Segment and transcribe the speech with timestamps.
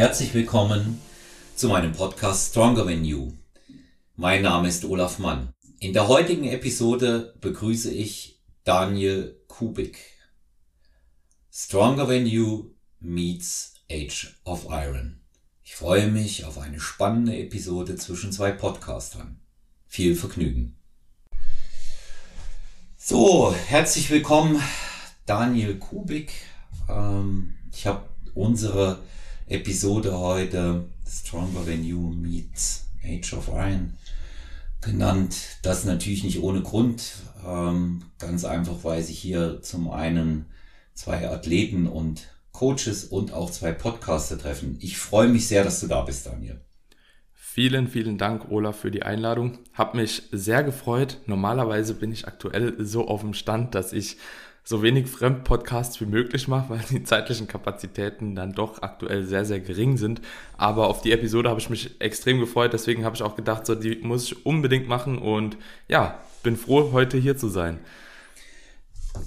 [0.00, 0.98] Herzlich willkommen
[1.54, 3.34] zu meinem Podcast Stronger Than You.
[4.16, 5.52] Mein Name ist Olaf Mann.
[5.78, 9.98] In der heutigen Episode begrüße ich Daniel Kubik.
[11.52, 15.20] Stronger Than You meets Age of Iron.
[15.62, 19.42] Ich freue mich auf eine spannende Episode zwischen zwei Podcastern.
[19.86, 20.78] Viel Vergnügen.
[22.96, 24.62] So, herzlich willkommen,
[25.26, 26.32] Daniel Kubik.
[26.88, 28.98] Ähm, ich habe unsere
[29.50, 33.94] Episode heute Stronger Than You meets Age of Iron
[34.80, 35.58] genannt.
[35.62, 37.14] Das natürlich nicht ohne Grund.
[37.44, 40.46] Ähm, ganz einfach, weil sich hier zum einen
[40.94, 44.78] zwei Athleten und Coaches und auch zwei Podcaster treffen.
[44.80, 46.60] Ich freue mich sehr, dass du da bist, Daniel.
[47.32, 49.58] Vielen, vielen Dank, Olaf, für die Einladung.
[49.74, 51.18] Hab mich sehr gefreut.
[51.26, 54.16] Normalerweise bin ich aktuell so auf dem Stand, dass ich
[54.64, 59.60] so wenig Fremdpodcasts wie möglich mache, weil die zeitlichen Kapazitäten dann doch aktuell sehr, sehr
[59.60, 60.20] gering sind.
[60.56, 63.74] Aber auf die Episode habe ich mich extrem gefreut, deswegen habe ich auch gedacht, so
[63.74, 65.56] die muss ich unbedingt machen und
[65.88, 67.78] ja, bin froh, heute hier zu sein.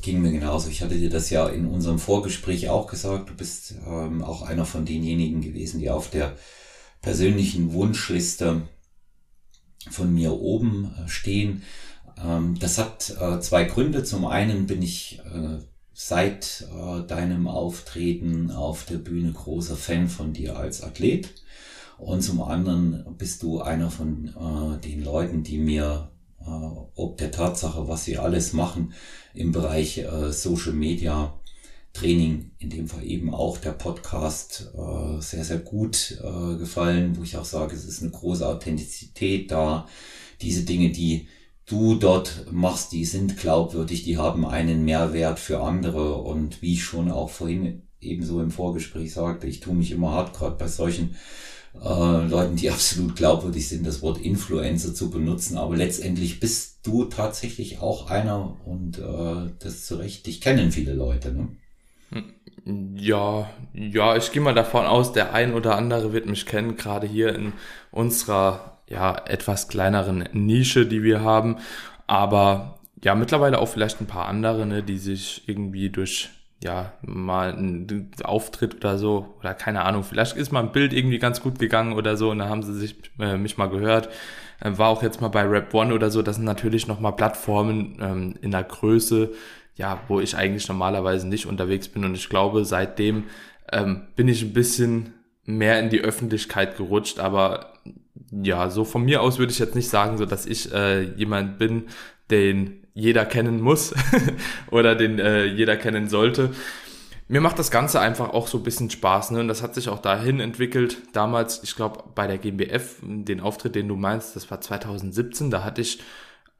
[0.02, 0.70] Ging mir genauso.
[0.70, 3.30] Ich hatte dir das ja in unserem Vorgespräch auch gesagt.
[3.30, 6.38] Du bist ähm, auch einer von denjenigen gewesen, die auf der
[7.02, 8.62] persönlichen Wunschliste
[9.92, 11.64] von mir oben äh, stehen.
[12.24, 14.04] Ähm, das hat äh, zwei Gründe.
[14.04, 15.60] Zum einen bin ich äh,
[15.94, 21.34] seit äh, deinem Auftreten auf der Bühne großer Fan von dir als Athlet.
[21.98, 26.10] Und zum anderen bist du einer von äh, den Leuten, die mir
[26.46, 26.50] äh,
[26.96, 28.94] ob der Tatsache, was sie alles machen
[29.34, 31.40] im Bereich äh, Social Media,
[31.94, 37.24] Training, in dem Fall eben auch der Podcast, äh, sehr, sehr gut äh, gefallen, wo
[37.24, 39.88] ich auch sage, es ist eine große Authentizität da.
[40.42, 41.28] Diese Dinge, die
[41.66, 46.16] du dort machst, die sind glaubwürdig, die haben einen Mehrwert für andere.
[46.16, 50.34] Und wie ich schon auch vorhin ebenso im Vorgespräch sagte, ich tue mich immer hart,
[50.34, 51.16] gerade bei solchen
[51.82, 57.06] äh, Leuten, die absolut glaubwürdig sind, das Wort Influencer zu benutzen, aber letztendlich bist du
[57.06, 61.48] tatsächlich auch einer und äh, das zu Recht, dich kennen viele Leute, ne?
[62.96, 67.08] Ja, ja, ich gehe mal davon aus, der ein oder andere wird mich kennen, gerade
[67.08, 67.52] hier in
[67.92, 71.58] unserer ja, etwas kleineren Nische, die wir haben.
[72.08, 76.30] Aber ja, mittlerweile auch vielleicht ein paar andere, ne, die sich irgendwie durch
[76.64, 81.20] ja, mal ein Auftritt oder so, oder keine Ahnung, vielleicht ist mal ein Bild irgendwie
[81.20, 84.08] ganz gut gegangen oder so und da haben sie sich äh, mich mal gehört.
[84.62, 87.98] Äh, war auch jetzt mal bei Rap One oder so, das sind natürlich nochmal Plattformen
[88.00, 89.32] ähm, in der Größe,
[89.76, 93.26] ja, wo ich eigentlich normalerweise nicht unterwegs bin und ich glaube, seitdem
[93.74, 97.73] ähm, bin ich ein bisschen mehr in die Öffentlichkeit gerutscht, aber
[98.42, 101.58] ja, so von mir aus würde ich jetzt nicht sagen, so dass ich äh, jemand
[101.58, 101.84] bin,
[102.32, 103.94] den jeder kennen muss
[104.72, 106.52] oder den äh, jeder kennen sollte.
[107.28, 109.40] Mir macht das Ganze einfach auch so ein bisschen Spaß, ne?
[109.40, 110.98] Und das hat sich auch dahin entwickelt.
[111.14, 115.64] Damals, ich glaube, bei der GmbF, den Auftritt, den du meinst, das war 2017, da
[115.64, 116.02] hatte ich,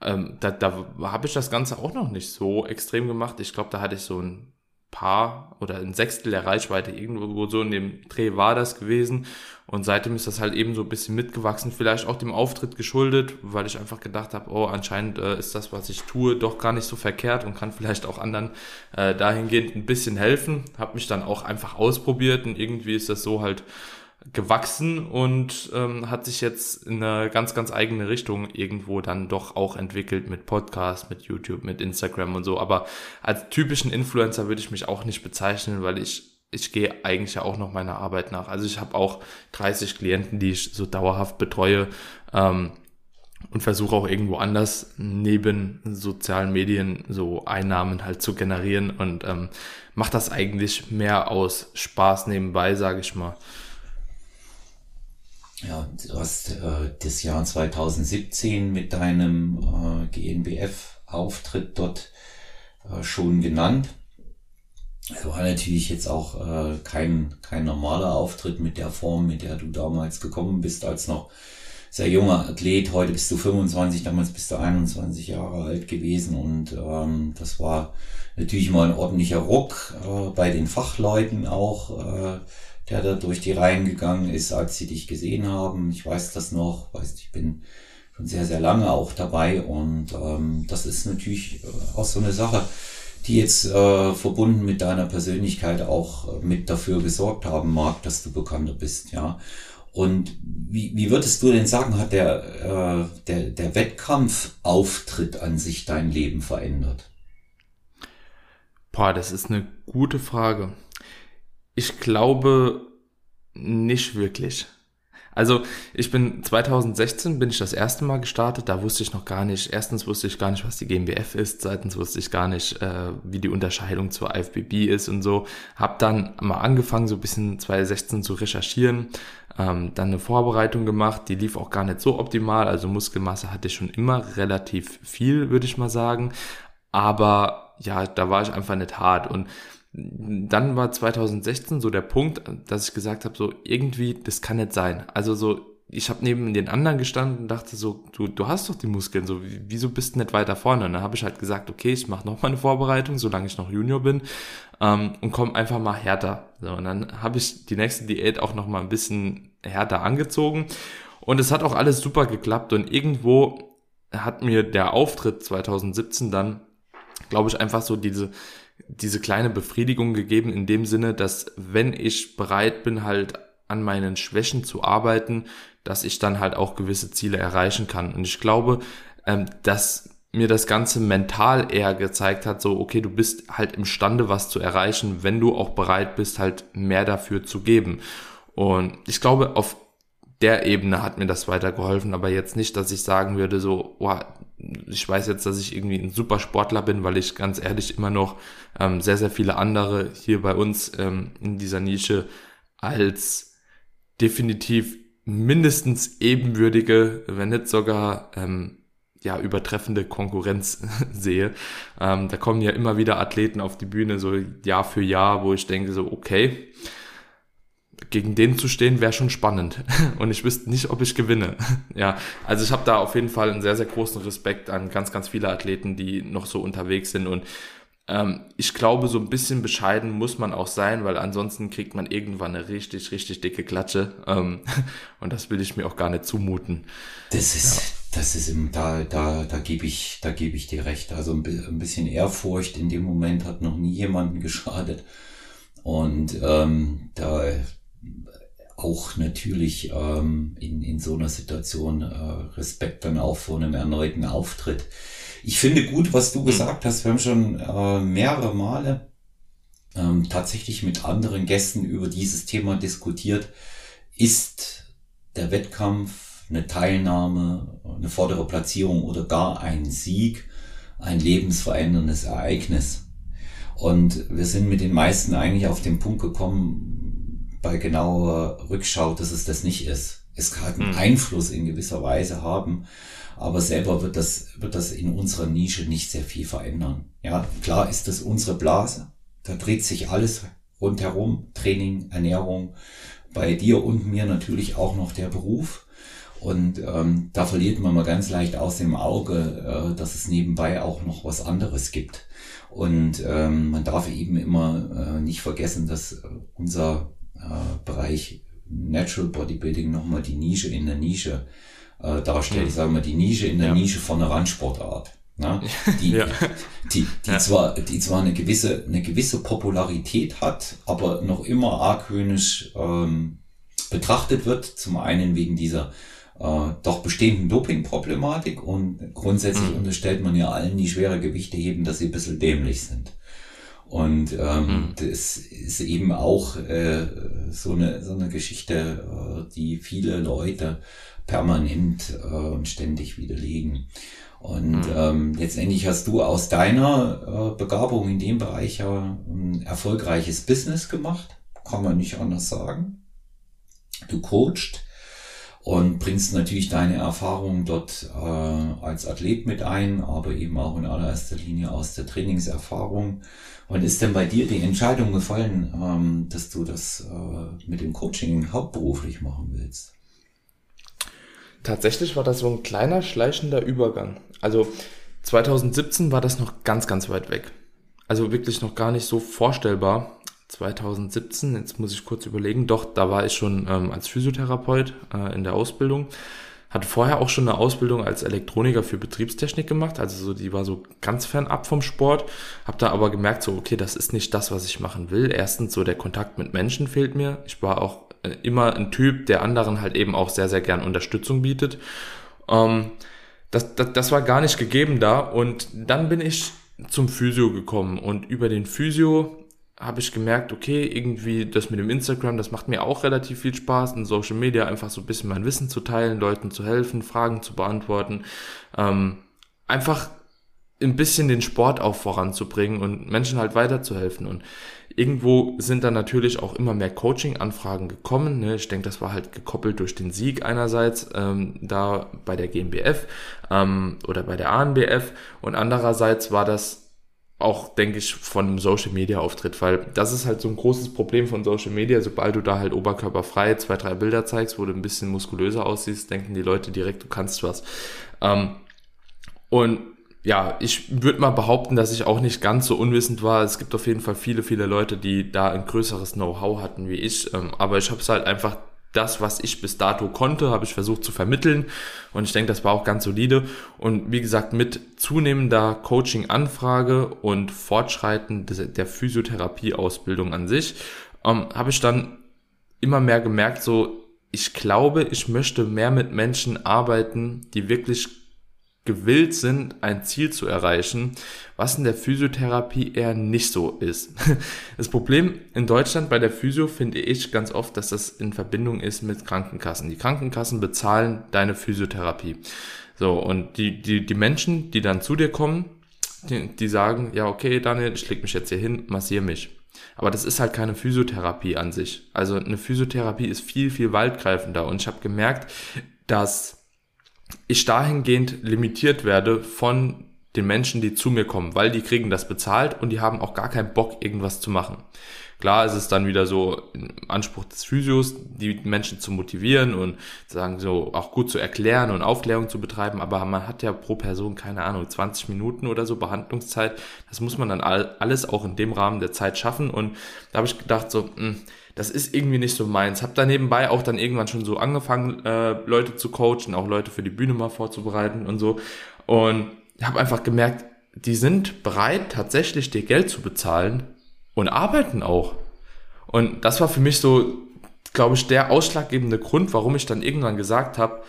[0.02, 3.40] ähm, da, da habe ich das Ganze auch noch nicht so extrem gemacht.
[3.40, 4.53] Ich glaube, da hatte ich so ein
[4.94, 9.26] Paar oder ein Sechstel der Reichweite, irgendwo so in dem Dreh war das gewesen.
[9.66, 13.34] Und seitdem ist das halt eben so ein bisschen mitgewachsen, vielleicht auch dem Auftritt geschuldet,
[13.42, 16.74] weil ich einfach gedacht habe, oh, anscheinend äh, ist das, was ich tue, doch gar
[16.74, 18.52] nicht so verkehrt und kann vielleicht auch anderen
[18.96, 20.64] äh, dahingehend ein bisschen helfen.
[20.78, 23.64] Habe mich dann auch einfach ausprobiert und irgendwie ist das so halt
[24.32, 29.56] gewachsen und ähm, hat sich jetzt in eine ganz, ganz eigene Richtung irgendwo dann doch
[29.56, 32.60] auch entwickelt mit Podcast, mit YouTube, mit Instagram und so.
[32.60, 32.86] Aber
[33.22, 37.42] als typischen Influencer würde ich mich auch nicht bezeichnen, weil ich ich gehe eigentlich ja
[37.42, 38.48] auch noch meiner Arbeit nach.
[38.48, 39.24] Also ich habe auch
[39.54, 41.88] 30 Klienten, die ich so dauerhaft betreue
[42.32, 42.72] ähm,
[43.50, 49.50] und versuche auch irgendwo anders neben sozialen Medien so Einnahmen halt zu generieren und ähm,
[49.96, 53.36] mache das eigentlich mehr aus Spaß nebenbei, sage ich mal.
[55.68, 62.12] Ja, du hast äh, das Jahr 2017 mit deinem äh, GNBF-Auftritt dort
[62.90, 63.90] äh, schon genannt.
[65.10, 69.56] Es war natürlich jetzt auch äh, kein, kein normaler Auftritt mit der Form, mit der
[69.56, 71.30] du damals gekommen bist, als noch
[71.90, 72.92] sehr junger Athlet.
[72.92, 77.94] Heute bist du 25, damals bist du 21 Jahre alt gewesen und ähm, das war
[78.36, 82.00] natürlich mal ein ordentlicher Ruck äh, bei den Fachleuten auch.
[82.00, 82.40] Äh,
[82.94, 85.90] der da durch die Reihen gegangen ist, als sie dich gesehen haben.
[85.90, 87.64] Ich weiß das noch, weiß, ich bin
[88.16, 92.32] schon sehr, sehr lange auch dabei und ähm, das ist natürlich äh, auch so eine
[92.32, 92.64] Sache,
[93.26, 98.22] die jetzt äh, verbunden mit deiner Persönlichkeit auch äh, mit dafür gesorgt haben mag, dass
[98.22, 99.40] du bekannter bist, ja.
[99.92, 105.86] Und wie, wie würdest du denn sagen, hat der, äh, der, der Wettkampfauftritt an sich
[105.86, 107.12] dein Leben verändert?
[108.92, 110.74] Boah, das ist eine gute Frage
[111.76, 112.88] ich glaube,
[113.54, 114.68] nicht wirklich.
[115.36, 119.46] Also ich bin 2016 bin ich das erste Mal gestartet, da wusste ich noch gar
[119.46, 122.82] nicht, erstens wusste ich gar nicht, was die GmbF ist, zweitens wusste ich gar nicht,
[122.82, 125.48] äh, wie die Unterscheidung zur IFBB ist und so.
[125.76, 129.08] Hab dann mal angefangen, so ein bisschen 2016 zu recherchieren,
[129.58, 133.68] ähm, dann eine Vorbereitung gemacht, die lief auch gar nicht so optimal, also Muskelmasse hatte
[133.68, 136.32] ich schon immer relativ viel, würde ich mal sagen.
[136.92, 139.48] Aber ja, da war ich einfach nicht hart und
[139.94, 144.74] dann war 2016 so der Punkt, dass ich gesagt habe, so irgendwie, das kann nicht
[144.74, 145.04] sein.
[145.14, 148.76] Also so, ich habe neben den anderen gestanden und dachte so, du, du hast doch
[148.76, 150.86] die Muskeln, so wieso bist du nicht weiter vorne?
[150.86, 153.58] Und dann habe ich halt gesagt, okay, ich mache noch mal eine Vorbereitung, solange ich
[153.60, 154.24] noch Junior bin
[154.82, 156.50] ähm, und komm einfach mal härter.
[156.60, 160.66] So, und dann habe ich die nächste Diät auch noch mal ein bisschen härter angezogen
[161.22, 163.78] und es hat auch alles super geklappt und irgendwo
[164.12, 166.62] hat mir der Auftritt 2017 dann,
[167.30, 168.32] glaube ich, einfach so diese
[168.88, 173.34] diese kleine Befriedigung gegeben in dem Sinne, dass wenn ich bereit bin, halt
[173.68, 175.46] an meinen Schwächen zu arbeiten,
[175.84, 178.14] dass ich dann halt auch gewisse Ziele erreichen kann.
[178.14, 178.80] Und ich glaube,
[179.26, 184.30] ähm, dass mir das Ganze mental eher gezeigt hat, so, okay, du bist halt imstande,
[184.30, 188.00] was zu erreichen, wenn du auch bereit bist, halt mehr dafür zu geben.
[188.56, 189.78] Und ich glaube, auf
[190.44, 194.20] der Ebene hat mir das weitergeholfen, aber jetzt nicht, dass ich sagen würde, so, oh,
[194.88, 198.10] ich weiß jetzt, dass ich irgendwie ein super Sportler bin, weil ich ganz ehrlich immer
[198.10, 198.38] noch
[198.78, 202.28] ähm, sehr, sehr viele andere hier bei uns ähm, in dieser Nische
[202.78, 203.56] als
[204.20, 208.80] definitiv mindestens ebenwürdige, wenn nicht sogar ähm,
[209.22, 211.54] ja übertreffende Konkurrenz sehe.
[212.02, 214.36] Ähm, da kommen ja immer wieder Athleten auf die Bühne, so
[214.66, 216.74] Jahr für Jahr, wo ich denke so, okay,
[218.14, 219.84] gegen den zu stehen wäre schon spannend
[220.20, 221.58] und ich wüsste nicht, ob ich gewinne.
[221.96, 225.12] ja, also ich habe da auf jeden Fall einen sehr, sehr großen Respekt an ganz,
[225.12, 227.44] ganz viele Athleten, die noch so unterwegs sind und
[228.08, 232.06] ähm, ich glaube, so ein bisschen bescheiden muss man auch sein, weil ansonsten kriegt man
[232.06, 234.60] irgendwann eine richtig, richtig dicke Klatsche ähm,
[235.20, 236.86] und das will ich mir auch gar nicht zumuten.
[237.32, 237.82] Das ist, ja.
[238.20, 241.14] das ist im, da, da, da gebe ich, da gebe ich dir recht.
[241.14, 245.04] Also ein bisschen Ehrfurcht in dem Moment hat noch nie jemanden geschadet.
[245.82, 247.44] Und ähm, da
[248.76, 252.06] auch natürlich ähm, in, in so einer Situation äh,
[252.58, 254.86] Respekt dann auch vor einem erneuten Auftritt.
[255.44, 256.46] Ich finde gut, was du hm.
[256.46, 257.04] gesagt hast.
[257.04, 259.12] Wir haben schon äh, mehrere Male
[259.96, 263.50] ähm, tatsächlich mit anderen Gästen über dieses Thema diskutiert.
[264.16, 264.86] Ist
[265.36, 270.46] der Wettkampf, eine Teilnahme, eine vordere Platzierung oder gar ein Sieg
[271.00, 273.06] ein lebensveränderndes Ereignis?
[273.76, 277.03] Und wir sind mit den meisten eigentlich auf den Punkt gekommen,
[277.64, 280.26] bei genauer Rückschau, dass es das nicht ist.
[280.36, 280.98] Es kann einen mhm.
[280.98, 282.86] Einfluss in gewisser Weise haben,
[283.38, 287.06] aber selber wird das, wird das in unserer Nische nicht sehr viel verändern.
[287.24, 289.12] Ja, klar ist das unsere Blase.
[289.44, 290.42] Da dreht sich alles
[290.80, 291.48] rundherum.
[291.54, 292.76] Training, Ernährung.
[293.34, 295.88] Bei dir und mir natürlich auch noch der Beruf.
[296.40, 300.82] Und ähm, da verliert man mal ganz leicht aus dem Auge, äh, dass es nebenbei
[300.82, 302.28] auch noch was anderes gibt.
[302.70, 306.22] Und ähm, man darf eben immer äh, nicht vergessen, dass
[306.56, 307.14] unser
[307.86, 311.46] Bereich Natural Bodybuilding nochmal die Nische in der Nische
[312.00, 312.68] äh, darstellt.
[312.68, 313.74] Ich sage mal, die Nische in der ja.
[313.74, 315.12] Nische von einer Randsportart.
[315.38, 315.62] Ne?
[316.00, 316.28] Die, ja.
[316.94, 317.40] die, die, ja.
[317.40, 323.40] zwar, die zwar eine gewisse, eine gewisse Popularität hat, aber noch immer argwöhnisch ähm,
[323.90, 324.64] betrachtet wird.
[324.66, 325.92] Zum einen wegen dieser
[326.40, 329.78] äh, doch bestehenden Doping-Problematik und grundsätzlich mhm.
[329.78, 333.12] unterstellt man ja allen, die schwere Gewichte heben, dass sie ein bisschen dämlich sind.
[333.94, 334.94] Und ähm, mhm.
[334.96, 337.06] das ist eben auch äh,
[337.52, 340.82] so, eine, so eine Geschichte, äh, die viele Leute
[341.28, 343.86] permanent äh, und ständig widerlegen.
[344.40, 344.94] Und mhm.
[344.96, 350.90] ähm, letztendlich hast du aus deiner äh, Begabung in dem Bereich ja ein erfolgreiches Business
[350.90, 353.04] gemacht, kann man nicht anders sagen.
[354.08, 354.86] Du coachst
[355.62, 360.88] und bringst natürlich deine Erfahrungen dort äh, als Athlet mit ein, aber eben auch in
[360.88, 363.22] allererster Linie aus der Trainingserfahrung.
[363.74, 367.92] Und ist denn bei dir die Entscheidung gefallen, ähm, dass du das äh, mit dem
[367.92, 369.94] Coaching hauptberuflich machen willst?
[371.64, 374.20] Tatsächlich war das so ein kleiner schleichender Übergang.
[374.42, 374.68] Also
[375.24, 377.52] 2017 war das noch ganz, ganz weit weg.
[378.08, 383.10] Also wirklich noch gar nicht so vorstellbar, 2017, jetzt muss ich kurz überlegen, doch, da
[383.10, 386.10] war ich schon ähm, als Physiotherapeut äh, in der Ausbildung.
[386.74, 390.66] Hatte vorher auch schon eine Ausbildung als Elektroniker für Betriebstechnik gemacht, also so, die war
[390.66, 392.26] so ganz fernab vom Sport.
[392.66, 395.32] Hab da aber gemerkt, so, okay, das ist nicht das, was ich machen will.
[395.32, 397.38] Erstens, so der Kontakt mit Menschen fehlt mir.
[397.46, 400.82] Ich war auch äh, immer ein Typ, der anderen halt eben auch sehr, sehr gern
[400.82, 401.78] Unterstützung bietet.
[402.50, 402.92] Ähm,
[403.52, 406.54] das, das, das war gar nicht gegeben da und dann bin ich
[406.90, 409.43] zum Physio gekommen und über den Physio
[409.86, 413.54] habe ich gemerkt, okay, irgendwie das mit dem Instagram, das macht mir auch relativ viel
[413.54, 417.02] Spaß, in Social Media einfach so ein bisschen mein Wissen zu teilen, Leuten zu helfen,
[417.02, 418.24] Fragen zu beantworten,
[418.78, 419.18] ähm,
[419.68, 420.10] einfach
[420.82, 424.28] ein bisschen den Sport auch voranzubringen und Menschen halt weiterzuhelfen.
[424.28, 424.44] Und
[424.96, 428.40] irgendwo sind dann natürlich auch immer mehr Coaching-Anfragen gekommen.
[428.40, 428.56] Ne?
[428.56, 433.08] Ich denke, das war halt gekoppelt durch den Sieg einerseits ähm, da bei der GmbF
[433.50, 436.83] ähm, oder bei der ANBF und andererseits war das
[437.40, 440.94] auch, denke ich, von einem Social Media Auftritt, weil das ist halt so ein großes
[440.94, 442.00] Problem von Social Media.
[442.02, 446.10] Sobald du da halt oberkörperfrei zwei, drei Bilder zeigst, wo du ein bisschen muskulöser aussiehst,
[446.10, 447.64] denken die Leute direkt, du kannst was.
[448.22, 448.56] Ähm,
[449.50, 449.80] und
[450.24, 453.44] ja, ich würde mal behaupten, dass ich auch nicht ganz so unwissend war.
[453.44, 456.96] Es gibt auf jeden Fall viele, viele Leute, die da ein größeres Know-how hatten wie
[456.96, 457.34] ich.
[457.34, 458.58] Ähm, aber ich habe es halt einfach
[458.94, 461.66] das, was ich bis dato konnte, habe ich versucht zu vermitteln.
[462.14, 463.44] Und ich denke, das war auch ganz solide.
[463.78, 470.76] Und wie gesagt, mit zunehmender Coaching-Anfrage und Fortschreiten der Physiotherapie-Ausbildung an sich,
[471.26, 472.20] ähm, habe ich dann
[472.80, 478.23] immer mehr gemerkt, so, ich glaube, ich möchte mehr mit Menschen arbeiten, die wirklich
[478.86, 481.14] gewillt sind, ein Ziel zu erreichen,
[481.56, 484.12] was in der Physiotherapie eher nicht so ist.
[484.78, 488.82] Das Problem in Deutschland bei der Physio finde ich ganz oft, dass das in Verbindung
[488.82, 489.90] ist mit Krankenkassen.
[489.90, 492.38] Die Krankenkassen bezahlen deine Physiotherapie.
[492.96, 495.66] So, und die, die, die Menschen, die dann zu dir kommen,
[496.24, 499.58] die, die sagen, ja, okay, Daniel, ich leg mich jetzt hier hin, massier mich.
[499.96, 502.10] Aber das ist halt keine Physiotherapie an sich.
[502.14, 504.66] Also eine Physiotherapie ist viel, viel waldgreifender.
[504.66, 505.52] Und ich habe gemerkt,
[506.08, 506.63] dass
[507.48, 512.28] ich dahingehend limitiert werde von den Menschen, die zu mir kommen, weil die kriegen das
[512.28, 514.78] bezahlt und die haben auch gar keinen Bock, irgendwas zu machen.
[515.44, 519.98] Klar ist es dann wieder so im Anspruch des Physios, die Menschen zu motivieren und
[520.26, 523.96] sagen so auch gut zu erklären und Aufklärung zu betreiben, aber man hat ja pro
[523.96, 526.82] Person, keine Ahnung, 20 Minuten oder so Behandlungszeit.
[527.10, 529.98] Das muss man dann alles auch in dem Rahmen der Zeit schaffen und
[530.32, 531.42] da habe ich gedacht so, mh, hm,
[531.76, 533.02] das ist irgendwie nicht so meins.
[533.02, 536.92] Hab da nebenbei auch dann irgendwann schon so angefangen, äh, Leute zu coachen, auch Leute
[536.92, 538.60] für die Bühne mal vorzubereiten und so.
[539.06, 540.66] Und habe einfach gemerkt,
[540.96, 543.84] die sind bereit, tatsächlich dir Geld zu bezahlen
[544.36, 545.36] und arbeiten auch.
[546.06, 547.40] Und das war für mich so,
[547.94, 551.02] glaube ich, der ausschlaggebende Grund, warum ich dann irgendwann gesagt habe,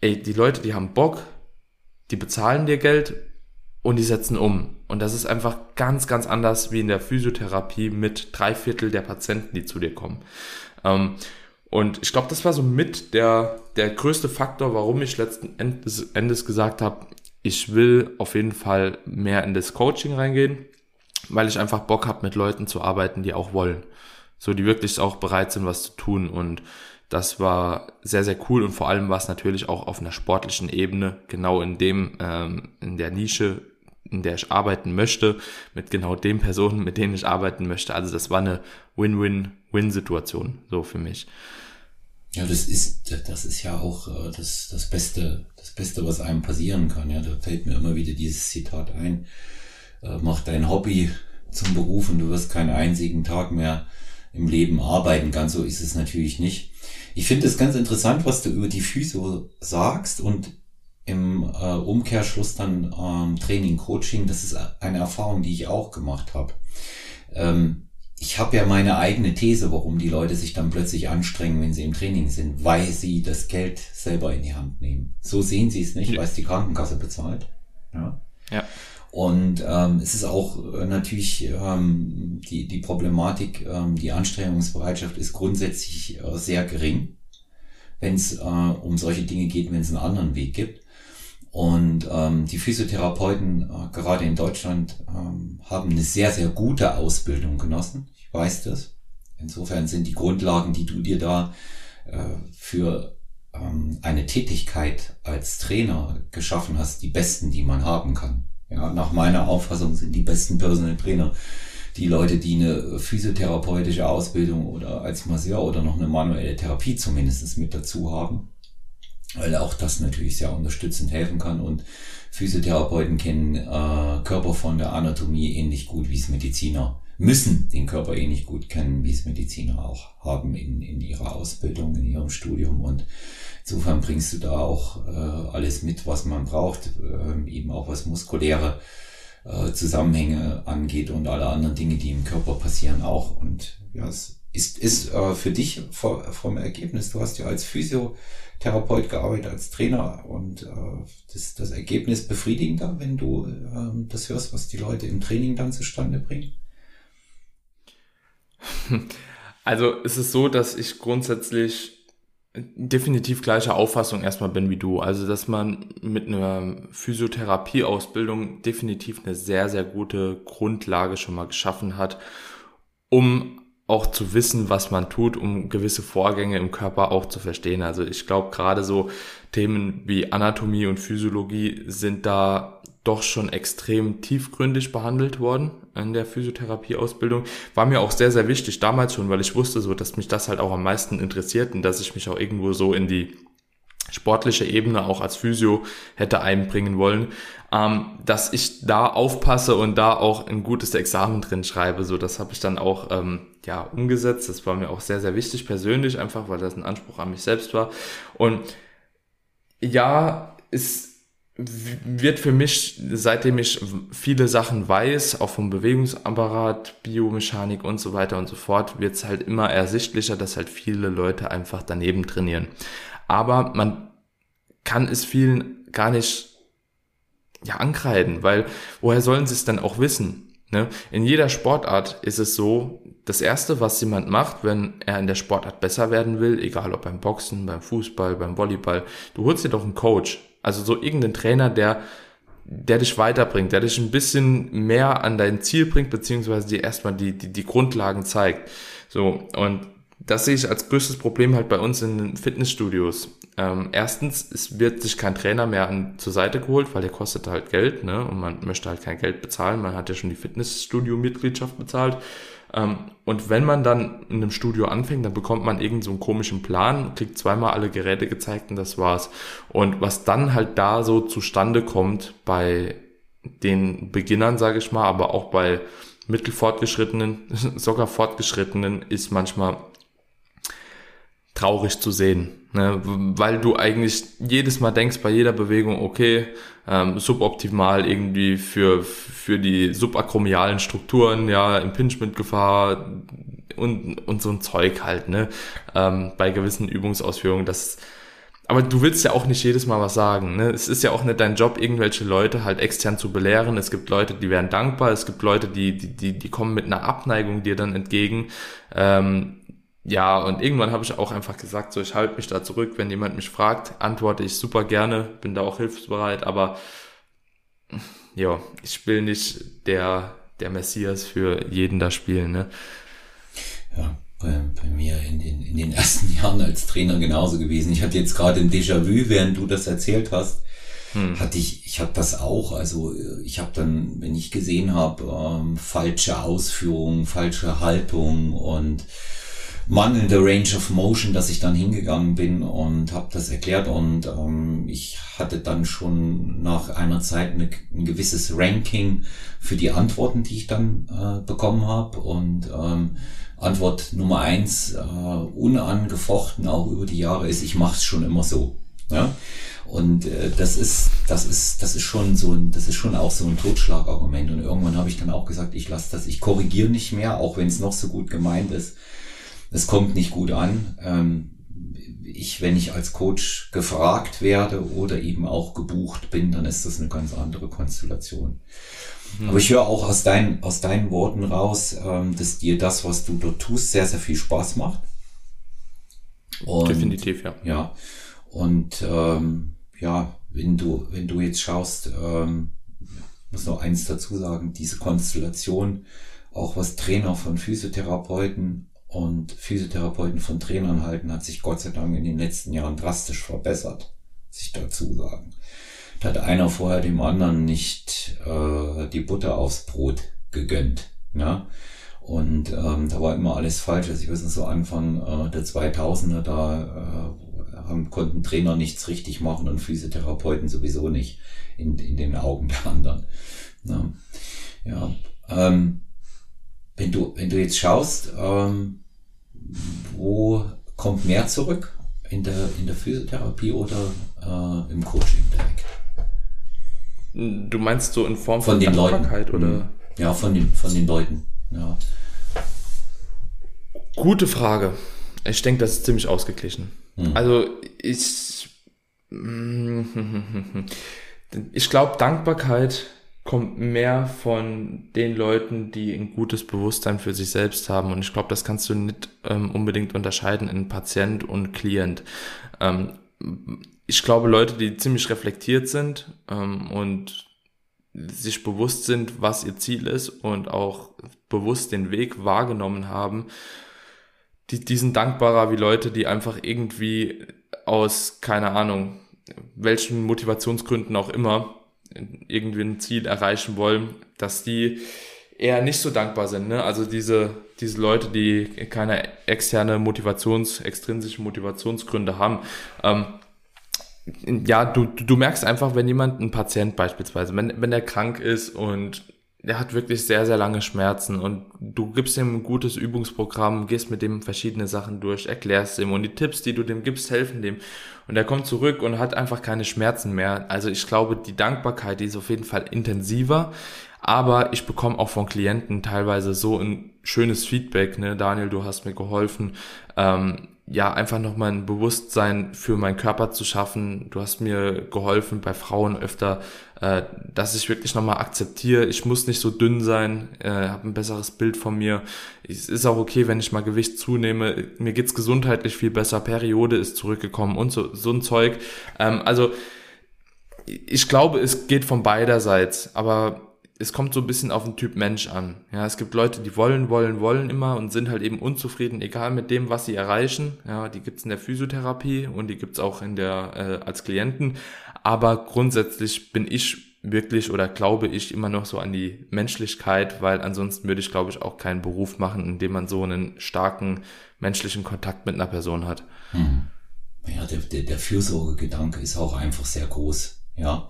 [0.00, 1.22] ey, die Leute, die haben Bock,
[2.10, 3.14] die bezahlen dir Geld
[3.82, 4.76] und die setzen um.
[4.88, 9.02] Und das ist einfach ganz, ganz anders wie in der Physiotherapie mit drei Viertel der
[9.02, 10.18] Patienten, die zu dir kommen.
[10.84, 11.16] Ähm,
[11.70, 16.12] und ich glaube, das war so mit der, der größte Faktor, warum ich letzten Endes,
[16.12, 17.06] Endes gesagt habe,
[17.42, 20.64] ich will auf jeden Fall mehr in das Coaching reingehen,
[21.28, 23.84] weil ich einfach Bock habe, mit Leuten zu arbeiten, die auch wollen.
[24.38, 26.30] So, die wirklich auch bereit sind, was zu tun.
[26.30, 26.62] Und
[27.08, 30.68] das war sehr, sehr cool und vor allem war es natürlich auch auf einer sportlichen
[30.68, 33.62] Ebene, genau in dem, ähm, in der Nische,
[34.10, 35.38] in der ich arbeiten möchte,
[35.74, 37.94] mit genau den Personen, mit denen ich arbeiten möchte.
[37.94, 38.60] Also das war eine
[38.96, 41.26] Win-Win-Win-Situation, so für mich.
[42.34, 46.42] Ja, das ist, das ist ja auch äh, das, das Beste, das Beste, was einem
[46.42, 47.10] passieren kann.
[47.10, 49.26] Ja, da fällt mir immer wieder dieses Zitat ein.
[50.02, 51.10] Äh, mach dein Hobby
[51.50, 53.86] zum Beruf und du wirst keinen einzigen Tag mehr
[54.34, 55.30] im Leben arbeiten.
[55.30, 56.72] Ganz so ist es natürlich nicht.
[57.18, 60.52] Ich finde es ganz interessant, was du über die Physio sagst und
[61.04, 66.34] im äh, Umkehrschluss dann ähm, Training, Coaching, das ist eine Erfahrung, die ich auch gemacht
[66.34, 66.52] habe.
[67.32, 67.88] Ähm,
[68.20, 71.82] ich habe ja meine eigene These, warum die Leute sich dann plötzlich anstrengen, wenn sie
[71.82, 75.16] im Training sind, weil sie das Geld selber in die Hand nehmen.
[75.20, 77.48] So sehen sie es nicht, weil es die Krankenkasse bezahlt.
[77.92, 78.20] Ja.
[78.52, 78.62] ja.
[79.10, 85.32] Und ähm, es ist auch äh, natürlich ähm, die, die Problematik, ähm, die Anstrengungsbereitschaft ist
[85.32, 87.16] grundsätzlich äh, sehr gering,
[88.00, 90.82] wenn es äh, um solche Dinge geht, wenn es einen anderen Weg gibt.
[91.50, 97.56] Und ähm, die Physiotherapeuten, äh, gerade in Deutschland, ähm, haben eine sehr, sehr gute Ausbildung
[97.56, 98.08] genossen.
[98.16, 98.94] Ich weiß das.
[99.38, 101.54] Insofern sind die Grundlagen, die du dir da
[102.04, 102.18] äh,
[102.52, 103.16] für
[103.54, 108.44] ähm, eine Tätigkeit als Trainer geschaffen hast, die besten, die man haben kann.
[108.70, 111.32] Ja, nach meiner Auffassung sind die besten Personal Trainer
[111.96, 117.58] die Leute, die eine physiotherapeutische Ausbildung oder als Masseur oder noch eine manuelle Therapie zumindest
[117.58, 118.48] mit dazu haben.
[119.34, 121.84] Weil auch das natürlich sehr unterstützend helfen kann und
[122.30, 128.16] Physiotherapeuten kennen äh, Körper von der Anatomie ähnlich gut wie es Mediziner müssen den Körper
[128.16, 132.80] ähnlich gut kennen, wie es Mediziner auch haben in, in ihrer Ausbildung, in ihrem Studium
[132.80, 133.04] und
[133.68, 138.06] Insofern bringst du da auch äh, alles mit, was man braucht, äh, eben auch was
[138.06, 138.80] muskuläre
[139.44, 143.36] äh, Zusammenhänge angeht und alle anderen Dinge, die im Körper passieren auch.
[143.36, 149.10] Und ja, es ist, ist äh, für dich vom Ergebnis, du hast ja als Physiotherapeut
[149.10, 150.66] gearbeitet, als Trainer und äh,
[151.30, 155.74] das, das Ergebnis befriedigender, wenn du äh, das hörst, was die Leute im Training dann
[155.74, 156.54] zustande bringen?
[159.64, 161.98] Also es ist so, dass ich grundsätzlich
[162.56, 165.00] definitiv gleicher Auffassung erstmal bin wie du.
[165.00, 171.96] Also, dass man mit einer Physiotherapieausbildung definitiv eine sehr, sehr gute Grundlage schon mal geschaffen
[171.96, 172.18] hat,
[173.10, 177.82] um auch zu wissen, was man tut, um gewisse Vorgänge im Körper auch zu verstehen.
[177.82, 179.10] Also ich glaube, gerade so
[179.52, 186.26] Themen wie Anatomie und Physiologie sind da doch schon extrem tiefgründig behandelt worden in der
[186.26, 187.44] Physiotherapieausbildung.
[187.74, 190.48] War mir auch sehr, sehr wichtig damals schon, weil ich wusste so, dass mich das
[190.48, 193.36] halt auch am meisten interessiert und dass ich mich auch irgendwo so in die
[194.10, 197.28] sportliche Ebene auch als Physio hätte einbringen wollen,
[197.72, 202.04] ähm, dass ich da aufpasse und da auch ein gutes Examen drin schreibe.
[202.04, 204.48] So, das habe ich dann auch ähm, ja umgesetzt.
[204.48, 207.42] Das war mir auch sehr, sehr wichtig persönlich, einfach weil das ein Anspruch an mich
[207.42, 207.90] selbst war.
[208.34, 208.60] Und
[209.80, 211.07] ja, es
[211.58, 213.80] wird für mich, seitdem ich
[214.12, 219.24] viele Sachen weiß, auch vom Bewegungsapparat, Biomechanik und so weiter und so fort, wird es
[219.24, 222.68] halt immer ersichtlicher, dass halt viele Leute einfach daneben trainieren.
[223.26, 224.10] Aber man
[224.84, 226.56] kann es vielen gar nicht
[227.64, 228.66] ja, ankreiden, weil
[229.00, 230.52] woher sollen sie es dann auch wissen?
[230.70, 230.86] Ne?
[231.10, 235.34] In jeder Sportart ist es so, das Erste, was jemand macht, wenn er in der
[235.34, 239.70] Sportart besser werden will, egal ob beim Boxen, beim Fußball, beim Volleyball, du holst dir
[239.70, 242.02] doch einen Coach, also so irgendein Trainer, der,
[242.64, 247.14] der dich weiterbringt, der dich ein bisschen mehr an dein Ziel bringt, beziehungsweise dir erstmal
[247.14, 248.70] die, die, die Grundlagen zeigt.
[249.08, 249.86] So, und
[250.18, 253.28] das sehe ich als größtes Problem halt bei uns in den Fitnessstudios.
[253.56, 257.46] Ähm, erstens, es wird sich kein Trainer mehr an, zur Seite geholt, weil der kostet
[257.46, 258.24] halt Geld, ne?
[258.24, 259.80] Und man möchte halt kein Geld bezahlen.
[259.80, 262.18] Man hat ja schon die Fitnessstudio-Mitgliedschaft bezahlt.
[262.74, 266.20] Ähm, und wenn man dann in einem Studio anfängt, dann bekommt man irgend so einen
[266.20, 269.30] komischen Plan, kriegt zweimal alle Geräte gezeigt und das war's.
[269.68, 272.94] Und was dann halt da so zustande kommt bei
[273.62, 275.80] den Beginnern, sage ich mal, aber auch bei
[276.26, 279.76] mittelfortgeschrittenen, sogar fortgeschrittenen, ist manchmal
[281.58, 282.50] traurig zu sehen.
[282.72, 283.00] Ne?
[283.02, 286.46] Weil du eigentlich jedes Mal denkst bei jeder Bewegung, okay,
[286.86, 293.10] ähm, suboptimal irgendwie für, für die subakromialen Strukturen, ja, Impingement-Gefahr
[293.76, 295.48] und, und so ein Zeug halt, ne?
[295.94, 297.98] Ähm, bei gewissen Übungsausführungen, das
[298.70, 300.56] aber du willst ja auch nicht jedes Mal was sagen.
[300.56, 300.70] Ne?
[300.70, 303.78] Es ist ja auch nicht dein Job, irgendwelche Leute halt extern zu belehren.
[303.78, 305.10] Es gibt Leute, die werden dankbar.
[305.10, 308.48] Es gibt Leute, die, die, die, die kommen mit einer Abneigung dir dann entgegen.
[308.94, 309.60] Ähm,
[310.08, 313.10] ja, und irgendwann habe ich auch einfach gesagt, so ich halte mich da zurück, wenn
[313.10, 316.78] jemand mich fragt, antworte ich super gerne, bin da auch hilfsbereit, aber
[318.34, 322.70] ja, ich will nicht der, der Messias für jeden da spielen, ne?
[323.96, 327.92] Ja, bei, bei mir in den, in den ersten Jahren als Trainer genauso gewesen.
[327.92, 330.62] Ich hatte jetzt gerade ein Déjà-vu, während du das erzählt hast.
[331.14, 331.40] Hm.
[331.40, 335.78] hatte ich, ich habe das auch, also ich habe dann, wenn ich gesehen habe, ähm,
[335.78, 339.06] falsche Ausführungen, falsche Haltung und
[339.88, 344.84] mangelnde Range of Motion, dass ich dann hingegangen bin und habe das erklärt und ähm,
[344.86, 349.22] ich hatte dann schon nach einer Zeit eine, ein gewisses Ranking
[349.58, 353.16] für die Antworten, die ich dann äh, bekommen habe und ähm,
[353.56, 358.44] Antwort Nummer eins, äh, unangefochten auch über die Jahre ist, ich mache es schon immer
[358.44, 358.76] so.
[359.10, 359.34] Ja?
[359.86, 363.30] Und äh, das ist, das ist, das ist schon so ein, das ist schon auch
[363.30, 364.50] so ein Totschlagargument.
[364.50, 367.56] Und irgendwann habe ich dann auch gesagt, ich lasse das, ich korrigiere nicht mehr, auch
[367.56, 368.94] wenn es noch so gut gemeint ist
[369.70, 370.98] es kommt nicht gut an.
[371.02, 371.50] Ähm,
[372.24, 377.00] ich, wenn ich als Coach gefragt werde oder eben auch gebucht bin, dann ist das
[377.00, 378.60] eine ganz andere Konstellation.
[379.38, 379.48] Mhm.
[379.48, 383.24] Aber ich höre auch aus, dein, aus deinen Worten raus, ähm, dass dir das, was
[383.24, 385.00] du dort tust, sehr, sehr viel Spaß macht.
[386.64, 387.54] Und, Definitiv, ja.
[387.64, 387.94] Ja.
[388.50, 392.70] Und ähm, ja, wenn du, wenn du jetzt schaust, ähm,
[393.50, 396.06] muss noch eins dazu sagen, diese Konstellation,
[396.52, 402.14] auch was Trainer von Physiotherapeuten und Physiotherapeuten von Trainern halten, hat sich Gott sei Dank
[402.16, 404.12] in den letzten Jahren drastisch verbessert,
[404.50, 405.54] sich dazu sagen.
[406.20, 411.10] Da hat einer vorher dem anderen nicht äh, die Butter aufs Brot gegönnt.
[411.32, 411.68] Ja?
[412.20, 414.10] Und ähm, da war immer alles falsch.
[414.10, 419.08] Also ich weiß nicht, so Anfang äh, der 2000er, da äh, haben, konnten Trainer nichts
[419.08, 421.38] richtig machen und Physiotherapeuten sowieso nicht
[421.78, 423.26] in, in den Augen der anderen.
[423.84, 424.12] Ja,
[424.84, 425.14] ja
[425.48, 426.02] ähm,
[426.98, 429.00] wenn du, wenn du jetzt schaust, ähm,
[430.16, 430.64] wo
[430.96, 431.94] kommt mehr zurück?
[432.28, 433.96] In der, in der Physiotherapie oder
[434.42, 435.84] äh, im Coaching direkt?
[437.70, 439.66] Du meinst so in Form von, von den Leuten oder?
[439.66, 439.88] Mhm.
[440.18, 441.46] Ja, von den, von den Leuten.
[441.70, 441.96] Ja.
[444.16, 444.92] Gute Frage.
[445.44, 446.92] Ich denke, das ist ziemlich ausgeglichen.
[447.16, 447.34] Mhm.
[447.34, 447.68] Also
[448.02, 448.68] ich,
[451.72, 453.06] ich glaube, Dankbarkeit
[453.48, 458.12] kommt mehr von den Leuten, die ein gutes Bewusstsein für sich selbst haben.
[458.12, 462.24] Und ich glaube, das kannst du nicht ähm, unbedingt unterscheiden in Patient und Klient.
[462.78, 463.14] Ähm,
[464.06, 467.46] ich glaube, Leute, die ziemlich reflektiert sind ähm, und
[468.12, 471.12] sich bewusst sind, was ihr Ziel ist und auch
[471.48, 473.46] bewusst den Weg wahrgenommen haben,
[474.68, 477.46] die, die sind dankbarer wie Leute, die einfach irgendwie
[477.86, 479.20] aus, keine Ahnung,
[479.74, 481.77] welchen Motivationsgründen auch immer,
[482.48, 485.00] irgendwie ein Ziel erreichen wollen, dass die
[485.58, 486.68] eher nicht so dankbar sind.
[486.68, 486.82] Ne?
[486.82, 492.60] Also diese, diese Leute, die keine externe Motivations, extrinsische Motivationsgründe haben.
[493.02, 493.26] Ähm,
[494.66, 498.70] ja, du, du merkst einfach, wenn jemand, ein Patient beispielsweise, wenn, wenn der krank ist
[498.70, 499.24] und
[499.68, 504.10] der hat wirklich sehr, sehr lange Schmerzen und du gibst ihm ein gutes Übungsprogramm, gehst
[504.10, 507.60] mit dem verschiedene Sachen durch, erklärst ihm und die Tipps, die du dem gibst, helfen
[507.60, 507.76] dem.
[508.28, 510.70] Und er kommt zurück und hat einfach keine Schmerzen mehr.
[510.70, 513.72] Also ich glaube, die Dankbarkeit, die ist auf jeden Fall intensiver.
[514.22, 519.04] Aber ich bekomme auch von Klienten teilweise so ein schönes Feedback, ne, Daniel, du hast
[519.04, 519.74] mir geholfen.
[520.16, 524.30] Ähm, ja, einfach nochmal ein Bewusstsein für meinen Körper zu schaffen.
[524.30, 526.60] Du hast mir geholfen bei Frauen öfter,
[527.00, 527.22] äh,
[527.54, 531.52] dass ich wirklich nochmal akzeptiere, ich muss nicht so dünn sein, äh, habe ein besseres
[531.52, 532.22] Bild von mir.
[532.62, 534.88] Es ist auch okay, wenn ich mal Gewicht zunehme.
[534.98, 538.78] Mir geht's gesundheitlich viel besser, Periode ist zurückgekommen und so, so ein Zeug.
[539.18, 539.72] Ähm, also
[540.86, 543.68] ich glaube, es geht von beiderseits, aber
[544.00, 545.76] es kommt so ein bisschen auf den Typ Mensch an.
[545.92, 549.50] Ja, es gibt Leute, die wollen, wollen, wollen immer und sind halt eben unzufrieden, egal
[549.50, 550.78] mit dem, was sie erreichen.
[550.86, 554.76] Ja, die gibt's in der Physiotherapie und die gibt's auch in der äh, als Klienten.
[555.28, 560.60] Aber grundsätzlich bin ich wirklich oder glaube ich immer noch so an die Menschlichkeit, weil
[560.60, 564.22] ansonsten würde ich, glaube ich, auch keinen Beruf machen, in dem man so einen starken
[564.58, 566.22] menschlichen Kontakt mit einer Person hat.
[566.52, 566.86] Hm.
[567.46, 570.62] Ja, der, der, der Fürsorgegedanke ist auch einfach sehr groß.
[570.76, 571.08] Ja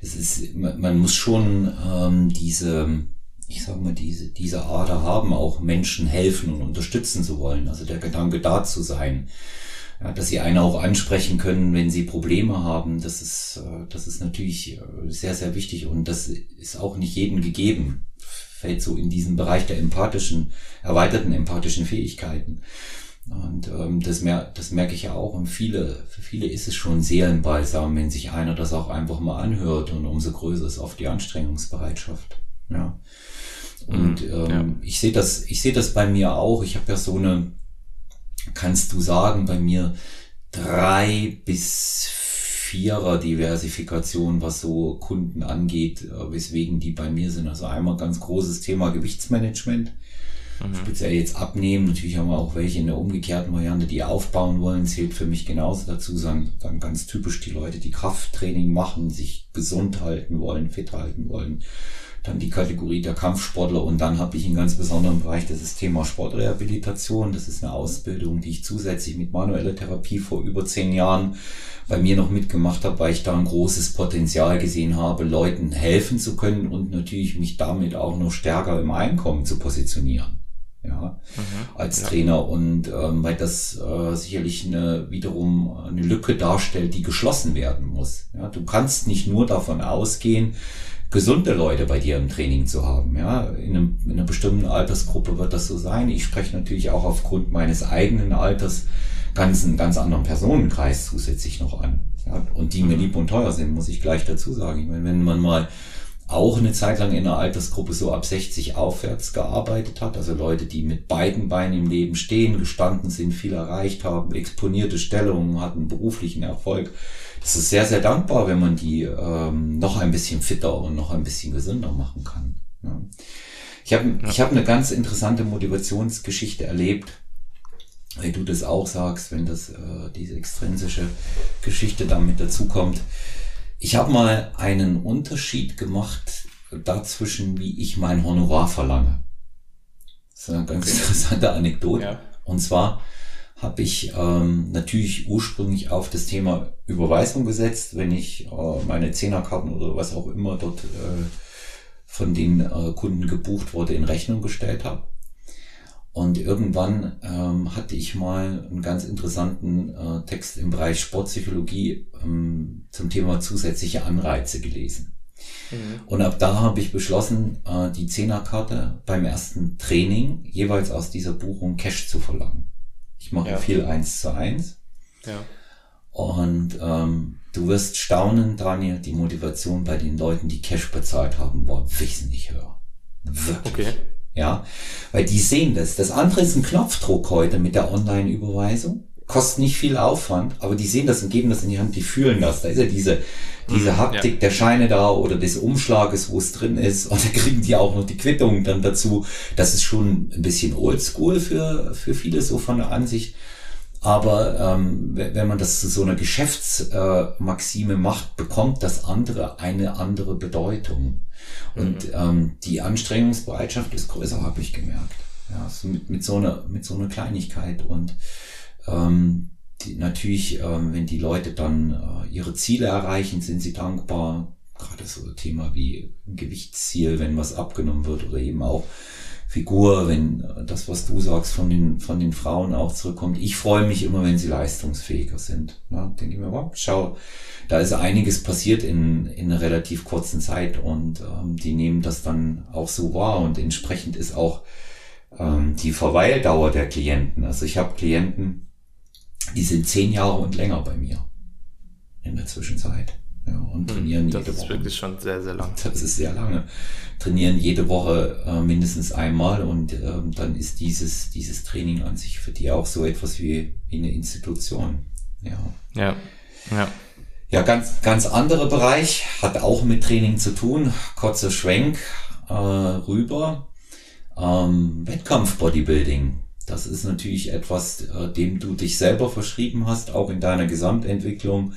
[0.00, 3.04] es ist, man muss schon ähm, diese,
[3.48, 7.68] ich sag mal, diese, diese Ader haben, auch Menschen helfen und unterstützen zu wollen.
[7.68, 9.28] Also der Gedanke da zu sein.
[10.02, 14.06] Ja, dass sie einen auch ansprechen können, wenn sie Probleme haben, das ist, äh, das
[14.06, 18.06] ist natürlich äh, sehr, sehr wichtig und das ist auch nicht jedem gegeben.
[18.18, 22.62] Fällt so in diesen Bereich der empathischen, erweiterten empathischen Fähigkeiten.
[23.28, 25.34] Und ähm, das, mer das merke ich ja auch.
[25.34, 29.40] Und viele, für viele ist es schon Seelenbalsam, wenn sich einer das auch einfach mal
[29.40, 29.92] anhört.
[29.92, 32.40] Und umso größer ist oft die Anstrengungsbereitschaft.
[32.68, 32.98] Ja.
[33.86, 34.64] Und mhm, ähm, ja.
[34.82, 36.62] ich sehe das, ich sehe das bei mir auch.
[36.62, 37.52] Ich habe ja so eine,
[38.54, 39.94] kannst du sagen, bei mir
[40.50, 47.48] drei bis vierer Diversifikation, was so Kunden angeht, äh, weswegen die bei mir sind.
[47.48, 49.92] Also einmal ganz großes Thema Gewichtsmanagement
[50.60, 50.74] mhm.
[50.74, 51.86] speziell jetzt abnehmen.
[51.86, 55.46] Natürlich haben wir auch welche in der umgekehrten Variante, die aufbauen wollen, zählt für mich
[55.46, 56.16] genauso dazu.
[56.16, 61.28] Sagen dann ganz typisch die Leute, die Krafttraining machen, sich gesund halten wollen, fit halten
[61.28, 61.62] wollen.
[62.22, 65.78] Dann die Kategorie der Kampfsportler und dann habe ich einen ganz besonderen Bereich, das ist
[65.78, 67.32] Thema Sportrehabilitation.
[67.32, 71.36] Das ist eine Ausbildung, die ich zusätzlich mit manueller Therapie vor über zehn Jahren
[71.88, 76.18] bei mir noch mitgemacht habe, weil ich da ein großes Potenzial gesehen habe, Leuten helfen
[76.18, 80.40] zu können und natürlich mich damit auch noch stärker im Einkommen zu positionieren
[80.82, 82.08] ja, mhm, als ja.
[82.08, 87.86] Trainer und ähm, weil das äh, sicherlich eine, wiederum eine Lücke darstellt, die geschlossen werden
[87.86, 88.30] muss.
[88.34, 90.54] Ja, du kannst nicht nur davon ausgehen,
[91.10, 93.16] gesunde Leute bei dir im Training zu haben.
[93.16, 96.08] Ja, in, einem, in einer bestimmten Altersgruppe wird das so sein.
[96.08, 98.86] Ich spreche natürlich auch aufgrund meines eigenen Alters
[99.34, 102.00] ganz einen ganz anderen Personenkreis zusätzlich noch an.
[102.26, 104.82] Ja, und die mir lieb und teuer sind, muss ich gleich dazu sagen.
[104.82, 105.68] Ich meine, wenn man mal
[106.30, 110.16] auch eine Zeit lang in einer Altersgruppe so ab 60 aufwärts gearbeitet hat.
[110.16, 114.98] Also Leute, die mit beiden Beinen im Leben stehen, gestanden sind, viel erreicht haben, exponierte
[114.98, 116.92] Stellungen hatten, beruflichen Erfolg.
[117.40, 121.10] Das ist sehr, sehr dankbar, wenn man die ähm, noch ein bisschen fitter und noch
[121.10, 122.60] ein bisschen gesünder machen kann.
[122.82, 123.00] Ja.
[123.84, 124.28] Ich habe ja.
[124.28, 127.10] ich hab eine ganz interessante Motivationsgeschichte erlebt,
[128.16, 131.08] weil du das auch sagst, wenn das äh, diese extrinsische
[131.62, 133.00] Geschichte damit dazukommt.
[133.78, 136.48] Ich habe mal einen Unterschied gemacht
[136.84, 139.24] dazwischen, wie ich mein Honorar verlange.
[140.32, 142.04] Das ist eine ganz interessante Anekdote.
[142.04, 142.20] Ja.
[142.44, 143.02] Und zwar
[143.62, 149.72] habe ich ähm, natürlich ursprünglich auf das Thema Überweisung gesetzt, wenn ich äh, meine Zehnerkarten
[149.72, 151.24] oder was auch immer dort äh,
[152.06, 155.02] von den äh, Kunden gebucht wurde, in Rechnung gestellt habe.
[156.12, 162.88] Und irgendwann ähm, hatte ich mal einen ganz interessanten äh, Text im Bereich Sportpsychologie ähm,
[162.90, 165.16] zum Thema zusätzliche Anreize gelesen.
[165.70, 166.00] Mhm.
[166.06, 171.32] Und ab da habe ich beschlossen, äh, die Zehnerkarte beim ersten Training jeweils aus dieser
[171.32, 172.69] Buchung Cash zu verlangen.
[173.30, 173.56] Ich mache ja.
[173.58, 174.78] viel eins zu eins.
[175.24, 175.38] Ja.
[176.10, 181.66] Und ähm, Du wirst staunen, Daniel, die Motivation bei den Leuten, die Cash bezahlt haben,
[181.66, 182.78] war wesentlich höher.
[183.24, 183.88] Wirklich.
[183.88, 183.98] Okay.
[184.34, 184.64] Ja,
[185.10, 185.96] weil die sehen das.
[185.96, 189.08] Das andere ist ein Knopfdruck heute mit der Online-Überweisung.
[189.30, 192.02] Kostet nicht viel Aufwand, aber die sehen das und geben das in die Hand, die
[192.02, 192.62] fühlen das.
[192.62, 193.18] Da ist ja diese,
[193.70, 194.40] diese mhm, Haptik ja.
[194.40, 197.06] der Scheine da oder des Umschlages, wo es drin ist.
[197.06, 199.24] Und da kriegen die auch noch die Quittung dann dazu.
[199.56, 203.34] Das ist schon ein bisschen oldschool für, für viele so von der Ansicht.
[204.02, 209.96] Aber ähm, wenn man das zu so einer Geschäftsmaxime äh, macht, bekommt das andere eine
[209.96, 211.20] andere Bedeutung.
[211.74, 212.14] Und mhm.
[212.14, 215.14] ähm, die Anstrengungsbereitschaft ist größer, habe ich gemerkt.
[215.50, 217.84] Ja, so mit, mit, so einer, mit so einer Kleinigkeit.
[217.84, 218.16] Und
[218.86, 219.50] ähm,
[219.82, 224.56] die, natürlich, ähm, wenn die Leute dann äh, ihre Ziele erreichen, sind sie dankbar.
[224.78, 228.84] Gerade so Thema wie Gewichtsziel, wenn was abgenommen wird oder eben auch
[229.50, 233.36] Figur, wenn äh, das, was du sagst, von den, von den Frauen auch zurückkommt.
[233.36, 235.82] Ich freue mich immer, wenn sie leistungsfähiger sind.
[235.90, 237.16] Ja, denke ich mir, wow, schau,
[237.66, 242.22] da ist einiges passiert in, in einer relativ kurzen Zeit und ähm, die nehmen das
[242.22, 244.62] dann auch so wahr und entsprechend ist auch
[245.36, 247.44] ähm, die Verweildauer der Klienten.
[247.44, 248.69] Also ich habe Klienten,
[249.54, 251.24] die sind zehn Jahre und länger bei mir
[252.22, 253.18] in der Zwischenzeit.
[253.46, 255.72] Ja, und hm, trainieren das jede ist wirklich schon sehr, sehr lang.
[255.82, 256.64] Das ist sehr lange.
[257.18, 262.38] Trainieren jede Woche äh, mindestens einmal und ähm, dann ist dieses, dieses Training an sich
[262.38, 265.06] für die auch so etwas wie, wie eine Institution.
[265.42, 265.58] Ja.
[265.94, 266.16] Ja.
[266.70, 266.88] Ja.
[267.50, 270.92] Ja, ganz, ganz anderer Bereich, hat auch mit Training zu tun.
[271.16, 271.98] Kurzer Schwenk
[272.48, 273.68] äh, rüber.
[274.38, 276.38] Ähm, Wettkampf-Bodybuilding.
[276.70, 281.74] Das ist natürlich etwas, äh, dem du dich selber verschrieben hast, auch in deiner Gesamtentwicklung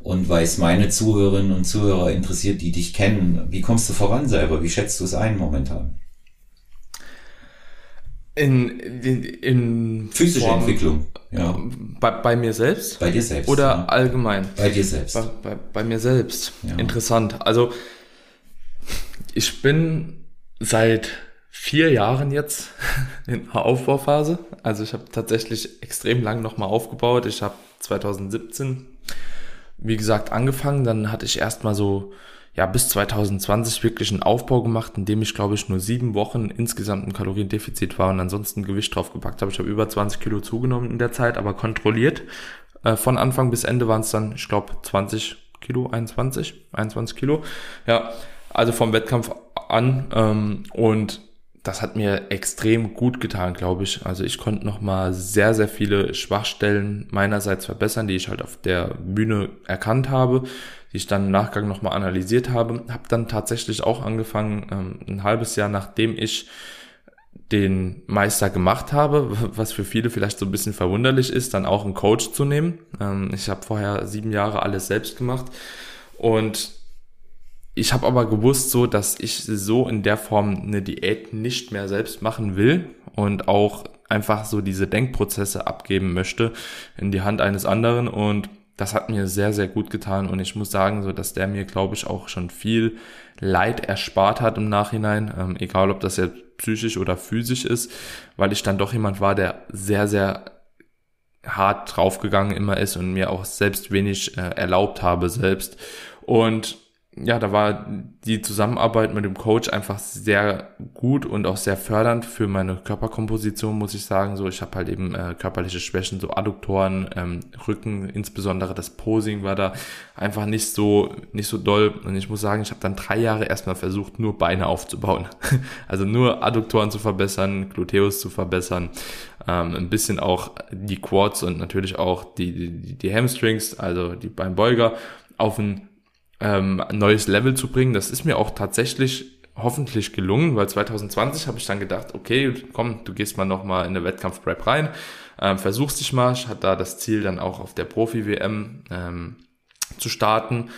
[0.00, 3.46] und weil es meine Zuhörerinnen und Zuhörer interessiert, die dich kennen.
[3.50, 4.62] Wie kommst du voran selber?
[4.62, 5.98] Wie schätzt du es ein momentan?
[8.34, 11.58] In, in, in physische Form, Entwicklung, ja.
[12.00, 12.98] Bei, bei mir selbst?
[12.98, 13.48] Bei dir selbst.
[13.48, 13.84] Oder ja.
[13.86, 14.48] allgemein?
[14.56, 15.14] Bei dir selbst.
[15.14, 16.52] Bei, bei, bei mir selbst.
[16.62, 16.76] Ja.
[16.76, 17.44] Interessant.
[17.44, 17.72] Also,
[19.34, 20.24] ich bin
[20.60, 21.10] seit
[21.50, 22.70] vier Jahren jetzt
[23.26, 24.38] in der Aufbauphase.
[24.62, 27.26] Also ich habe tatsächlich extrem lang nochmal aufgebaut.
[27.26, 28.86] Ich habe 2017
[29.80, 30.84] wie gesagt, angefangen.
[30.84, 32.12] Dann hatte ich erstmal so,
[32.54, 36.50] ja, bis 2020 wirklich einen Aufbau gemacht, in dem ich, glaube ich, nur sieben Wochen
[36.50, 39.50] insgesamt ein Kaloriendefizit war und ansonsten Gewicht draufgepackt habe.
[39.50, 42.22] Ich habe über 20 Kilo zugenommen in der Zeit, aber kontrolliert.
[42.84, 47.42] Äh, von Anfang bis Ende waren es dann, ich glaube, 20 Kilo, 21, 21 Kilo.
[47.86, 48.10] Ja,
[48.50, 49.30] also vom Wettkampf
[49.68, 50.06] an.
[50.14, 51.20] Ähm, und
[51.62, 54.06] das hat mir extrem gut getan, glaube ich.
[54.06, 58.56] Also ich konnte noch mal sehr, sehr viele Schwachstellen meinerseits verbessern, die ich halt auf
[58.56, 60.44] der Bühne erkannt habe,
[60.92, 62.84] die ich dann im Nachgang noch mal analysiert habe.
[62.88, 66.48] Habe dann tatsächlich auch angefangen, ähm, ein halbes Jahr nachdem ich
[67.52, 71.84] den Meister gemacht habe, was für viele vielleicht so ein bisschen verwunderlich ist, dann auch
[71.84, 72.78] einen Coach zu nehmen.
[73.00, 75.46] Ähm, ich habe vorher sieben Jahre alles selbst gemacht
[76.16, 76.79] und
[77.74, 81.88] ich habe aber gewusst, so, dass ich so in der Form eine Diät nicht mehr
[81.88, 86.52] selbst machen will und auch einfach so diese Denkprozesse abgeben möchte
[86.96, 88.08] in die Hand eines anderen.
[88.08, 90.28] Und das hat mir sehr, sehr gut getan.
[90.28, 92.96] Und ich muss sagen, so, dass der mir, glaube ich, auch schon viel
[93.38, 97.90] Leid erspart hat im Nachhinein, ähm, egal ob das jetzt psychisch oder physisch ist,
[98.36, 100.44] weil ich dann doch jemand war, der sehr, sehr
[101.46, 105.78] hart draufgegangen immer ist und mir auch selbst wenig äh, erlaubt habe selbst.
[106.22, 106.76] Und
[107.24, 107.86] ja, da war
[108.24, 113.78] die Zusammenarbeit mit dem Coach einfach sehr gut und auch sehr fördernd für meine Körperkomposition,
[113.78, 114.36] muss ich sagen.
[114.36, 119.42] So, ich habe halt eben äh, körperliche Schwächen, so Adduktoren, ähm, Rücken, insbesondere das Posing
[119.42, 119.72] war da
[120.14, 121.94] einfach nicht so nicht so doll.
[122.04, 125.26] Und ich muss sagen, ich habe dann drei Jahre erstmal versucht, nur Beine aufzubauen,
[125.88, 128.90] also nur Adduktoren zu verbessern, Gluteus zu verbessern,
[129.46, 134.28] ähm, ein bisschen auch die Quads und natürlich auch die die, die Hamstrings, also die
[134.28, 134.94] Beinbeuger
[135.38, 135.89] auf ein
[136.40, 137.92] ähm, ein neues Level zu bringen.
[137.92, 143.04] Das ist mir auch tatsächlich hoffentlich gelungen, weil 2020 habe ich dann gedacht, okay, komm,
[143.04, 144.88] du gehst mal nochmal in eine Wettkampf-Prep rein,
[145.40, 149.36] ähm, versuchst dich mal, ich hatte da das Ziel dann auch auf der Profi-WM ähm,
[149.98, 150.70] zu starten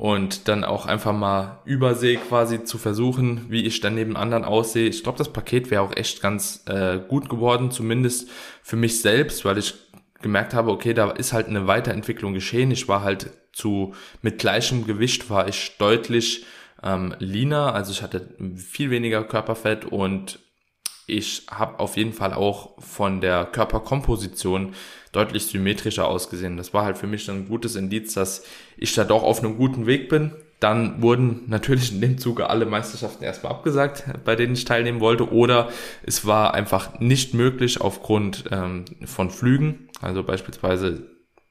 [0.00, 4.88] und dann auch einfach mal Übersee quasi zu versuchen, wie ich dann neben anderen aussehe.
[4.88, 8.30] Ich glaube, das Paket wäre auch echt ganz äh, gut geworden, zumindest
[8.62, 9.74] für mich selbst, weil ich
[10.22, 12.70] gemerkt habe, okay, da ist halt eine Weiterentwicklung geschehen.
[12.70, 16.44] Ich war halt zu, mit gleichem Gewicht war ich deutlich
[16.82, 20.38] ähm, leaner, also ich hatte viel weniger Körperfett und
[21.06, 24.74] ich habe auf jeden Fall auch von der Körperkomposition
[25.12, 26.56] deutlich symmetrischer ausgesehen.
[26.56, 28.44] Das war halt für mich ein gutes Indiz, dass
[28.76, 30.32] ich da doch auf einem guten Weg bin.
[30.60, 35.32] Dann wurden natürlich in dem Zuge alle Meisterschaften erstmal abgesagt, bei denen ich teilnehmen wollte,
[35.32, 35.70] oder
[36.04, 39.89] es war einfach nicht möglich aufgrund ähm, von Flügen.
[40.00, 41.06] Also beispielsweise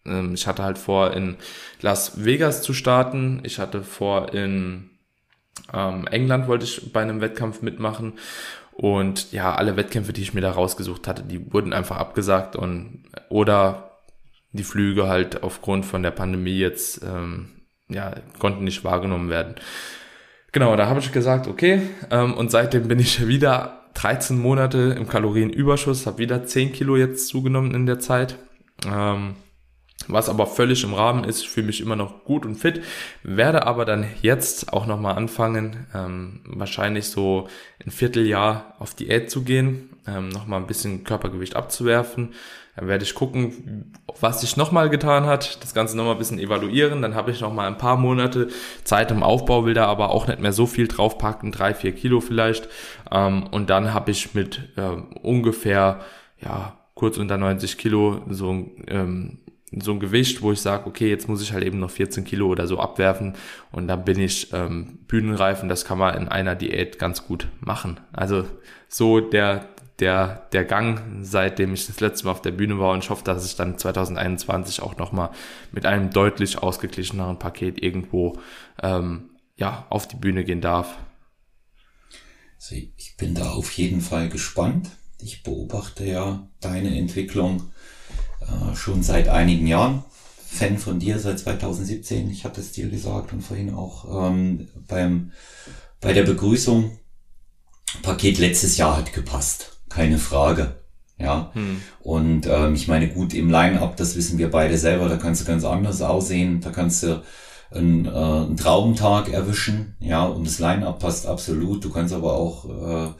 [0.05, 1.37] Ähm, ich hatte halt vor, in
[1.81, 3.41] Las Vegas zu starten.
[3.43, 4.89] Ich hatte vor, in
[5.73, 8.13] ähm, England wollte ich bei einem Wettkampf mitmachen.
[8.71, 13.03] Und ja, alle Wettkämpfe, die ich mir da rausgesucht hatte, die wurden einfach abgesagt und
[13.29, 13.99] oder
[14.53, 17.49] die Flüge halt aufgrund von der Pandemie jetzt ähm,
[17.89, 19.55] ja konnten nicht wahrgenommen werden.
[20.53, 21.81] Genau, da habe ich gesagt, okay.
[22.09, 27.27] Ähm, und seitdem bin ich wieder 13 Monate im Kalorienüberschuss, habe wieder 10 Kilo jetzt
[27.27, 28.37] zugenommen in der Zeit.
[28.87, 29.35] Ähm,
[30.07, 32.81] was aber völlig im Rahmen ist, fühle mich immer noch gut und fit,
[33.23, 37.49] werde aber dann jetzt auch nochmal anfangen, ähm, wahrscheinlich so
[37.85, 42.33] ein Vierteljahr auf Diät zu gehen, ähm, nochmal ein bisschen Körpergewicht abzuwerfen.
[42.79, 47.01] Dann werde ich gucken, was sich nochmal getan hat, das Ganze nochmal ein bisschen evaluieren,
[47.01, 48.47] dann habe ich nochmal ein paar Monate
[48.85, 52.21] Zeit im Aufbau, will da aber auch nicht mehr so viel draufpacken, drei, vier Kilo
[52.21, 52.69] vielleicht.
[53.11, 55.99] Ähm, und dann habe ich mit äh, ungefähr,
[56.41, 58.49] ja, kurz unter 90 Kilo so
[58.87, 59.39] ähm,
[59.77, 62.47] so ein Gewicht, wo ich sage, okay, jetzt muss ich halt eben noch 14 Kilo
[62.47, 63.33] oder so abwerfen
[63.73, 67.49] und dann bin ich ähm, bühnenreif und das kann man in einer Diät ganz gut
[67.59, 67.99] machen.
[68.13, 68.45] Also
[68.87, 69.67] so der,
[69.99, 73.23] der, der Gang, seitdem ich das letzte Mal auf der Bühne war und ich hoffe,
[73.23, 75.29] dass ich dann 2021 auch nochmal
[75.71, 78.39] mit einem deutlich ausgeglicheneren Paket irgendwo
[78.81, 80.97] ähm, ja, auf die Bühne gehen darf.
[82.57, 84.89] Also ich bin da auf jeden Fall gespannt.
[85.21, 87.71] Ich beobachte ja deine Entwicklung
[88.41, 90.03] äh, schon seit einigen Jahren.
[90.51, 92.29] Fan von dir seit 2017.
[92.31, 95.31] Ich hatte es dir gesagt und vorhin auch ähm, beim
[96.01, 96.97] bei der Begrüßung.
[98.01, 100.75] Paket letztes Jahr hat gepasst, keine Frage.
[101.17, 101.51] Ja.
[101.53, 101.81] Hm.
[101.99, 105.45] Und ähm, ich meine, gut, im Line-Up, das wissen wir beide selber, da kannst du
[105.45, 106.61] ganz anders aussehen.
[106.61, 107.21] Da kannst du
[107.71, 111.83] einen, äh, einen Traumtag erwischen, ja, und das Line-Up passt absolut.
[111.83, 113.13] Du kannst aber auch äh,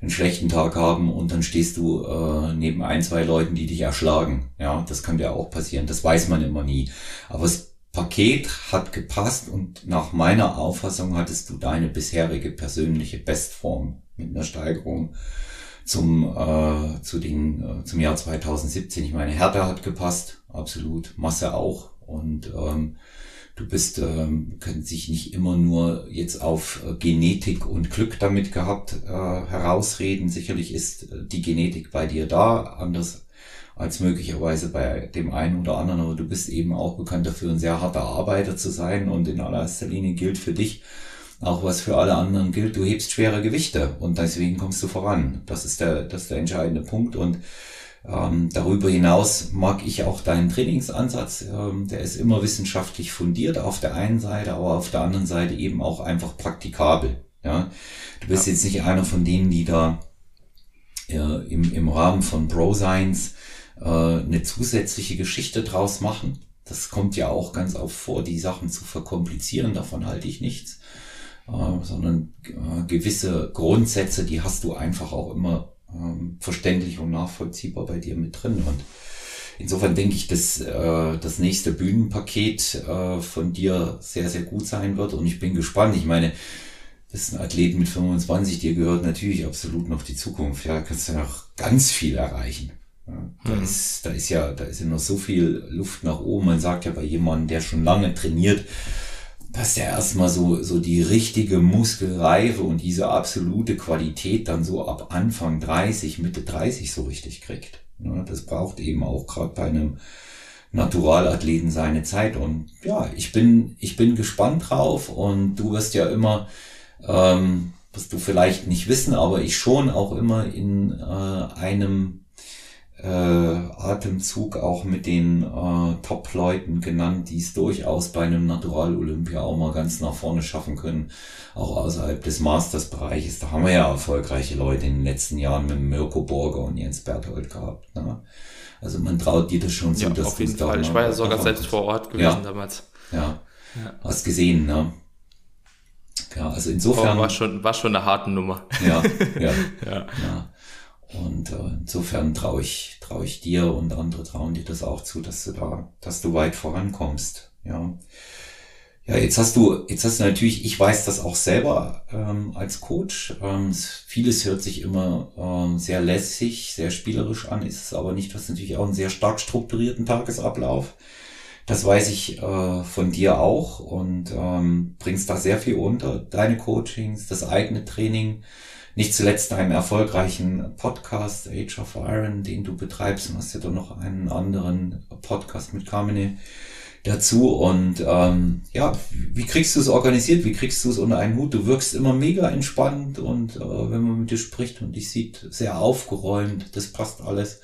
[0.00, 3.80] einen schlechten Tag haben und dann stehst du äh, neben ein, zwei Leuten, die dich
[3.80, 4.50] erschlagen.
[4.58, 5.86] Ja, das kann dir auch passieren.
[5.86, 6.90] Das weiß man immer nie.
[7.28, 14.02] Aber das Paket hat gepasst und nach meiner Auffassung hattest du deine bisherige persönliche Bestform
[14.16, 15.14] mit einer Steigerung
[15.84, 19.04] zum äh, zu den äh, zum Jahr 2017.
[19.04, 22.96] Ich meine, Härte hat gepasst, absolut, Masse auch und ähm,
[23.56, 28.52] du bist, ähm, können sich nicht immer nur jetzt auf äh, Genetik und Glück damit
[28.52, 30.28] gehabt äh, herausreden.
[30.28, 33.26] Sicherlich ist äh, die Genetik bei dir da, anders
[33.76, 37.58] als möglicherweise bei dem einen oder anderen, aber du bist eben auch bekannt dafür, ein
[37.58, 40.82] sehr harter Arbeiter zu sein und in allererster Linie gilt für dich,
[41.44, 45.42] auch was für alle anderen gilt, du hebst schwere Gewichte und deswegen kommst du voran.
[45.46, 47.38] Das ist der, das ist der entscheidende Punkt und
[48.06, 51.42] ähm, darüber hinaus mag ich auch deinen Trainingsansatz.
[51.42, 55.54] Ähm, der ist immer wissenschaftlich fundiert auf der einen Seite, aber auf der anderen Seite
[55.54, 57.24] eben auch einfach praktikabel.
[57.42, 57.70] Ja,
[58.20, 58.52] du bist ja.
[58.52, 60.00] jetzt nicht einer von denen, die da
[61.08, 63.34] äh, im, im Rahmen von Bro Science
[63.80, 66.38] äh, eine zusätzliche Geschichte draus machen.
[66.64, 69.74] Das kommt ja auch ganz oft vor, die Sachen zu verkomplizieren.
[69.74, 70.80] Davon halte ich nichts.
[71.46, 77.86] Äh, sondern äh, gewisse Grundsätze, die hast du einfach auch immer ähm, verständlich und nachvollziehbar
[77.86, 78.62] bei dir mit drin.
[78.66, 78.82] Und
[79.58, 84.96] insofern denke ich, dass äh, das nächste Bühnenpaket äh, von dir sehr, sehr gut sein
[84.96, 85.12] wird.
[85.12, 85.96] Und ich bin gespannt.
[85.96, 86.32] Ich meine,
[87.12, 90.64] das ist ein Athlet mit 25, dir gehört natürlich absolut noch die Zukunft.
[90.64, 92.72] Ja, kannst du ja noch ganz viel erreichen.
[93.06, 93.62] Ja, da, mhm.
[93.62, 96.46] ist, da ist ja, da ist ja noch so viel Luft nach oben.
[96.46, 98.64] Man sagt ja bei jemandem, der schon lange trainiert,
[99.54, 105.14] dass der erstmal so, so die richtige Muskelreife und diese absolute Qualität dann so ab
[105.14, 107.78] Anfang 30, Mitte 30 so richtig kriegt.
[107.98, 109.98] Das braucht eben auch gerade bei einem
[110.72, 112.36] Naturalathleten seine Zeit.
[112.36, 116.48] Und ja, ich bin, ich bin gespannt drauf und du wirst ja immer,
[117.06, 122.23] ähm, was du vielleicht nicht wissen, aber ich schon auch immer in äh, einem
[123.02, 129.56] äh, Atemzug auch mit den äh, Top-Leuten genannt, die es durchaus bei einem Natural-Olympia auch
[129.56, 131.10] mal ganz nach vorne schaffen können,
[131.54, 133.40] auch außerhalb des Masters-Bereiches.
[133.40, 137.00] Da haben wir ja erfolgreiche Leute in den letzten Jahren mit Mirko Borger und Jens
[137.00, 137.94] Berthold gehabt.
[137.94, 138.22] Ne?
[138.80, 140.80] Also man traut dir das schon zu, ja, dass auf jeden Fall.
[140.80, 142.40] Ich war ja sogar selbst vor Ort gewesen ja.
[142.40, 142.84] damals.
[143.12, 143.40] Ja.
[143.76, 144.92] ja, hast gesehen, ne?
[146.36, 147.18] Ja, also insofern.
[147.18, 148.66] Oh, war schon, war schon eine harte Nummer.
[148.86, 149.02] Ja,
[149.40, 149.50] ja,
[149.86, 150.06] ja.
[150.06, 150.48] ja.
[151.14, 155.20] Und äh, insofern traue ich, traue ich dir und andere trauen dir das auch zu,
[155.20, 157.52] dass du da, dass du weit vorankommst.
[157.64, 157.96] Ja.
[159.06, 162.80] Ja, jetzt hast du, jetzt hast du natürlich, ich weiß das auch selber ähm, als
[162.80, 163.34] Coach.
[163.42, 168.32] Ähm, vieles hört sich immer ähm, sehr lässig, sehr spielerisch an, ist es aber nicht.
[168.32, 170.94] Du hast natürlich auch einen sehr stark strukturierten Tagesablauf.
[171.66, 176.18] Das weiß ich äh, von dir auch und ähm, bringst da sehr viel unter.
[176.18, 178.42] Deine Coachings, das eigene Training
[178.94, 183.30] nicht zuletzt deinem erfolgreichen Podcast Age of Iron, den du betreibst.
[183.30, 186.38] Und hast ja doch noch einen anderen Podcast mit Carmine
[187.02, 187.54] dazu.
[187.54, 190.44] Und ähm, ja, wie kriegst du es organisiert?
[190.44, 191.54] Wie kriegst du es unter einen Hut?
[191.54, 195.46] Du wirkst immer mega entspannt und äh, wenn man mit dir spricht und dich sieht,
[195.50, 196.76] sehr aufgeräumt.
[196.76, 197.60] Das passt alles.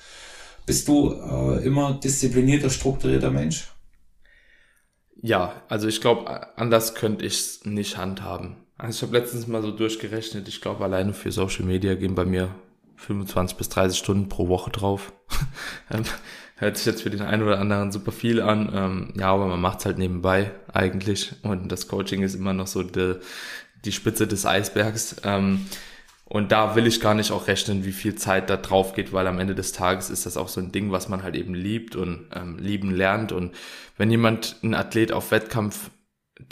[0.66, 3.68] Bist du äh, immer disziplinierter, strukturierter Mensch?
[5.22, 8.56] Ja, also ich glaube, anders könnte ich es nicht handhaben.
[8.80, 12.24] Also ich habe letztens mal so durchgerechnet, ich glaube, alleine für Social Media gehen bei
[12.24, 12.54] mir
[12.96, 15.12] 25 bis 30 Stunden pro Woche drauf.
[15.92, 16.04] Ähm,
[16.54, 18.70] hört sich jetzt für den einen oder anderen super viel an.
[18.72, 21.32] Ähm, ja, aber man macht's halt nebenbei eigentlich.
[21.42, 23.16] Und das Coaching ist immer noch so die,
[23.84, 25.16] die Spitze des Eisbergs.
[25.24, 25.66] Ähm,
[26.26, 29.26] und da will ich gar nicht auch rechnen, wie viel Zeit da drauf geht, weil
[29.26, 31.96] am Ende des Tages ist das auch so ein Ding, was man halt eben liebt
[31.96, 33.32] und ähm, lieben lernt.
[33.32, 33.52] Und
[33.96, 35.90] wenn jemand ein Athlet auf Wettkampf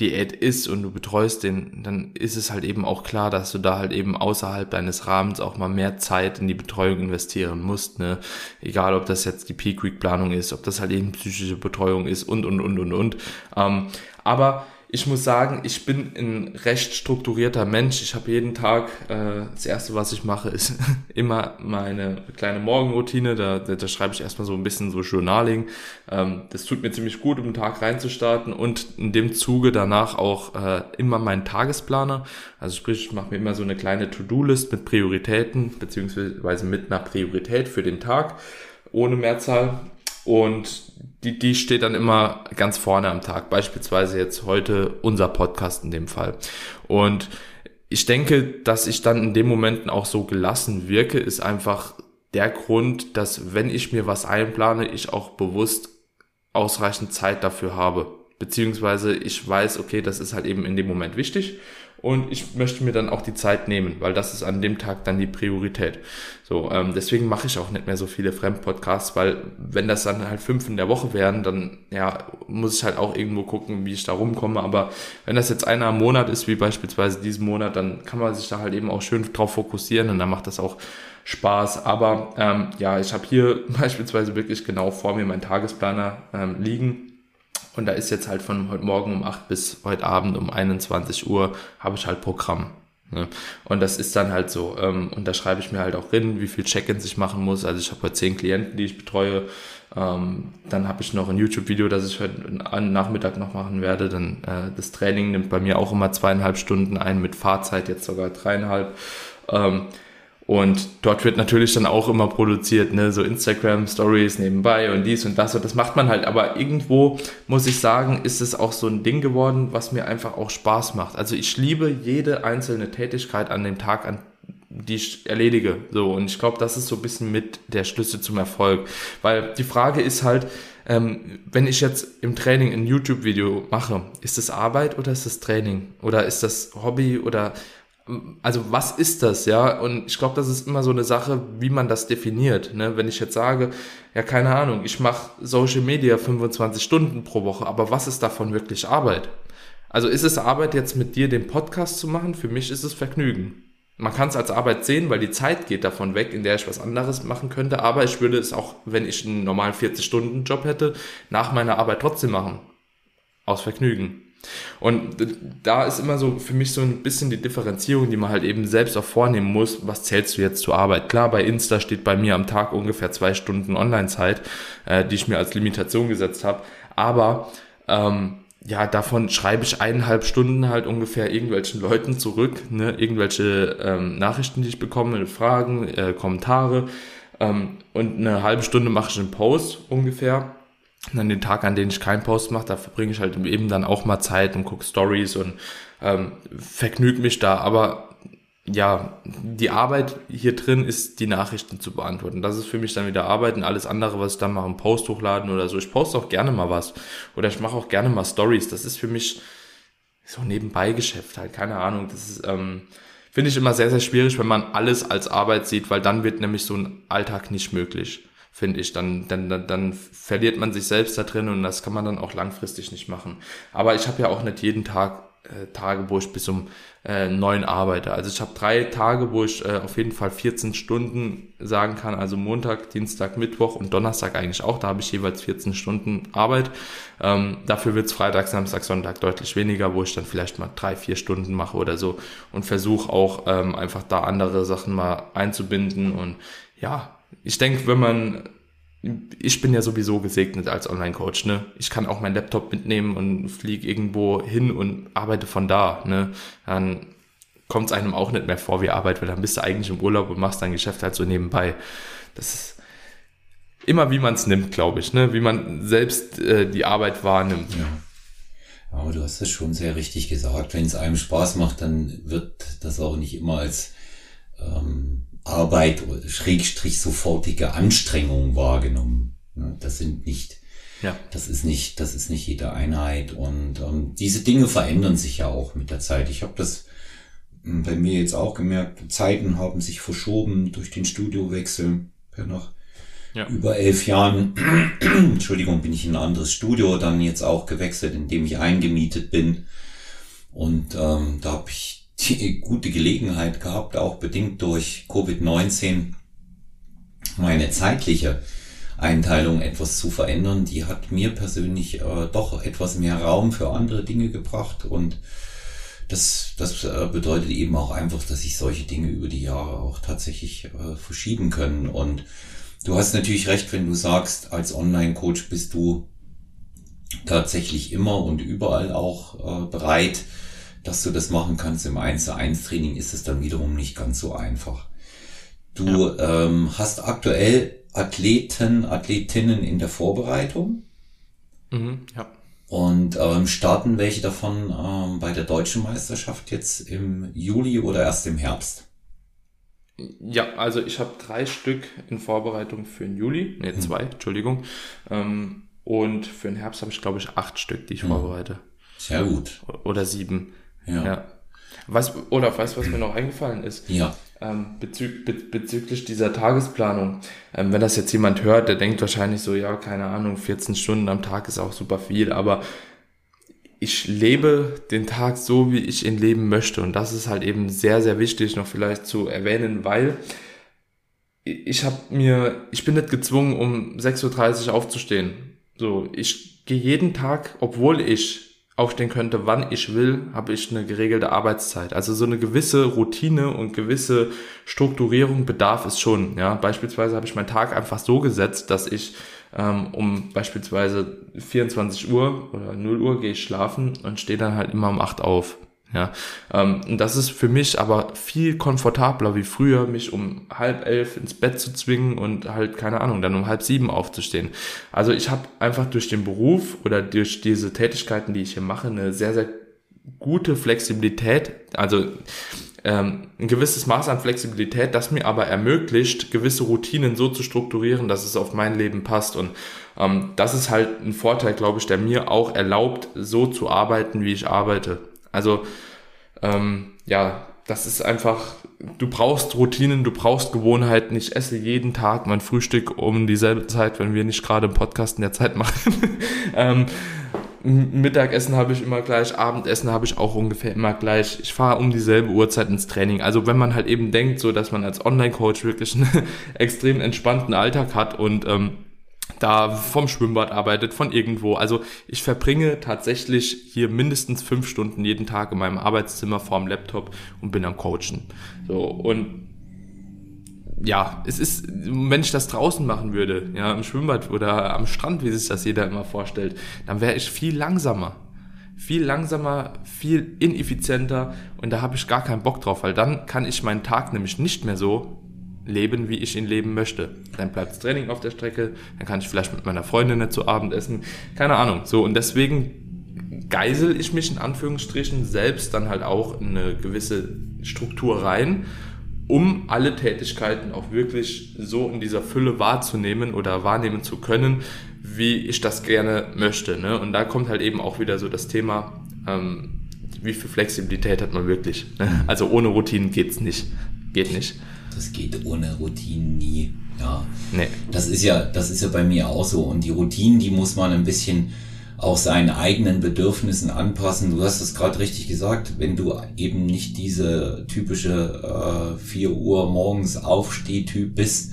[0.00, 3.58] Diät ist und du betreust den, dann ist es halt eben auch klar, dass du
[3.58, 7.98] da halt eben außerhalb deines Rahmens auch mal mehr Zeit in die Betreuung investieren musst,
[7.98, 8.18] ne?
[8.60, 12.06] Egal, ob das jetzt die Peak Week Planung ist, ob das halt eben psychische Betreuung
[12.06, 13.16] ist und, und, und, und, und.
[13.56, 13.86] Ähm,
[14.24, 18.00] aber ich muss sagen, ich bin ein recht strukturierter Mensch.
[18.00, 20.78] Ich habe jeden Tag, äh, das Erste, was ich mache, ist
[21.14, 23.34] immer meine kleine Morgenroutine.
[23.34, 25.66] Da, da, da schreibe ich erstmal so ein bisschen so Journaling.
[26.10, 30.16] Ähm, das tut mir ziemlich gut, um den Tag reinzustarten und in dem Zuge danach
[30.16, 32.24] auch äh, immer meinen Tagesplaner.
[32.58, 37.00] Also sprich, ich mache mir immer so eine kleine To-Do-List mit Prioritäten, beziehungsweise mit einer
[37.00, 38.36] Priorität für den Tag,
[38.90, 39.80] ohne Mehrzahl.
[40.28, 40.92] Und
[41.24, 43.48] die, die steht dann immer ganz vorne am Tag.
[43.48, 46.36] Beispielsweise jetzt heute unser Podcast in dem Fall.
[46.86, 47.30] Und
[47.88, 51.94] ich denke, dass ich dann in den Momenten auch so gelassen wirke, ist einfach
[52.34, 55.88] der Grund, dass wenn ich mir was einplane, ich auch bewusst
[56.52, 58.14] ausreichend Zeit dafür habe.
[58.38, 61.58] Beziehungsweise ich weiß, okay, das ist halt eben in dem Moment wichtig
[62.00, 65.02] und ich möchte mir dann auch die Zeit nehmen, weil das ist an dem Tag
[65.04, 65.98] dann die Priorität.
[66.44, 70.28] So, ähm, deswegen mache ich auch nicht mehr so viele Fremdpodcasts, weil wenn das dann
[70.28, 73.92] halt fünf in der Woche wären, dann ja muss ich halt auch irgendwo gucken, wie
[73.92, 74.60] ich da rumkomme.
[74.60, 74.90] Aber
[75.26, 78.48] wenn das jetzt einer im Monat ist, wie beispielsweise diesen Monat, dann kann man sich
[78.48, 80.76] da halt eben auch schön drauf fokussieren und dann macht das auch
[81.24, 81.84] Spaß.
[81.84, 87.07] Aber ähm, ja, ich habe hier beispielsweise wirklich genau vor mir meinen Tagesplaner ähm, liegen
[87.78, 91.28] und da ist jetzt halt von heute Morgen um 8 bis heute Abend um 21
[91.28, 92.72] Uhr habe ich halt Programm.
[93.12, 93.28] Ne?
[93.64, 94.76] Und das ist dann halt so.
[94.80, 97.64] Ähm, und da schreibe ich mir halt auch drin, wie viel Check-ins ich machen muss.
[97.64, 99.44] Also ich habe heute zehn Klienten, die ich betreue.
[99.94, 104.08] Ähm, dann habe ich noch ein YouTube-Video, das ich heute Nachmittag noch machen werde.
[104.08, 108.04] Dann äh, das Training nimmt bei mir auch immer zweieinhalb Stunden ein, mit Fahrzeit jetzt
[108.04, 108.92] sogar dreieinhalb.
[109.50, 109.86] Ähm,
[110.48, 115.26] und dort wird natürlich dann auch immer produziert, ne, so Instagram Stories nebenbei und dies
[115.26, 116.24] und das und das macht man halt.
[116.24, 117.18] Aber irgendwo
[117.48, 120.94] muss ich sagen, ist es auch so ein Ding geworden, was mir einfach auch Spaß
[120.94, 121.16] macht.
[121.16, 124.20] Also ich liebe jede einzelne Tätigkeit an dem Tag, an
[124.70, 125.76] die ich erledige.
[125.90, 128.88] So und ich glaube, das ist so ein bisschen mit der Schlüssel zum Erfolg,
[129.20, 130.46] weil die Frage ist halt,
[130.86, 135.40] ähm, wenn ich jetzt im Training ein YouTube-Video mache, ist das Arbeit oder ist das
[135.40, 137.52] Training oder ist das Hobby oder
[138.42, 139.78] also was ist das, ja?
[139.78, 142.74] Und ich glaube, das ist immer so eine Sache, wie man das definiert.
[142.74, 142.96] Ne?
[142.96, 143.70] Wenn ich jetzt sage,
[144.14, 148.52] ja, keine Ahnung, ich mache Social Media 25 Stunden pro Woche, aber was ist davon
[148.52, 149.28] wirklich Arbeit?
[149.90, 152.34] Also ist es Arbeit, jetzt mit dir den Podcast zu machen?
[152.34, 153.64] Für mich ist es Vergnügen.
[153.96, 156.68] Man kann es als Arbeit sehen, weil die Zeit geht davon weg, in der ich
[156.68, 160.94] was anderes machen könnte, aber ich würde es auch, wenn ich einen normalen 40-Stunden-Job hätte,
[161.30, 162.60] nach meiner Arbeit trotzdem machen.
[163.44, 164.22] Aus Vergnügen.
[164.80, 165.16] Und
[165.62, 168.66] da ist immer so für mich so ein bisschen die Differenzierung, die man halt eben
[168.66, 169.86] selbst auch vornehmen muss.
[169.86, 171.08] Was zählst du jetzt zur Arbeit?
[171.08, 174.42] Klar, bei Insta steht bei mir am Tag ungefähr zwei Stunden Online-Zeit,
[174.86, 176.62] äh, die ich mir als Limitation gesetzt habe.
[176.94, 177.50] Aber
[177.88, 182.94] ähm, ja, davon schreibe ich eineinhalb Stunden halt ungefähr irgendwelchen Leuten zurück, ne?
[182.98, 186.88] irgendwelche ähm, Nachrichten, die ich bekomme, Fragen, äh, Kommentare.
[187.40, 190.54] Ähm, und eine halbe Stunde mache ich einen Post ungefähr
[191.12, 193.68] und an den Tag, an denen ich keinen Post mache, da verbringe ich halt eben
[193.68, 195.54] dann auch mal Zeit und gucke Stories und
[196.02, 197.58] ähm, vergnüge mich da.
[197.58, 198.08] Aber
[198.66, 202.42] ja, die Arbeit hier drin ist, die Nachrichten zu beantworten.
[202.42, 204.76] Das ist für mich dann wieder Arbeit und alles andere, was ich dann mache, einen
[204.76, 205.78] Post hochladen oder so.
[205.78, 206.92] Ich poste auch gerne mal was.
[207.36, 208.68] Oder ich mache auch gerne mal Stories.
[208.68, 209.40] Das ist für mich
[210.26, 211.54] so nebenbei Geschäft halt.
[211.54, 212.08] Keine Ahnung.
[212.10, 212.82] Das ist, ähm,
[213.30, 216.40] finde ich immer sehr, sehr schwierig, wenn man alles als Arbeit sieht, weil dann wird
[216.40, 218.27] nämlich so ein Alltag nicht möglich
[218.58, 218.92] finde ich.
[218.92, 222.18] Dann, dann, dann, dann verliert man sich selbst da drin und das kann man dann
[222.18, 223.36] auch langfristig nicht machen.
[223.72, 226.66] Aber ich habe ja auch nicht jeden Tag äh, Tage, wo ich bis um
[227.04, 228.12] äh, neun arbeite.
[228.12, 232.16] Also ich habe drei Tage, wo ich äh, auf jeden Fall 14 Stunden sagen kann,
[232.16, 234.80] also Montag, Dienstag, Mittwoch und Donnerstag eigentlich auch.
[234.80, 236.70] Da habe ich jeweils 14 Stunden Arbeit.
[237.20, 241.14] Ähm, dafür wird's Freitag, Samstag, Sonntag deutlich weniger, wo ich dann vielleicht mal drei, vier
[241.14, 242.18] Stunden mache oder so
[242.50, 246.10] und versuche auch ähm, einfach da andere Sachen mal einzubinden.
[246.12, 246.36] Und
[246.80, 248.48] ja, ich denke, wenn man
[249.38, 251.64] ich bin ja sowieso gesegnet als Online-Coach, ne?
[251.78, 256.32] Ich kann auch meinen Laptop mitnehmen und fliege irgendwo hin und arbeite von da, ne?
[256.66, 257.06] Dann
[257.68, 260.00] kommt es einem auch nicht mehr vor wie Arbeit, weil dann bist du eigentlich im
[260.00, 261.74] Urlaub und machst dein Geschäft halt so nebenbei.
[262.34, 262.76] Das ist
[263.86, 265.32] immer, wie man es nimmt, glaube ich, ne?
[265.32, 267.72] Wie man selbst äh, die Arbeit wahrnimmt.
[267.76, 267.86] Ja.
[268.90, 270.74] Aber du hast es schon sehr richtig gesagt.
[270.74, 273.92] Wenn es einem Spaß macht, dann wird das auch nicht immer als
[274.58, 279.34] ähm, Arbeit Schrägstrich sofortige Anstrengung wahrgenommen.
[279.80, 280.58] Das sind nicht,
[281.02, 281.16] ja.
[281.32, 285.48] das ist nicht, das ist nicht jede Einheit und ähm, diese Dinge verändern sich ja
[285.48, 286.30] auch mit der Zeit.
[286.30, 286.84] Ich habe das
[287.64, 292.06] hm, bei mir jetzt auch gemerkt, Zeiten haben sich verschoben durch den Studiowechsel.
[292.36, 292.72] Ja, nach
[293.34, 293.46] ja.
[293.48, 294.54] über elf Jahren,
[295.00, 299.30] Entschuldigung, bin ich in ein anderes Studio dann jetzt auch gewechselt, in dem ich eingemietet
[299.30, 299.66] bin.
[300.52, 306.14] Und ähm, da habe ich die gute Gelegenheit gehabt, auch bedingt durch Covid-19
[307.36, 308.42] meine zeitliche
[308.96, 310.64] Einteilung etwas zu verändern.
[310.64, 315.18] Die hat mir persönlich äh, doch etwas mehr Raum für andere Dinge gebracht und
[316.08, 319.98] das, das äh, bedeutet eben auch einfach, dass sich solche Dinge über die Jahre auch
[320.00, 321.86] tatsächlich äh, verschieben können.
[321.86, 322.24] Und
[322.84, 326.08] du hast natürlich recht, wenn du sagst, als Online-Coach bist du
[327.26, 330.24] tatsächlich immer und überall auch äh, bereit,
[330.84, 331.86] dass du das machen kannst.
[331.86, 334.86] Im 1 zu 1 Training ist es dann wiederum nicht ganz so einfach.
[335.74, 336.44] Du ja.
[336.44, 340.82] ähm, hast aktuell Athleten, Athletinnen in der Vorbereitung.
[341.70, 342.26] Mhm, ja.
[342.68, 348.26] Und ähm, starten welche davon ähm, bei der deutschen Meisterschaft jetzt im Juli oder erst
[348.26, 348.84] im Herbst?
[350.20, 354.10] Ja, also ich habe drei Stück in Vorbereitung für den Juli, ne zwei, hm.
[354.12, 354.64] Entschuldigung.
[355.10, 358.10] Ähm, und für den Herbst habe ich glaube ich acht Stück, die ich hm.
[358.10, 358.60] vorbereite.
[358.98, 359.62] Sehr gut.
[359.84, 360.52] Oder sieben.
[360.88, 361.04] Ja.
[361.04, 361.24] ja.
[361.86, 363.88] Was, oder weißt du, was mir noch eingefallen ist?
[363.88, 364.14] Ja.
[364.40, 367.20] Ähm, bezü be bezüglich dieser Tagesplanung.
[367.54, 371.08] Ähm, wenn das jetzt jemand hört, der denkt wahrscheinlich so, ja, keine Ahnung, 14 Stunden
[371.08, 372.62] am Tag ist auch super viel, aber
[373.80, 376.82] ich lebe den Tag so, wie ich ihn leben möchte.
[376.82, 380.16] Und das ist halt eben sehr, sehr wichtig, noch vielleicht zu erwähnen, weil
[381.44, 385.32] ich habe mir, ich bin nicht gezwungen, um 6.30 Uhr aufzustehen.
[385.76, 388.47] So, ich gehe jeden Tag, obwohl ich
[388.78, 391.92] aufstehen könnte, wann ich will, habe ich eine geregelte Arbeitszeit.
[391.92, 394.30] Also so eine gewisse Routine und gewisse
[394.64, 396.38] Strukturierung bedarf es schon.
[396.38, 399.16] Ja, beispielsweise habe ich meinen Tag einfach so gesetzt, dass ich
[399.56, 404.72] ähm, um beispielsweise 24 Uhr oder 0 Uhr gehe ich schlafen und stehe dann halt
[404.72, 405.58] immer um 8 auf.
[405.94, 406.12] Ja,
[406.52, 411.16] ähm, und das ist für mich aber viel komfortabler wie früher, mich um halb elf
[411.16, 414.50] ins Bett zu zwingen und halt, keine Ahnung, dann um halb sieben aufzustehen.
[414.92, 418.88] Also ich habe einfach durch den Beruf oder durch diese Tätigkeiten, die ich hier mache,
[418.88, 419.48] eine sehr, sehr
[420.18, 422.04] gute Flexibilität, also
[422.84, 428.08] ähm, ein gewisses Maß an Flexibilität, das mir aber ermöglicht, gewisse Routinen so zu strukturieren,
[428.08, 429.36] dass es auf mein Leben passt.
[429.36, 429.50] Und
[429.96, 434.22] ähm, das ist halt ein Vorteil, glaube ich, der mir auch erlaubt, so zu arbeiten,
[434.22, 435.07] wie ich arbeite.
[435.32, 435.64] Also
[436.42, 438.54] ähm, ja, das ist einfach,
[438.96, 441.14] du brauchst Routinen, du brauchst Gewohnheiten.
[441.16, 445.18] Ich esse jeden Tag mein Frühstück um dieselbe Zeit, wenn wir nicht gerade im Podcast
[445.18, 445.94] in der Zeit machen.
[446.56, 446.86] ähm,
[447.62, 451.40] Mittagessen habe ich immer gleich, Abendessen habe ich auch ungefähr immer gleich.
[451.40, 453.20] Ich fahre um dieselbe Uhrzeit ins Training.
[453.20, 456.08] Also wenn man halt eben denkt, so dass man als Online-Coach wirklich einen
[456.54, 458.70] extrem entspannten Alltag hat und ähm,
[459.38, 461.54] da vom Schwimmbad arbeitet, von irgendwo.
[461.54, 467.14] Also ich verbringe tatsächlich hier mindestens fünf Stunden jeden Tag in meinem Arbeitszimmer vorm Laptop
[467.40, 468.26] und bin am Coachen.
[468.66, 469.48] So und
[470.84, 475.24] ja, es ist, wenn ich das draußen machen würde, ja, im Schwimmbad oder am Strand,
[475.24, 478.16] wie sich das jeder immer vorstellt, dann wäre ich viel langsamer.
[478.76, 483.44] Viel langsamer, viel ineffizienter und da habe ich gar keinen Bock drauf, weil dann kann
[483.44, 485.20] ich meinen Tag nämlich nicht mehr so
[485.68, 487.10] leben, wie ich ihn leben möchte.
[487.36, 490.32] Dann bleibt das Training auf der Strecke, dann kann ich vielleicht mit meiner Freundin nicht
[490.32, 491.04] zu Abend essen,
[491.36, 491.82] keine Ahnung.
[491.84, 492.88] So, und deswegen
[493.50, 497.28] geisel ich mich in Anführungsstrichen selbst dann halt auch in eine gewisse
[497.62, 498.64] Struktur rein,
[499.26, 504.62] um alle Tätigkeiten auch wirklich so in dieser Fülle wahrzunehmen oder wahrnehmen zu können,
[505.02, 506.78] wie ich das gerne möchte.
[506.78, 506.98] Ne?
[506.98, 509.80] Und da kommt halt eben auch wieder so das Thema, ähm,
[510.22, 511.86] wie viel Flexibilität hat man wirklich.
[511.98, 512.24] Ne?
[512.26, 513.66] Also ohne Routinen geht's nicht.
[514.14, 514.58] Geht nicht
[514.98, 516.74] das geht ohne Routinen nie.
[516.98, 517.24] Ja.
[517.52, 517.68] Nee.
[517.92, 519.62] Das ist ja, das ist ja bei mir auch so.
[519.62, 521.52] Und die Routinen, die muss man ein bisschen
[521.98, 524.36] auch seinen eigenen Bedürfnissen anpassen.
[524.36, 529.70] Du hast es gerade richtig gesagt, wenn du eben nicht diese typische äh, 4 Uhr
[529.70, 531.52] morgens Aufstehtyp bist,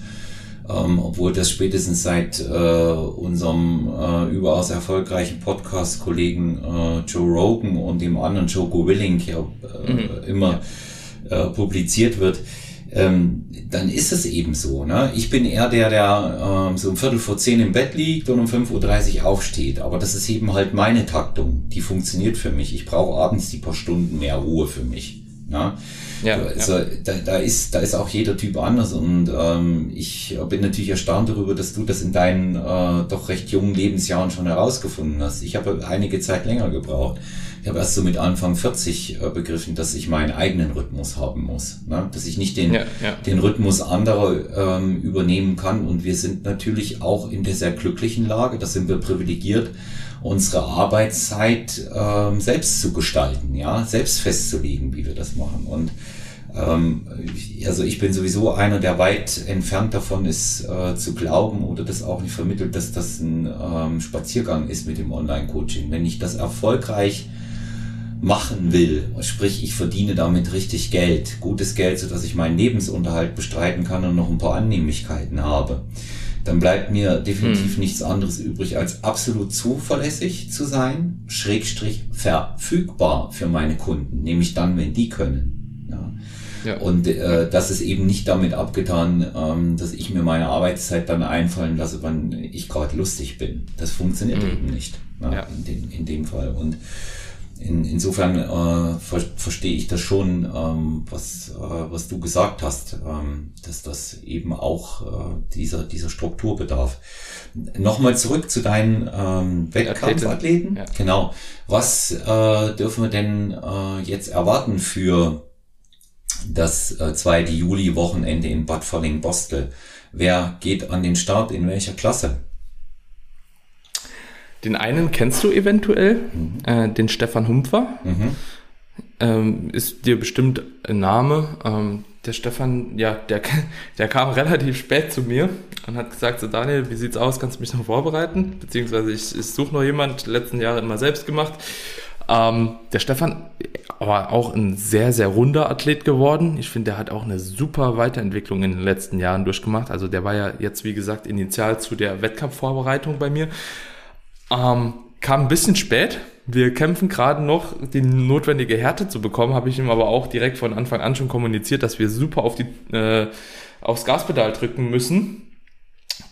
[0.67, 8.01] ähm, obwohl das spätestens seit äh, unserem äh, überaus erfolgreichen Podcast-Kollegen äh, Joe Rogan und
[8.01, 10.09] dem anderen Joko Willink ja äh, mhm.
[10.27, 10.61] immer
[11.29, 12.39] äh, publiziert wird,
[12.95, 14.85] ähm, dann ist es eben so.
[14.85, 15.11] Ne?
[15.15, 18.39] Ich bin eher der, der ähm, so um Viertel vor zehn im Bett liegt und
[18.39, 19.79] um 5.30 Uhr aufsteht.
[19.79, 21.63] Aber das ist eben halt meine Taktung.
[21.67, 22.73] Die funktioniert für mich.
[22.73, 25.23] Ich brauche abends die paar Stunden mehr Ruhe für mich.
[25.47, 25.73] Ne?
[26.23, 26.85] Ja, also ja.
[27.03, 31.29] Da, da, ist, da ist auch jeder Typ anders und ähm, ich bin natürlich erstaunt
[31.29, 35.43] darüber, dass du das in deinen äh, doch recht jungen Lebensjahren schon herausgefunden hast.
[35.43, 37.19] Ich habe einige Zeit länger gebraucht.
[37.65, 41.45] Ich habe erst so mit Anfang 40 äh, begriffen, dass ich meinen eigenen Rhythmus haben
[41.45, 41.79] muss.
[41.87, 42.07] Ne?
[42.13, 43.13] Dass ich nicht den, ja, ja.
[43.25, 45.87] den Rhythmus anderer ähm, übernehmen kann.
[45.87, 49.71] Und wir sind natürlich auch in der sehr glücklichen Lage, da sind wir privilegiert,
[50.21, 55.65] unsere Arbeitszeit ähm, selbst zu gestalten, ja, selbst festzulegen, wie wir das machen.
[55.65, 55.89] Und
[56.55, 57.07] ähm,
[57.65, 62.03] also ich bin sowieso einer, der weit entfernt davon ist, äh, zu glauben oder das
[62.03, 65.89] auch nicht vermittelt, dass das ein ähm, Spaziergang ist mit dem Online-Coaching.
[65.89, 67.27] Wenn ich das erfolgreich
[68.21, 73.35] machen will, sprich ich verdiene damit richtig Geld, gutes Geld, so dass ich meinen Lebensunterhalt
[73.35, 75.83] bestreiten kann und noch ein paar Annehmlichkeiten habe,
[76.43, 77.79] dann bleibt mir definitiv hm.
[77.79, 84.77] nichts anderes übrig, als absolut zuverlässig zu sein, schrägstrich verfügbar für meine Kunden, nämlich dann,
[84.77, 85.87] wenn die können.
[85.89, 86.13] Ja.
[86.71, 86.77] Ja.
[86.79, 91.21] Und äh, das ist eben nicht damit abgetan, ähm, dass ich mir meine Arbeitszeit dann
[91.21, 93.65] einfallen lasse, wann ich gerade lustig bin.
[93.77, 94.49] Das funktioniert mhm.
[94.49, 95.41] eben nicht ja.
[95.41, 96.49] In, den, in dem Fall.
[96.49, 96.77] Und
[97.59, 102.97] in, insofern äh, ver verstehe ich das schon, ähm, was, äh, was du gesagt hast,
[103.05, 106.99] ähm, dass das eben auch äh, dieser, dieser Struktur bedarf.
[107.77, 110.75] Nochmal zurück zu deinen ähm, Wettkampfathleten.
[110.75, 110.85] Ja.
[110.97, 111.33] Genau.
[111.67, 115.49] Was äh, dürfen wir denn äh, jetzt erwarten für
[116.47, 117.45] das äh, 2.
[117.45, 119.71] Juli-Wochenende in Bad Falling-Bostel?
[120.11, 122.37] Wer geht an den Start in welcher Klasse?
[124.65, 126.57] Den einen kennst du eventuell, mhm.
[126.65, 127.87] äh, den Stefan Humpfer.
[128.03, 128.35] Mhm.
[129.19, 131.47] Ähm, ist dir bestimmt ein Name.
[131.63, 133.41] Ähm, der Stefan, ja, der,
[133.97, 135.49] der kam relativ spät zu mir
[135.87, 138.57] und hat gesagt, so Daniel, wie sieht's aus, kannst du mich noch vorbereiten?
[138.59, 141.53] Beziehungsweise ich, ich suche noch jemand, letzten Jahre immer selbst gemacht.
[142.27, 143.45] Ähm, der Stefan
[143.99, 146.57] war auch ein sehr, sehr runder Athlet geworden.
[146.57, 149.91] Ich finde, der hat auch eine super Weiterentwicklung in den letzten Jahren durchgemacht.
[149.91, 153.47] Also der war ja jetzt, wie gesagt, initial zu der Wettkampfvorbereitung bei mir.
[154.51, 156.19] Ähm, kam ein bisschen spät.
[156.45, 159.53] Wir kämpfen gerade noch, die notwendige Härte zu bekommen.
[159.53, 162.55] Habe ich ihm aber auch direkt von Anfang an schon kommuniziert, dass wir super auf
[162.55, 163.27] die, äh,
[163.81, 165.57] aufs Gaspedal drücken müssen.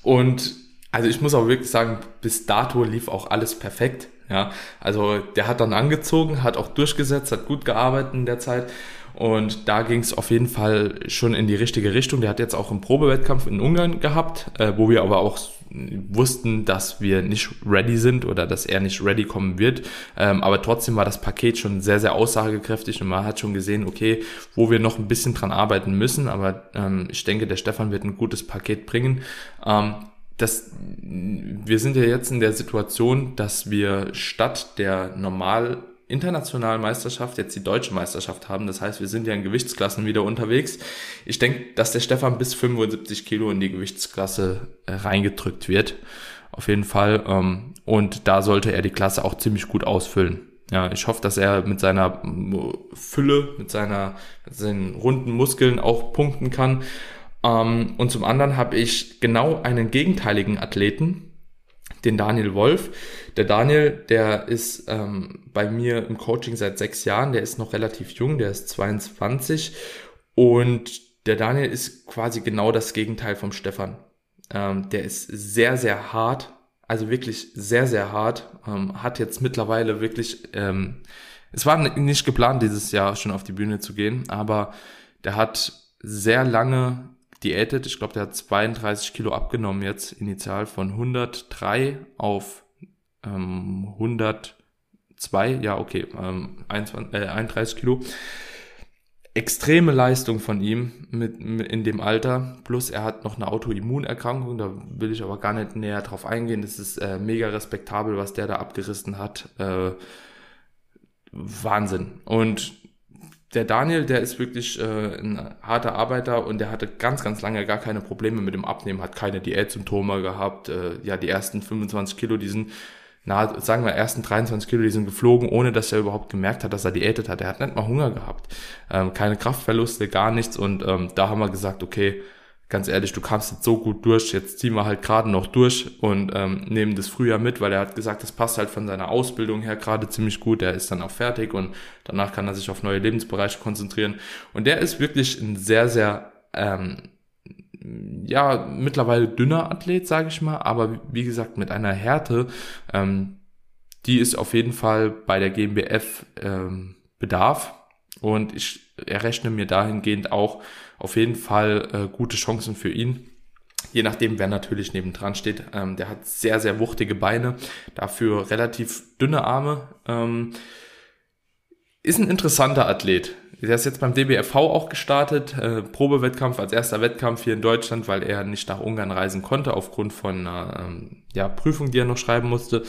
[0.03, 0.55] Und
[0.91, 4.07] also ich muss auch wirklich sagen, bis dato lief auch alles perfekt.
[4.30, 8.72] Ja, also der hat dann angezogen, hat auch durchgesetzt, hat gut gearbeitet in der Zeit.
[9.16, 12.22] Und da ging es auf jeden Fall schon in die richtige Richtung.
[12.22, 15.38] Der hat jetzt auch einen Probewettkampf in Ungarn gehabt, äh, wo wir aber auch
[16.09, 19.84] wussten, dass wir nicht ready sind oder dass er nicht ready kommen wird.
[20.18, 23.88] Ähm, aber trotzdem war das Paket schon sehr, sehr aussagekräftig und man hat schon gesehen,
[23.88, 24.24] okay,
[24.55, 26.28] wo wir noch ein bisschen dran arbeiten müssen.
[26.28, 29.22] Aber ähm, ich denke, der Stefan wird ein gutes Paket bringen.
[29.66, 29.95] Ähm,
[30.38, 35.78] das, wir sind ja jetzt in der Situation, dass wir statt der normal
[36.08, 38.68] internationalen Meisterschaft jetzt die deutsche Meisterschaft haben.
[38.68, 40.80] Das heißt, wir sind ja in Gewichtsklassen wieder unterwegs.
[41.26, 45.95] Ich denke, dass der Stefan bis 75 Kilo in die Gewichtsklasse äh, reingedrückt wird.
[46.51, 47.24] Auf jeden Fall.
[47.28, 50.49] Ähm, und da sollte er die Klasse auch ziemlich gut ausfüllen.
[50.72, 52.22] Ja, ich hoffe, dass er mit seiner
[52.93, 56.84] Fülle, mit seiner, mit seinen runden Muskeln auch punkten kann.
[57.43, 61.32] Ähm, und zum anderen habe ich genau einen gegenteiligen Athleten,
[62.05, 62.89] den Daniel Wolf.
[63.38, 67.73] Der Daniel, der ist ähm, bei mir im Coaching seit sechs Jahren, der ist noch
[67.73, 69.75] relativ jung, der ist 22
[70.36, 73.97] und der Daniel ist quasi genau das Gegenteil vom Stefan.
[74.53, 76.53] Ähm, der ist sehr, sehr hart,
[76.88, 81.01] also wirklich sehr, sehr hart, ähm, hat jetzt mittlerweile wirklich, ähm,
[81.51, 84.73] es war nicht geplant, dieses Jahr schon auf die Bühne zu gehen, aber
[85.23, 87.09] der hat sehr lange
[87.44, 87.86] diätet.
[87.86, 92.64] Ich glaube, der hat 32 Kilo abgenommen jetzt initial von 103 auf
[93.26, 98.02] ähm, 102, ja okay, ähm, 21, äh, 31 Kilo.
[99.36, 102.58] Extreme Leistung von ihm mit, mit, in dem Alter.
[102.64, 106.62] Plus er hat noch eine Autoimmunerkrankung, da will ich aber gar nicht näher drauf eingehen.
[106.62, 109.50] Das ist äh, mega respektabel, was der da abgerissen hat.
[109.58, 109.91] Äh,
[111.32, 112.22] Wahnsinn.
[112.26, 112.82] Und
[113.54, 117.66] der Daniel, der ist wirklich äh, ein harter Arbeiter und der hatte ganz, ganz lange
[117.66, 120.70] gar keine Probleme mit dem Abnehmen, hat keine Diätsymptome gehabt.
[120.70, 122.72] Äh, ja, die ersten 25 Kilo, die sind
[123.26, 126.74] na, sagen wir, ersten 23 Kilo, die sind geflogen, ohne dass er überhaupt gemerkt hat,
[126.74, 127.39] dass er diätet hat.
[127.39, 128.54] Er hat nicht mal Hunger gehabt.
[128.91, 130.58] Ähm, keine Kraftverluste, gar nichts.
[130.58, 132.22] Und ähm, da haben wir gesagt, okay,
[132.74, 136.01] ganz ehrlich, du kamst jetzt so gut durch, jetzt ziehen wir halt gerade noch durch
[136.01, 139.09] und ähm, nehmen das Frühjahr mit, weil er hat gesagt, das passt halt von seiner
[139.09, 140.63] Ausbildung her gerade ziemlich gut.
[140.63, 144.15] Er ist dann auch fertig und danach kann er sich auf neue Lebensbereiche konzentrieren.
[144.53, 146.97] Und der ist wirklich ein sehr, sehr ähm,
[148.26, 152.47] ja, mittlerweile dünner Athlet, sage ich mal, aber wie gesagt, mit einer Härte,
[152.91, 153.38] ähm,
[154.07, 157.71] die ist auf jeden Fall bei der GmbF ähm, Bedarf.
[158.19, 160.63] Und ich errechne mir dahingehend auch
[161.00, 163.30] auf jeden Fall äh, gute Chancen für ihn.
[163.91, 165.64] Je nachdem, wer natürlich nebendran steht.
[165.74, 167.56] Ähm, der hat sehr, sehr wuchtige Beine,
[167.96, 169.88] dafür relativ dünne Arme.
[170.08, 170.54] Ähm,
[172.02, 173.36] ist ein interessanter Athlet.
[173.62, 178.10] Der ist jetzt beim DBFV auch gestartet, äh, Probewettkampf als erster Wettkampf hier in Deutschland,
[178.10, 182.06] weil er nicht nach Ungarn reisen konnte aufgrund von einer ähm, ja, Prüfung, die er
[182.06, 182.84] noch schreiben musste.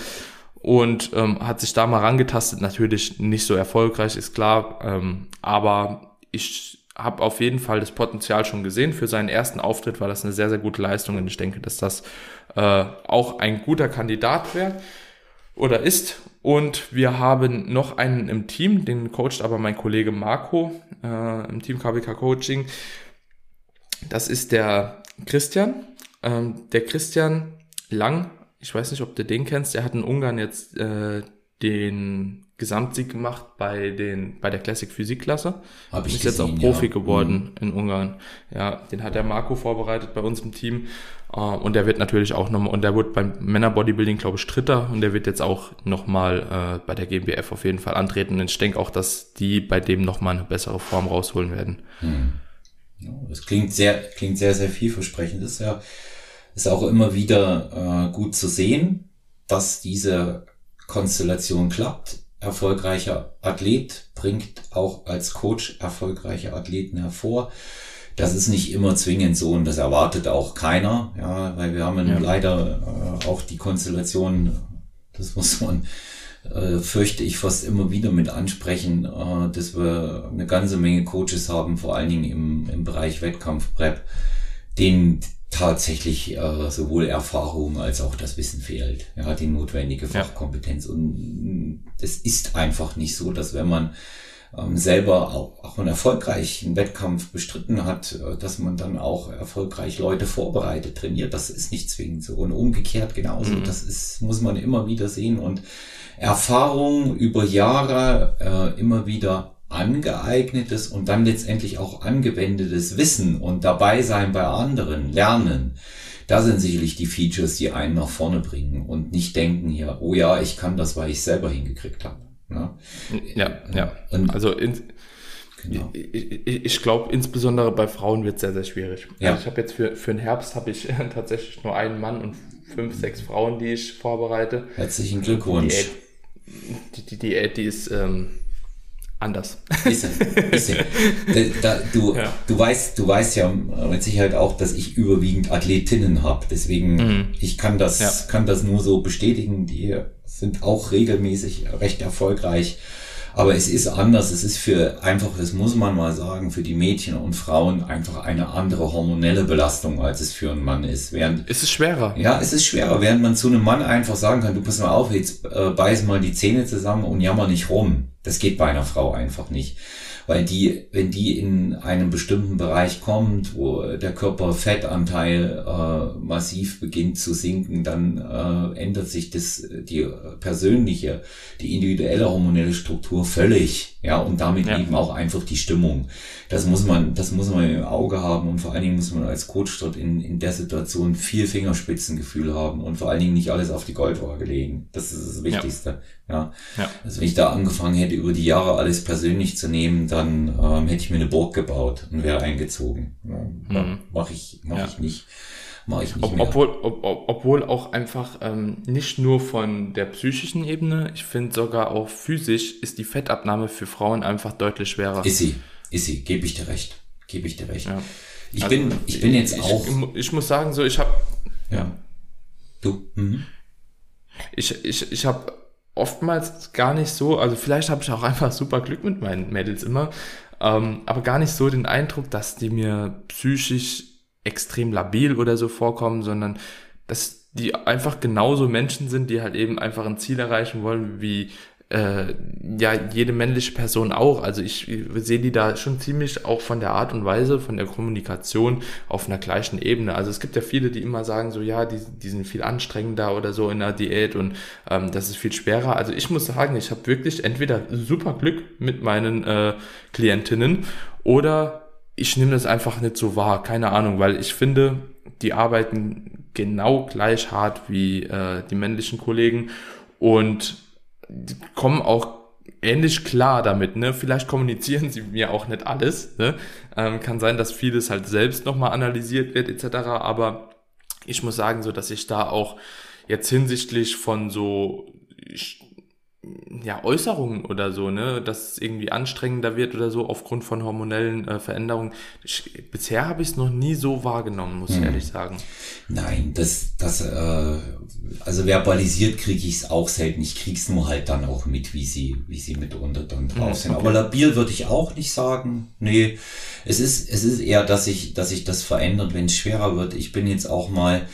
[0.54, 4.80] Und ähm, hat sich da mal rangetastet, natürlich nicht so erfolgreich, ist klar.
[4.82, 8.92] Ähm, aber ich habe auf jeden Fall das Potenzial schon gesehen.
[8.92, 11.76] Für seinen ersten Auftritt war das eine sehr, sehr gute Leistung und ich denke, dass
[11.76, 12.02] das
[12.54, 14.80] äh, auch ein guter Kandidat wäre
[15.54, 16.20] oder ist.
[16.42, 21.62] Und wir haben noch einen im Team, den coacht aber mein Kollege Marco äh, im
[21.62, 22.66] Team KBK Coaching.
[24.08, 25.86] Das ist der Christian.
[26.22, 27.54] Ähm, der Christian
[27.90, 28.30] Lang,
[28.60, 31.22] ich weiß nicht, ob du den kennst, der hat in Ungarn jetzt äh,
[31.62, 35.54] den Gesamtsieg gemacht bei den bei der Classic Physikklasse.
[35.90, 36.92] Hab ich ist gesehen, jetzt auch Profi ja.
[36.92, 37.68] geworden mhm.
[37.68, 38.16] in Ungarn.
[38.54, 40.86] Ja, den hat der Marco vorbereitet bei uns im Team
[41.32, 44.46] äh, und der wird natürlich auch nochmal, und der wird beim Männer Bodybuilding, glaube ich,
[44.46, 48.40] Dritter und der wird jetzt auch nochmal äh, bei der GmbF auf jeden Fall antreten.
[48.40, 51.82] Und ich denke auch, dass die bei dem nochmal eine bessere Form rausholen werden.
[52.00, 52.34] Hm.
[53.00, 55.42] Ja, das klingt sehr, klingt sehr, sehr vielversprechend.
[55.42, 55.82] Das ist ja,
[56.54, 59.08] ist auch immer wieder äh, gut zu sehen,
[59.48, 60.46] dass diese
[60.86, 62.23] Konstellation klappt.
[62.44, 67.50] Erfolgreicher Athlet bringt auch als Coach erfolgreiche Athleten hervor.
[68.16, 72.06] Das ist nicht immer zwingend so und das erwartet auch keiner, ja, weil wir haben
[72.06, 72.18] ja.
[72.18, 72.80] leider
[73.22, 74.52] äh, auch die Konstellation,
[75.12, 75.86] das muss man,
[76.44, 81.48] äh, fürchte ich fast immer wieder mit ansprechen, äh, dass wir eine ganze Menge Coaches
[81.48, 84.04] haben, vor allen Dingen im, im Bereich Wettkampfprep,
[84.78, 85.20] denen
[85.54, 90.86] tatsächlich äh, sowohl Erfahrung als auch das Wissen fehlt, ja, die notwendige Fachkompetenz.
[90.86, 90.92] Ja.
[90.92, 93.94] Und es ist einfach nicht so, dass wenn man
[94.58, 99.98] ähm, selber auch, auch einen erfolgreichen Wettkampf bestritten hat, äh, dass man dann auch erfolgreich
[99.98, 101.32] Leute vorbereitet, trainiert.
[101.32, 102.34] Das ist nicht zwingend so.
[102.34, 103.52] Und umgekehrt genauso.
[103.52, 103.64] Mhm.
[103.64, 105.38] Das ist, muss man immer wieder sehen.
[105.38, 105.62] Und
[106.18, 108.36] Erfahrung über Jahre
[108.76, 115.12] äh, immer wieder angeeignetes und dann letztendlich auch angewendetes Wissen und dabei sein bei anderen,
[115.12, 115.74] lernen.
[116.26, 120.14] Da sind sicherlich die Features, die einen nach vorne bringen und nicht denken hier, oh
[120.14, 122.16] ja, ich kann das, weil ich selber hingekriegt habe.
[122.48, 122.76] Ja,
[123.34, 123.58] ja.
[123.74, 123.92] ja.
[124.10, 124.80] Und also in,
[125.62, 125.90] genau.
[125.92, 129.08] ich, ich glaube, insbesondere bei Frauen wird es sehr, sehr schwierig.
[129.18, 129.32] Ja.
[129.32, 132.36] Also ich habe jetzt für, für den Herbst habe ich tatsächlich nur einen Mann und
[132.74, 134.68] fünf, sechs Frauen, die ich vorbereite.
[134.76, 135.90] Herzlichen Glückwunsch.
[136.46, 138.30] Die, die, die Diät, die ist ähm,
[139.24, 139.58] anders.
[139.84, 140.84] Er, ist er.
[141.62, 142.32] Da, du, ja.
[142.46, 146.46] du, weißt, du weißt ja mit Sicherheit auch, dass ich überwiegend Athletinnen habe.
[146.50, 147.26] Deswegen, mhm.
[147.40, 148.12] ich kann das, ja.
[148.28, 149.66] kann das nur so bestätigen.
[149.66, 152.78] Die sind auch regelmäßig recht erfolgreich.
[153.36, 154.30] Aber es ist anders.
[154.30, 158.24] Es ist für einfach, das muss man mal sagen, für die Mädchen und Frauen einfach
[158.24, 161.12] eine andere hormonelle Belastung, als es für einen Mann ist.
[161.12, 162.14] Während, es ist schwerer.
[162.16, 163.00] Ja, es ist schwerer.
[163.00, 166.04] Während man zu einem Mann einfach sagen kann, du pass mal auf, jetzt äh, beiß
[166.04, 168.08] mal die Zähne zusammen und jammer nicht rum.
[168.22, 169.76] Das geht bei einer Frau einfach nicht
[170.26, 177.18] weil die, wenn die in einem bestimmten Bereich kommt, wo der Körperfettanteil äh, massiv beginnt
[177.18, 180.06] zu sinken, dann äh, ändert sich das die
[180.40, 181.22] persönliche,
[181.60, 184.78] die individuelle hormonelle Struktur völlig, ja, und damit ja.
[184.78, 186.08] eben auch einfach die Stimmung.
[186.48, 189.24] Das muss man, das muss man im Auge haben und vor allen Dingen muss man
[189.24, 193.50] als Coach dort in, in der Situation viel Fingerspitzengefühl haben und vor allen Dingen nicht
[193.50, 194.88] alles auf die Goldwaage legen.
[194.92, 196.02] Das ist das Wichtigste.
[196.28, 196.52] Ja.
[196.78, 196.90] ja.
[197.02, 200.88] Also wenn ich da angefangen hätte, über die Jahre alles persönlich zu nehmen, dann ähm,
[200.88, 203.16] hätte ich mir eine Burg gebaut und wäre eingezogen.
[203.24, 203.98] Ja, mhm.
[204.12, 204.86] Mache ich, mach ja.
[204.86, 205.26] ich nicht.
[205.86, 210.06] Mach ich nicht ob, obwohl, ob, ob, obwohl auch einfach ähm, nicht nur von der
[210.06, 215.24] psychischen Ebene, ich finde sogar auch physisch ist die Fettabnahme für Frauen einfach deutlich schwerer.
[215.26, 215.56] Ist sie,
[215.90, 217.00] ist sie, gebe ich dir recht.
[217.26, 217.86] Gebe ich dir recht.
[217.86, 218.02] Ja.
[218.52, 219.86] Ich, also, bin, ich bin jetzt ich, auch.
[219.86, 221.12] Ich, ich, muss sagen, so ich habe.
[221.70, 221.90] Ja.
[222.80, 223.10] Du?
[223.14, 223.44] Mhm.
[224.54, 225.52] Ich, ich, ich habe
[225.94, 229.82] oftmals gar nicht so, also vielleicht habe ich auch einfach super Glück mit meinen Mädels
[229.82, 230.10] immer,
[230.60, 234.04] ähm, aber gar nicht so den Eindruck, dass die mir psychisch
[234.44, 236.58] extrem labil oder so vorkommen, sondern
[237.06, 241.50] dass die einfach genauso Menschen sind, die halt eben einfach ein Ziel erreichen wollen, wie
[241.94, 242.34] äh,
[242.76, 244.42] ja jede männliche Person auch.
[244.42, 247.76] Also ich, ich sehe die da schon ziemlich auch von der Art und Weise, von
[247.76, 250.14] der Kommunikation auf einer gleichen Ebene.
[250.14, 253.36] Also es gibt ja viele, die immer sagen, so ja, die, die sind viel anstrengender
[253.36, 254.56] oder so in der Diät und
[254.90, 255.94] ähm, das ist viel schwerer.
[255.94, 259.74] Also ich muss sagen, ich habe wirklich entweder super Glück mit meinen äh,
[260.12, 260.86] Klientinnen
[261.22, 264.96] oder ich nehme das einfach nicht so wahr, keine Ahnung, weil ich finde,
[265.42, 269.70] die arbeiten genau gleich hart wie äh, die männlichen Kollegen
[270.18, 270.83] und
[271.74, 272.44] kommen auch
[272.82, 274.12] ähnlich klar damit, ne?
[274.12, 276.54] Vielleicht kommunizieren sie mir auch nicht alles, ne?
[276.96, 279.96] Ähm, kann sein, dass vieles halt selbst nochmal analysiert wird, etc.
[280.08, 280.70] Aber
[281.26, 282.76] ich muss sagen, so dass ich da auch
[283.28, 285.06] jetzt hinsichtlich von so
[286.84, 291.46] ja, Äußerungen oder so, ne, dass es irgendwie anstrengender wird oder so aufgrund von hormonellen
[291.48, 292.12] äh, Veränderungen.
[292.42, 294.98] Ich, bisher habe ich es noch nie so wahrgenommen, muss hm.
[294.98, 295.56] ich ehrlich sagen.
[296.08, 297.78] Nein, das, das, äh,
[298.40, 300.42] also verbalisiert kriege ich es auch selten.
[300.42, 303.74] Ich krieg's nur halt dann auch mit, wie sie, wie sie mitunter dann drauf hm,
[303.74, 303.90] sind.
[303.92, 304.00] Okay.
[304.00, 305.94] Aber labil würde ich auch nicht sagen.
[305.98, 306.38] Nee,
[306.84, 310.14] es ist, es ist eher, dass ich, dass sich das verändert, wenn es schwerer wird.
[310.14, 311.26] Ich bin jetzt auch mal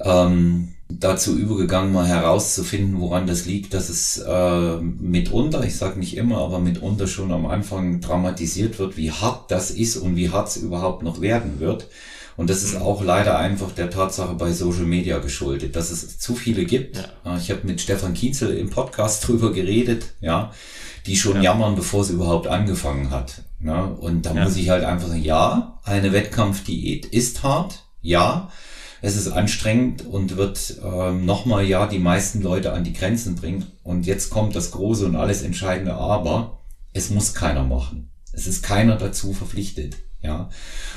[0.00, 6.16] ähm, dazu übergegangen, mal herauszufinden, woran das liegt, dass es äh, mitunter, ich sage nicht
[6.16, 10.48] immer, aber mitunter schon am Anfang dramatisiert wird, wie hart das ist und wie hart
[10.48, 11.88] es überhaupt noch werden wird.
[12.38, 12.82] Und das ist mhm.
[12.82, 16.96] auch leider einfach der Tatsache bei Social Media geschuldet, dass es zu viele gibt.
[17.24, 17.36] Ja.
[17.36, 20.52] Ich habe mit Stefan Kienzel im Podcast drüber geredet, ja,
[21.04, 21.42] die schon ja.
[21.42, 23.42] jammern, bevor es überhaupt angefangen hat.
[23.58, 23.92] Ne?
[24.00, 24.44] Und da ja.
[24.44, 28.50] muss ich halt einfach sagen, ja, eine Wettkampfdiät ist hart, ja,
[29.00, 33.66] es ist anstrengend und wird ähm, nochmal ja die meisten Leute an die Grenzen bringen.
[33.84, 36.58] Und jetzt kommt das große und alles entscheidende Aber.
[36.92, 38.10] Es muss keiner machen.
[38.32, 39.96] Es ist keiner dazu verpflichtet.
[40.20, 40.50] Ja,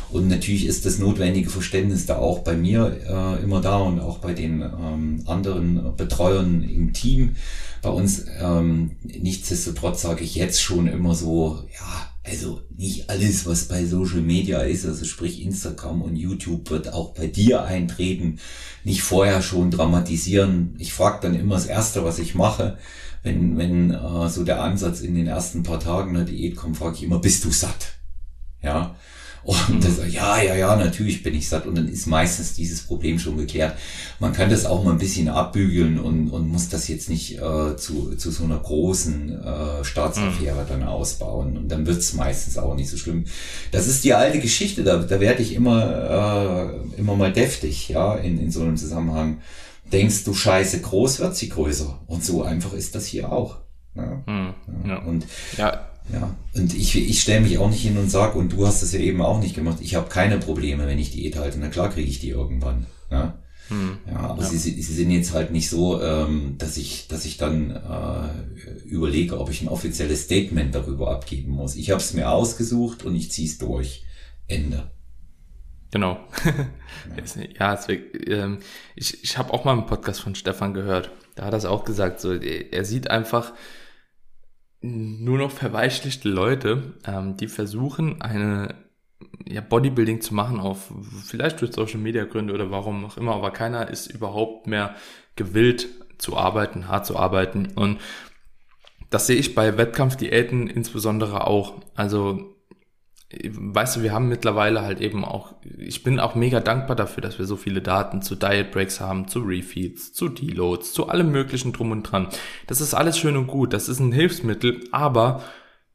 [0.10, 4.18] und natürlich ist das notwendige Verständnis da auch bei mir äh, immer da und auch
[4.18, 7.36] bei den ähm, anderen Betreuern im Team.
[7.84, 13.67] Bei uns ähm, nichtsdestotrotz sage ich jetzt schon immer so, ja, also nicht alles, was
[13.67, 18.39] bei Social Media ist, also sprich Instagram und YouTube, wird auch bei dir eintreten.
[18.84, 20.76] Nicht vorher schon dramatisieren.
[20.78, 22.78] Ich frage dann immer das Erste, was ich mache.
[23.24, 26.95] Wenn, wenn äh, so der Ansatz in den ersten paar Tagen der Diät kommt, frage
[26.95, 27.93] ich immer, bist du satt?
[28.61, 28.95] Ja.
[29.43, 29.81] Und mhm.
[29.81, 31.65] das, ja, ja, ja, natürlich bin ich satt.
[31.65, 33.75] Und dann ist meistens dieses Problem schon geklärt.
[34.19, 37.75] Man kann das auch mal ein bisschen abbügeln und, und muss das jetzt nicht äh,
[37.75, 40.67] zu, zu so einer großen äh, Staatsaffäre mhm.
[40.69, 41.57] dann ausbauen.
[41.57, 43.25] Und dann wird's meistens auch nicht so schlimm.
[43.71, 48.15] Das ist die alte Geschichte, da, da werde ich immer, äh, immer mal deftig, ja,
[48.15, 49.41] in, in so einem Zusammenhang.
[49.91, 51.99] Denkst du, scheiße, groß wird sie größer.
[52.07, 53.57] Und so einfach ist das hier auch.
[53.95, 54.21] Ja.
[54.25, 54.53] Mhm.
[54.87, 54.97] ja.
[54.99, 55.25] Und
[55.57, 58.82] ja ja, und ich, ich stelle mich auch nicht hin und sag und du hast
[58.82, 61.59] das ja eben auch nicht gemacht, ich habe keine Probleme, wenn ich Diät halte.
[61.59, 62.86] Na klar kriege ich die irgendwann.
[63.09, 63.39] Ja,
[63.70, 63.97] hm.
[64.09, 64.49] ja aber ja.
[64.49, 69.39] Sie, sie sind jetzt halt nicht so, ähm, dass ich, dass ich dann äh, überlege,
[69.39, 71.76] ob ich ein offizielles Statement darüber abgeben muss.
[71.76, 74.03] Ich habe es mir ausgesucht und ich ziehe es durch.
[74.47, 74.91] Ende.
[75.91, 76.20] Genau.
[77.59, 78.59] ja, es, ähm,
[78.95, 81.12] ich, ich habe auch mal einen Podcast von Stefan gehört.
[81.36, 82.20] Da hat er es auch gesagt.
[82.20, 83.53] So, er sieht einfach,
[84.82, 88.75] nur noch verweichlichte Leute, ähm, die versuchen, eine
[89.47, 90.91] ja, Bodybuilding zu machen auf
[91.25, 94.95] vielleicht durch Social Media Gründe oder warum auch immer, aber keiner ist überhaupt mehr
[95.36, 97.67] gewillt zu arbeiten, hart zu arbeiten.
[97.75, 97.99] Und
[99.09, 101.82] das sehe ich bei Wettkampfdiäten insbesondere auch.
[101.95, 102.51] Also
[103.34, 107.39] weißt du, wir haben mittlerweile halt eben auch, ich bin auch mega dankbar dafür, dass
[107.39, 111.71] wir so viele Daten zu Diet Breaks haben, zu Refeeds, zu Deloads, zu allem möglichen
[111.71, 112.27] drum und dran.
[112.67, 115.43] Das ist alles schön und gut, das ist ein Hilfsmittel, aber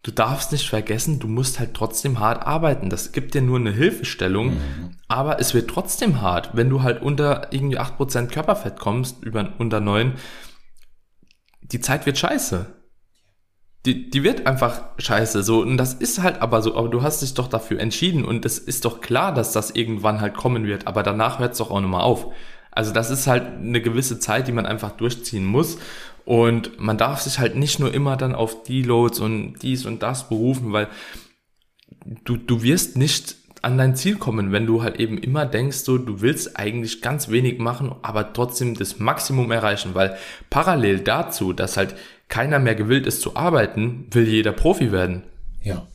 [0.02, 2.88] du darfst nicht vergessen, du musst halt trotzdem hart arbeiten.
[2.88, 4.96] Das gibt dir nur eine Hilfestellung, mhm.
[5.08, 9.80] aber es wird trotzdem hart, wenn du halt unter irgendwie 8% Körperfett kommst, über, unter
[9.80, 10.14] 9,
[11.60, 12.76] die Zeit wird scheiße
[13.86, 15.42] die, die wird einfach scheiße.
[15.42, 18.44] So, und das ist halt aber so, aber du hast dich doch dafür entschieden und
[18.44, 21.70] es ist doch klar, dass das irgendwann halt kommen wird, aber danach hört es doch
[21.70, 22.26] auch nochmal auf.
[22.72, 25.78] Also das ist halt eine gewisse Zeit, die man einfach durchziehen muss.
[26.26, 30.28] Und man darf sich halt nicht nur immer dann auf Deloads und dies und das
[30.28, 30.88] berufen, weil
[32.24, 35.98] du, du wirst nicht an dein Ziel kommen, wenn du halt eben immer denkst, so,
[35.98, 40.16] du willst eigentlich ganz wenig machen, aber trotzdem das Maximum erreichen, weil
[40.50, 41.94] parallel dazu, dass halt
[42.28, 45.22] keiner mehr gewillt ist zu arbeiten, will jeder Profi werden.
[45.62, 45.86] Ja.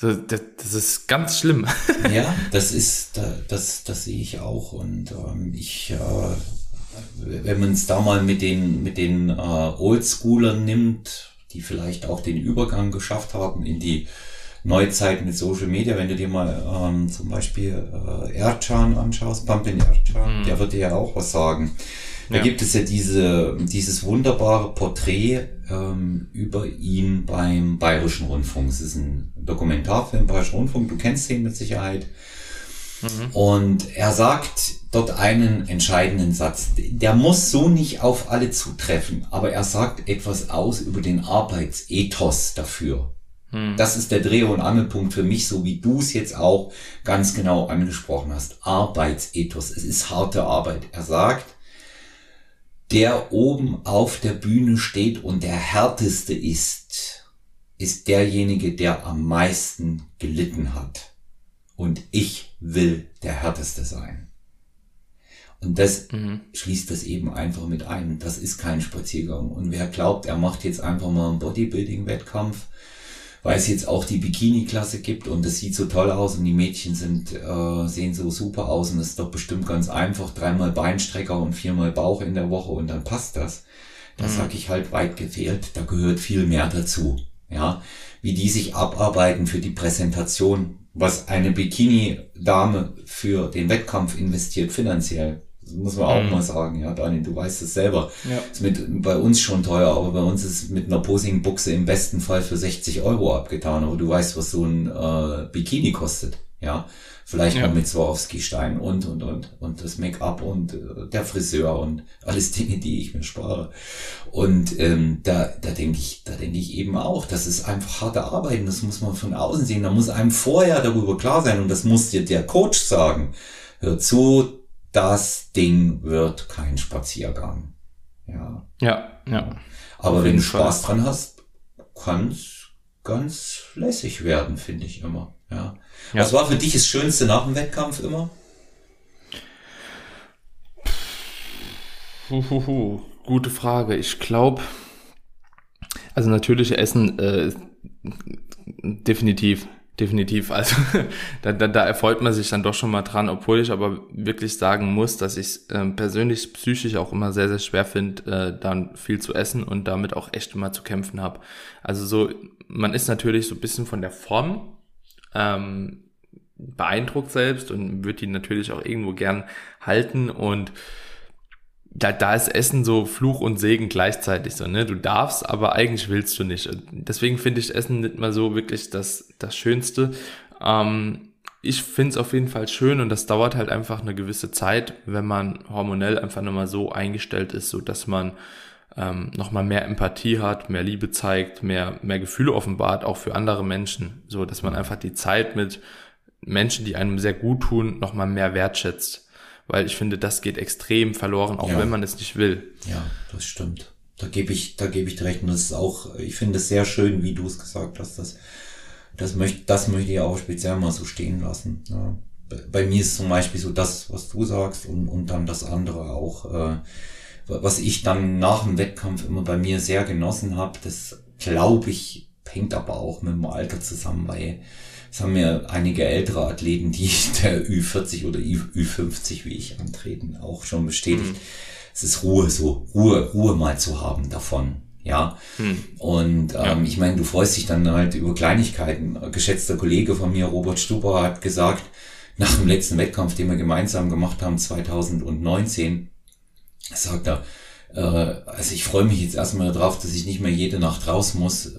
[0.00, 0.16] Das,
[0.56, 1.66] das ist ganz schlimm.
[2.12, 4.72] Ja, das ist, das, das sehe ich auch.
[4.72, 5.96] Und ähm, ich, äh,
[7.18, 12.20] wenn man es da mal mit den, mit den äh, Oldschoolern nimmt, die vielleicht auch
[12.20, 14.08] den Übergang geschafft haben in die
[14.64, 19.80] Neuzeit mit Social Media, wenn du dir mal ähm, zum Beispiel äh, Erdschan anschaust, Pumpin
[19.80, 20.44] Erdschan, mhm.
[20.44, 21.72] der wird dir ja auch was sagen.
[22.30, 22.42] Da ja.
[22.42, 28.68] gibt es ja diese, dieses wunderbare Porträt ähm, über ihn beim Bayerischen Rundfunk.
[28.68, 32.06] Es ist ein Dokumentarfilm, Bayerischer Rundfunk, du kennst ihn mit Sicherheit.
[33.02, 33.34] Mhm.
[33.34, 36.68] Und er sagt dort einen entscheidenden Satz.
[36.76, 42.54] Der muss so nicht auf alle zutreffen, aber er sagt etwas aus über den Arbeitsethos
[42.54, 43.12] dafür.
[43.50, 43.76] Mhm.
[43.76, 46.72] Das ist der Dreh- und Angelpunkt für mich, so wie du es jetzt auch
[47.02, 48.58] ganz genau angesprochen hast.
[48.62, 49.70] Arbeitsethos.
[49.70, 50.82] Es ist harte Arbeit.
[50.92, 51.46] Er sagt,
[52.90, 57.24] der oben auf der Bühne steht und der härteste ist,
[57.78, 61.12] ist derjenige, der am meisten gelitten hat.
[61.76, 64.28] Und ich will der härteste sein.
[65.60, 66.40] Und das mhm.
[66.52, 68.18] schließt das eben einfach mit ein.
[68.18, 69.50] Das ist kein Spaziergang.
[69.50, 72.66] Und wer glaubt, er macht jetzt einfach mal einen Bodybuilding-Wettkampf,
[73.42, 76.52] weil es jetzt auch die Bikini-Klasse gibt und es sieht so toll aus und die
[76.52, 80.72] Mädchen sind, äh, sehen so super aus und es ist doch bestimmt ganz einfach, dreimal
[80.72, 83.64] Beinstrecker und viermal Bauch in der Woche und dann passt das.
[84.16, 84.30] Da mhm.
[84.30, 87.18] sag ich halt weit gefehlt, da gehört viel mehr dazu.
[87.48, 87.82] Ja,
[88.22, 95.42] wie die sich abarbeiten für die Präsentation, was eine Bikini-Dame für den Wettkampf investiert finanziell
[95.72, 96.30] muss man auch mhm.
[96.30, 98.10] mal sagen, ja, Daniel, du weißt es selber.
[98.28, 98.38] Ja.
[98.50, 102.20] Ist mit, bei uns schon teuer, aber bei uns ist mit einer Posing-Buchse im besten
[102.20, 106.86] Fall für 60 Euro abgetan, aber du weißt, was so ein äh, Bikini kostet, ja.
[107.30, 107.68] Vielleicht ja.
[107.68, 112.50] noch mit Swarovski-Stein und, und, und, und das Make-up und äh, der Friseur und alles
[112.50, 113.70] Dinge, die ich mir spare.
[114.32, 118.24] Und ähm, da, da denke ich, da denke ich eben auch, das ist einfach harte
[118.24, 119.84] Arbeit und das muss man von außen sehen.
[119.84, 123.32] Da muss einem vorher darüber klar sein und das muss dir der Coach sagen.
[123.78, 124.59] Hör zu,
[124.92, 127.74] das Ding wird kein Spaziergang.
[128.26, 128.66] Ja.
[128.80, 129.56] Ja, ja.
[129.98, 130.96] Aber wenn du Spaß Fall.
[130.96, 131.42] dran hast,
[131.94, 132.68] kann es
[133.04, 135.34] ganz lässig werden, finde ich immer.
[135.50, 135.74] Ja.
[136.12, 136.20] ja.
[136.20, 138.30] Was war für dich das Schönste nach dem Wettkampf immer?
[142.30, 143.00] Huhuhu.
[143.24, 143.96] Gute Frage.
[143.96, 144.62] Ich glaube,
[146.14, 147.52] also natürlich Essen äh,
[148.82, 149.66] definitiv
[150.00, 150.50] definitiv.
[150.50, 150.76] Also
[151.42, 154.58] da, da, da erfreut man sich dann doch schon mal dran, obwohl ich aber wirklich
[154.58, 158.58] sagen muss, dass ich es äh, persönlich psychisch auch immer sehr, sehr schwer finde, äh,
[158.58, 161.40] dann viel zu essen und damit auch echt immer zu kämpfen habe.
[161.82, 162.30] Also so,
[162.66, 164.76] man ist natürlich so ein bisschen von der Form
[165.34, 166.04] ähm,
[166.56, 169.44] beeindruckt selbst und wird die natürlich auch irgendwo gern
[169.80, 170.72] halten und
[171.92, 174.86] da, da ist Essen so Fluch und Segen gleichzeitig so, ne?
[174.86, 176.70] Du darfst, aber eigentlich willst du nicht.
[176.92, 180.12] deswegen finde ich Essen nicht mal so wirklich das, das Schönste.
[180.64, 181.32] Ähm,
[181.62, 184.94] ich finde es auf jeden Fall schön und das dauert halt einfach eine gewisse Zeit,
[185.04, 188.32] wenn man hormonell einfach nochmal so eingestellt ist, so dass man
[188.96, 193.64] ähm, nochmal mehr Empathie hat, mehr Liebe zeigt, mehr, mehr Gefühle offenbart, auch für andere
[193.64, 195.80] Menschen, so dass man einfach die Zeit mit
[196.40, 199.29] Menschen, die einem sehr gut tun, nochmal mehr wertschätzt
[199.70, 201.78] weil ich finde, das geht extrem verloren, auch ja.
[201.78, 202.62] wenn man es nicht will.
[202.88, 203.92] Ja, das stimmt.
[204.18, 205.42] Da gebe ich, da gebe ich dir recht.
[205.42, 208.18] Und das ist auch, ich finde es sehr schön, wie du es gesagt hast.
[208.18, 208.36] Das,
[209.16, 211.82] das möchte, das möchte ich auch speziell mal so stehen lassen.
[211.88, 212.16] Ja.
[212.70, 216.10] Bei mir ist zum Beispiel so das, was du sagst und, und dann das andere
[216.10, 216.76] auch, äh,
[217.46, 220.78] was ich dann nach dem Wettkampf immer bei mir sehr genossen habe.
[220.82, 224.60] Das glaube ich, hängt aber auch mit dem Alter zusammen, weil
[225.10, 227.10] es haben ja einige ältere Athleten, die
[227.42, 231.32] der Ü40 oder Ü50 wie ich antreten, auch schon bestätigt.
[231.32, 231.36] Mhm.
[231.92, 234.76] Es ist Ruhe so, Ruhe, Ruhe mal zu haben davon.
[235.02, 235.38] Ja.
[235.56, 235.78] Hm.
[235.98, 236.82] Und ähm, ja.
[236.82, 239.16] ich meine, du freust dich dann halt über Kleinigkeiten.
[239.16, 241.82] Ein geschätzter Kollege von mir, Robert Stuber, hat gesagt,
[242.36, 246.10] nach dem letzten Wettkampf, den wir gemeinsam gemacht haben, 2019,
[246.94, 247.44] sagt er,
[247.94, 248.00] äh,
[248.46, 251.66] also ich freue mich jetzt erstmal darauf, dass ich nicht mehr jede Nacht raus muss,
[251.66, 251.70] äh,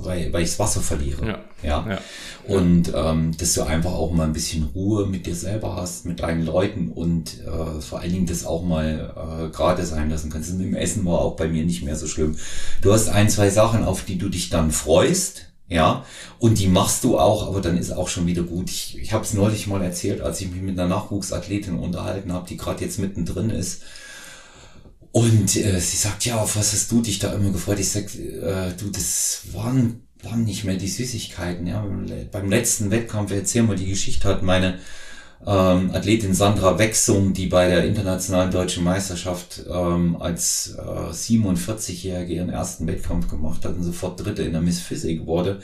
[0.00, 1.26] weil, weil ich das Wasser verliere.
[1.26, 1.38] Ja.
[1.62, 1.90] ja?
[1.90, 1.98] ja.
[2.46, 6.20] Und ähm, dass du einfach auch mal ein bisschen Ruhe mit dir selber hast, mit
[6.20, 10.52] deinen Leuten und äh, vor allen Dingen das auch mal äh, gerade sein lassen kannst.
[10.52, 12.36] Und im Essen war auch bei mir nicht mehr so schlimm.
[12.80, 15.46] Du hast ein, zwei Sachen, auf die du dich dann freust.
[15.68, 16.04] Ja,
[16.38, 18.68] und die machst du auch, aber dann ist auch schon wieder gut.
[18.68, 22.46] Ich, ich habe es neulich mal erzählt, als ich mich mit einer Nachwuchsathletin unterhalten habe,
[22.46, 23.82] die gerade jetzt mittendrin ist
[25.12, 27.78] und äh, sie sagt, ja, auf was hast du dich da immer gefreut?
[27.78, 31.66] Ich sag, äh, du, das waren, waren nicht mehr die Süßigkeiten.
[31.66, 31.86] Ja,
[32.32, 34.78] beim letzten Wettkampf, erzähl mal die Geschichte, hat meine
[35.46, 42.50] ähm, Athletin Sandra Wechsung, die bei der internationalen deutschen Meisterschaft ähm, als äh, 47-Jährige ihren
[42.50, 45.60] ersten Wettkampf gemacht hat und sofort Dritte in der Miss Physik wurde,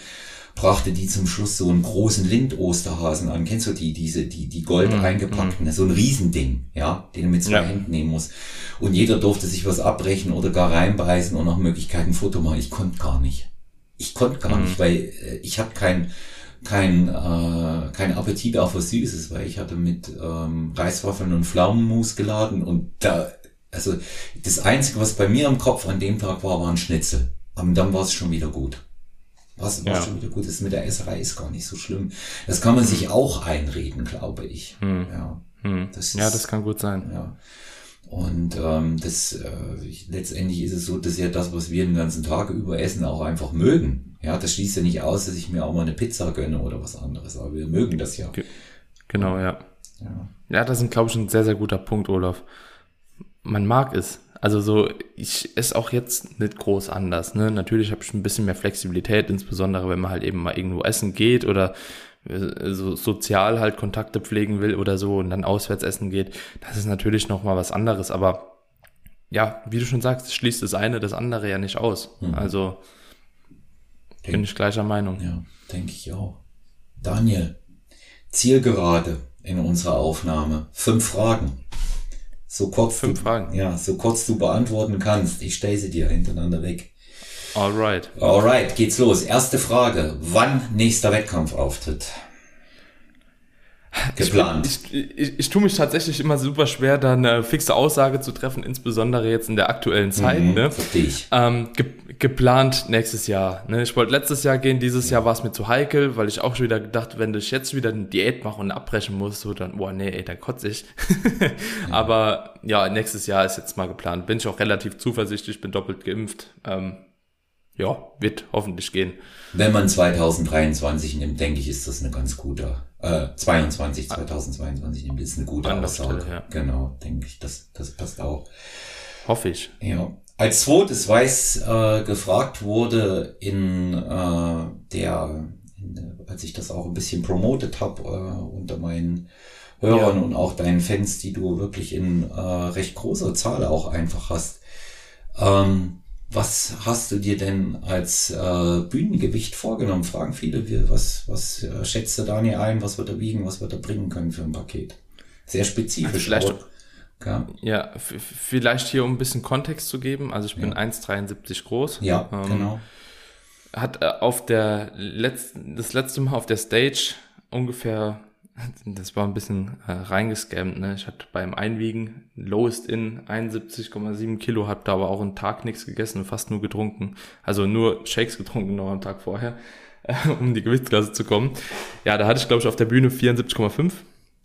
[0.59, 3.44] brachte die zum Schluss so einen großen Lind-Osterhasen an.
[3.44, 5.70] Kennst du die, diese, die, die gold mm, eingepackten, mm.
[5.70, 7.62] so ein Riesending, ja, den du mit zwei ja.
[7.62, 8.32] Händen nehmen musst.
[8.80, 12.59] Und jeder durfte sich was abbrechen oder gar reinbeißen und nach Möglichkeit ein Foto machen.
[12.59, 13.50] Ich konnte gar nicht.
[13.98, 14.62] Ich konnte gar mm.
[14.62, 16.11] nicht, weil äh, ich habe kein
[16.64, 22.16] kein, äh, kein Appetit auf was Süßes, weil ich hatte mit ähm, Reiswaffeln und Pflaumenmus
[22.16, 23.30] geladen und da,
[23.70, 23.94] also
[24.42, 27.28] das Einzige, was bei mir im Kopf an dem Tag war, waren Schnitzel.
[27.54, 28.88] Aber dann war es schon wieder gut.
[29.59, 30.00] Was Ja.
[30.02, 30.46] schon wieder gut.
[30.46, 32.11] Das mit der Esserei ist gar nicht so schlimm.
[32.46, 34.76] Das kann man sich auch einreden, glaube ich.
[34.80, 35.88] Ja, Hm.
[35.92, 37.11] das Ja, ist- das kann gut sein.
[37.12, 37.36] ja.
[38.11, 41.94] Und ähm, das äh, ich, letztendlich ist es so, dass ja das, was wir den
[41.94, 44.16] ganzen Tag über essen, auch einfach mögen.
[44.22, 46.80] Ja, das schließt ja nicht aus, dass ich mir auch mal eine Pizza gönne oder
[46.82, 48.28] was anderes, aber wir mögen das ja.
[48.30, 48.44] Ge-
[49.09, 49.59] Genau, ja.
[50.00, 50.28] ja.
[50.48, 52.42] Ja, das ist, glaube ich, ein sehr, sehr guter Punkt, Olaf.
[53.42, 54.20] Man mag es.
[54.41, 57.34] Also so, ich esse auch jetzt nicht groß anders.
[57.34, 57.51] Ne?
[57.51, 61.14] Natürlich habe ich ein bisschen mehr Flexibilität, insbesondere wenn man halt eben mal irgendwo essen
[61.14, 61.74] geht oder
[62.28, 66.36] äh, so sozial halt Kontakte pflegen will oder so und dann auswärts essen geht.
[66.61, 68.11] Das ist natürlich noch mal was anderes.
[68.11, 68.59] Aber
[69.30, 72.16] ja, wie du schon sagst, schließt das eine das andere ja nicht aus.
[72.32, 72.78] Also
[74.26, 75.20] bin ich gleicher Meinung.
[75.20, 76.36] Ja, denke ich auch.
[77.03, 77.59] Daniel,
[78.30, 80.66] Zielgerade in unserer Aufnahme.
[80.72, 81.64] Fünf Fragen.
[82.51, 83.55] So kurz Fünf du, Fragen.
[83.55, 85.42] Ja, so kurz du beantworten kannst.
[85.42, 86.90] Ich stelle sie dir hintereinander weg.
[87.55, 88.11] Alright.
[88.20, 89.22] Alright, geht's los.
[89.22, 90.16] Erste Frage.
[90.20, 92.07] Wann nächster Wettkampfauftritt?
[94.16, 94.66] Geplant.
[94.66, 98.62] Ich, ich, ich tue mich tatsächlich immer super schwer, da eine fixe Aussage zu treffen,
[98.62, 100.40] insbesondere jetzt in der aktuellen Zeit.
[100.40, 100.70] Mhm, Ne?
[100.70, 101.26] Verstehe ich.
[101.32, 101.70] Ähm,
[102.19, 103.64] geplant nächstes Jahr.
[103.69, 103.83] Ne?
[103.83, 106.57] Ich wollte letztes Jahr gehen, dieses Jahr war es mir zu heikel, weil ich auch
[106.57, 109.77] schon wieder gedacht, wenn ich jetzt wieder eine Diät mache und abbrechen muss, so dann,
[109.77, 110.85] boah, nee, ey, dann kotze ich.
[111.91, 114.27] Aber ja, nächstes Jahr ist jetzt mal geplant.
[114.27, 116.55] Bin ich auch relativ zuversichtlich, bin doppelt geimpft.
[116.64, 116.97] Ähm,
[117.75, 119.12] ja, wird hoffentlich gehen.
[119.53, 125.21] Wenn man 2023 nimmt, denke ich, ist das eine ganz gute, äh, 22, 2022 nimmt,
[125.21, 126.25] ist eine gute Aussage.
[126.29, 126.43] Ja.
[126.51, 128.49] Genau, denke ich, das, das passt auch.
[129.29, 129.71] Hoffe ich.
[129.81, 130.11] Ja.
[130.39, 135.45] Als zweites weiß äh, gefragt wurde in äh, der,
[135.76, 138.07] in, als ich das auch ein bisschen promotet habe äh,
[138.57, 139.28] unter meinen
[139.80, 140.22] Hörern Ja.
[140.22, 144.61] und auch deinen Fans, die du wirklich in äh, recht großer Zahl auch einfach hast.
[145.36, 145.99] Ähm,
[146.30, 150.05] was hast du dir denn als äh, Bühnengewicht vorgenommen?
[150.05, 150.68] Fragen viele.
[150.68, 152.80] Wie, was was äh, schätzt der Daniel ein?
[152.82, 153.45] Was wird er wiegen?
[153.47, 154.95] Was wird er bringen können für ein Paket?
[155.47, 156.24] Sehr spezifisch.
[156.24, 156.61] Vielleicht- aber-
[157.25, 160.33] ja, Ja, vielleicht hier um ein bisschen Kontext zu geben.
[160.33, 161.99] Also ich bin 1,73 groß.
[162.03, 162.81] ja Ähm, genau.
[163.75, 167.14] Hat äh, auf der letzten, das letzte Mal auf der Stage
[167.51, 168.21] ungefähr,
[168.85, 170.95] das war ein bisschen äh, reingescammt, ne?
[170.95, 175.87] Ich hatte beim Einwiegen Lowest in 71,7 Kilo, hab da aber auch einen Tag nichts
[175.87, 177.16] gegessen, fast nur getrunken.
[177.43, 179.59] Also nur Shakes getrunken noch am Tag vorher,
[180.41, 181.51] um die Gewichtsklasse zu kommen.
[182.05, 183.93] Ja, da hatte ich, glaube ich, auf der Bühne 74,5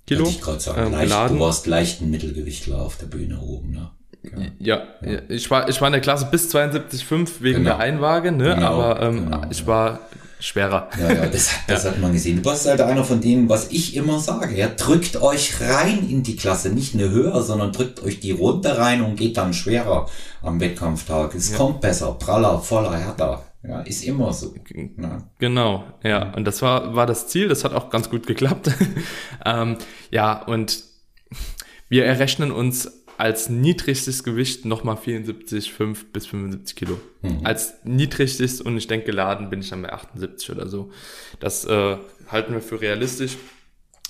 [0.06, 0.26] Kilo.
[0.26, 1.38] Wollte ich gerade sagen, ähm, leicht, geladen.
[1.38, 3.92] du warst leicht ein Mittelgewichtler auf der Bühne oben, ne?
[4.60, 4.84] Ja.
[5.02, 5.20] Ja, ja.
[5.30, 7.72] Ich, war, ich war in der Klasse bis 72,5 wegen Genau.
[7.72, 8.56] der Einwaage, ne?
[8.56, 9.68] Genau, aber ähm, genau, ich ja.
[9.68, 10.00] war
[10.40, 10.90] schwerer.
[11.00, 12.38] Ja, ja, das, das hat man gesehen.
[12.42, 14.58] Du warst halt einer von denen, was ich immer sage.
[14.58, 18.78] Ja, drückt euch rein in die Klasse, nicht eine höher, sondern drückt euch die runter
[18.78, 20.08] rein und geht dann schwerer
[20.42, 21.34] am Wettkampftag.
[21.36, 23.44] Es kommt besser, praller, voller, härter.
[23.66, 24.54] Ja, ist immer so.
[24.98, 25.28] Ja.
[25.40, 26.34] Genau, ja.
[26.36, 28.70] Und das war, war das Ziel, das hat auch ganz gut geklappt.
[29.46, 29.78] ähm,
[30.12, 30.84] ja, und
[31.90, 37.00] wir errechnen uns als niedrigstes Gewicht nochmal 74,5 bis 75 Kilo.
[37.44, 40.92] Als niedrigstes und ich denke, geladen bin ich dann bei 78 oder so.
[41.40, 41.98] Das äh,
[42.28, 43.38] halten wir für realistisch.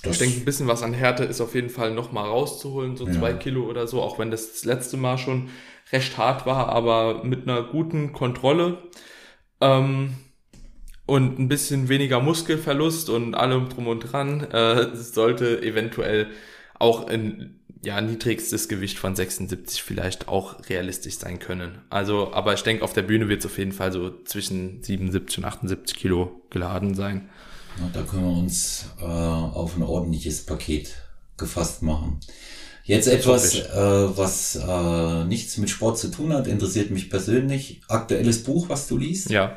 [0.02, 3.06] Das- ich denke, ein bisschen was an Härte ist auf jeden Fall nochmal rauszuholen, so
[3.06, 5.50] zwei Kilo oder so, auch wenn das das letzte Mal schon
[5.92, 8.80] recht hart war, aber mit einer guten Kontrolle.
[9.64, 10.16] Ähm,
[11.06, 16.28] und ein bisschen weniger Muskelverlust und allem drum und dran, äh, sollte eventuell
[16.80, 21.80] auch ein ja, niedrigstes Gewicht von 76 vielleicht auch realistisch sein können.
[21.90, 25.40] Also, aber ich denke, auf der Bühne wird es auf jeden Fall so zwischen 77
[25.40, 27.30] und 78 Kilo geladen sein.
[27.94, 30.96] Da können wir uns äh, auf ein ordentliches Paket
[31.38, 32.20] gefasst machen.
[32.86, 37.82] Jetzt etwas, äh, was äh, nichts mit Sport zu tun hat, interessiert mich persönlich.
[37.88, 39.30] Aktuelles Buch, was du liest?
[39.30, 39.56] Ja.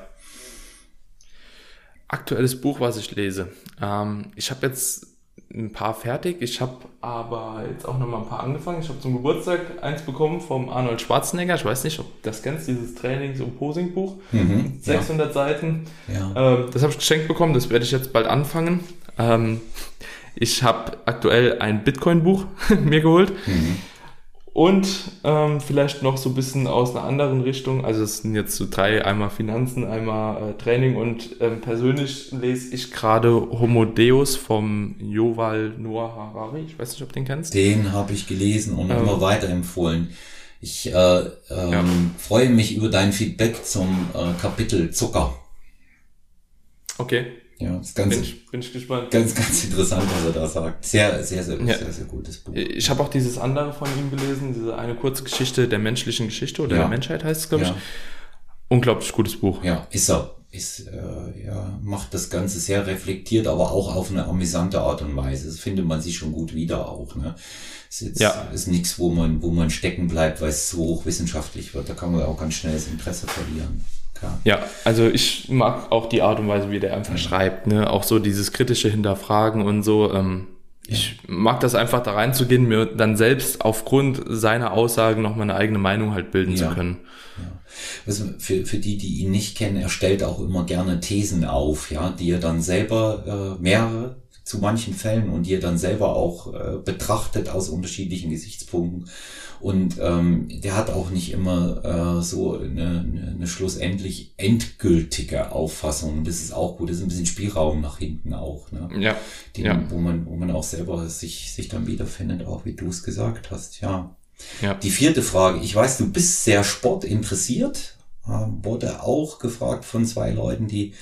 [2.06, 3.48] Aktuelles Buch, was ich lese.
[3.82, 5.08] Ähm, ich habe jetzt
[5.52, 6.36] ein paar fertig.
[6.40, 8.80] Ich habe aber jetzt auch noch mal ein paar angefangen.
[8.80, 11.56] Ich habe zum Geburtstag eins bekommen vom Arnold Schwarzenegger.
[11.56, 14.16] Ich weiß nicht, ob du das kennst, dieses Trainings- und Posing-Buch.
[14.30, 15.86] Mhm, 600 Seiten.
[16.06, 16.32] Ja.
[16.54, 17.54] Ähm, das habe ich geschenkt bekommen.
[17.54, 18.80] Das werde ich jetzt bald anfangen.
[19.18, 19.60] Ähm,
[20.36, 22.44] ich habe aktuell ein Bitcoin-Buch
[22.84, 23.32] mir geholt.
[24.52, 24.88] Und
[25.22, 27.84] ähm, vielleicht noch so ein bisschen aus einer anderen Richtung.
[27.84, 32.74] Also es sind jetzt so drei, einmal Finanzen, einmal äh, Training und ähm, persönlich lese
[32.74, 36.62] ich gerade Homo Deus vom Yuval Noah Harari.
[36.66, 37.52] Ich weiß nicht, ob du den kennst.
[37.52, 39.00] Den habe ich gelesen und Ähm.
[39.00, 40.08] immer weiterempfohlen.
[40.62, 41.26] Ich äh, ähm,
[41.72, 41.84] Ja.
[42.16, 45.34] freue mich über dein Feedback zum äh, Kapitel Zucker.
[46.96, 47.26] Okay.
[47.58, 49.10] Ja, ist ganz, bin, ich, bin ich gespannt.
[49.10, 50.84] Ganz, ganz interessant, was er da sagt.
[50.84, 51.78] Sehr, sehr, sehr, ja.
[51.78, 52.52] sehr, sehr gutes Buch.
[52.54, 56.62] Ich habe auch dieses andere von ihm gelesen, diese eine kurze Geschichte der menschlichen Geschichte
[56.62, 56.82] oder ja.
[56.82, 57.72] der Menschheit heißt es, glaube ich.
[58.68, 59.64] Unglaublich gutes Buch.
[59.64, 60.32] Ja, ist er.
[60.50, 65.14] Ist, äh, ja, macht das Ganze sehr reflektiert, aber auch auf eine amüsante Art und
[65.16, 65.46] Weise.
[65.46, 67.14] Das findet man sich schon gut wieder auch.
[67.14, 67.34] Ne?
[67.90, 68.48] Ist jetzt ja.
[68.54, 71.88] ist nichts, wo man, wo man stecken bleibt, weil es so hochwissenschaftlich wird.
[71.88, 73.84] Da kann man auch ganz schnell das Interesse verlieren.
[74.18, 74.40] Klar.
[74.44, 77.18] Ja, also ich mag auch die Art und Weise, wie der einfach ja.
[77.18, 77.90] schreibt, ne?
[77.90, 80.12] Auch so dieses kritische Hinterfragen und so.
[80.12, 80.48] Ähm,
[80.86, 80.94] ja.
[80.94, 85.78] Ich mag das einfach da reinzugehen, mir dann selbst aufgrund seiner Aussagen noch meine eigene
[85.78, 86.68] Meinung halt bilden ja.
[86.68, 86.98] zu können.
[87.38, 87.52] Ja.
[88.06, 91.90] Also für, für die, die ihn nicht kennen, er stellt auch immer gerne Thesen auf,
[91.90, 94.16] ja, die er dann selber äh, mehrere
[94.46, 99.10] zu manchen Fällen und er dann selber auch äh, betrachtet aus unterschiedlichen Gesichtspunkten.
[99.58, 106.22] Und ähm, der hat auch nicht immer äh, so eine, eine, eine schlussendlich endgültige Auffassung.
[106.22, 106.90] Das ist auch gut.
[106.90, 108.70] Das ist ein bisschen Spielraum nach hinten auch.
[108.70, 108.88] Ne?
[109.00, 109.16] Ja.
[109.56, 109.82] Den, ja.
[109.88, 113.50] Wo man, wo man auch selber sich, sich dann wiederfindet, auch wie du es gesagt
[113.50, 113.80] hast.
[113.80, 114.14] Ja.
[114.62, 114.74] ja.
[114.74, 115.58] Die vierte Frage.
[115.58, 117.96] Ich weiß, du bist sehr sportinteressiert.
[118.28, 120.94] Äh, wurde auch gefragt von zwei Leuten, die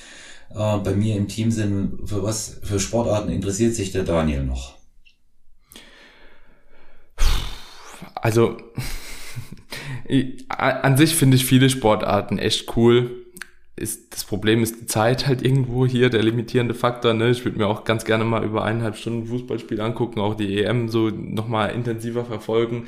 [0.51, 4.75] äh, bei mir im Team sind, für was für Sportarten interessiert sich der Daniel noch?
[8.15, 8.57] Also
[10.49, 13.25] an sich finde ich viele Sportarten echt cool
[13.77, 17.13] ist, das Problem ist die Zeit halt irgendwo hier, der limitierende Faktor.
[17.13, 17.29] Ne?
[17.31, 20.87] Ich würde mir auch ganz gerne mal über eineinhalb Stunden Fußballspiel angucken, auch die EM
[20.87, 22.85] so nochmal intensiver verfolgen.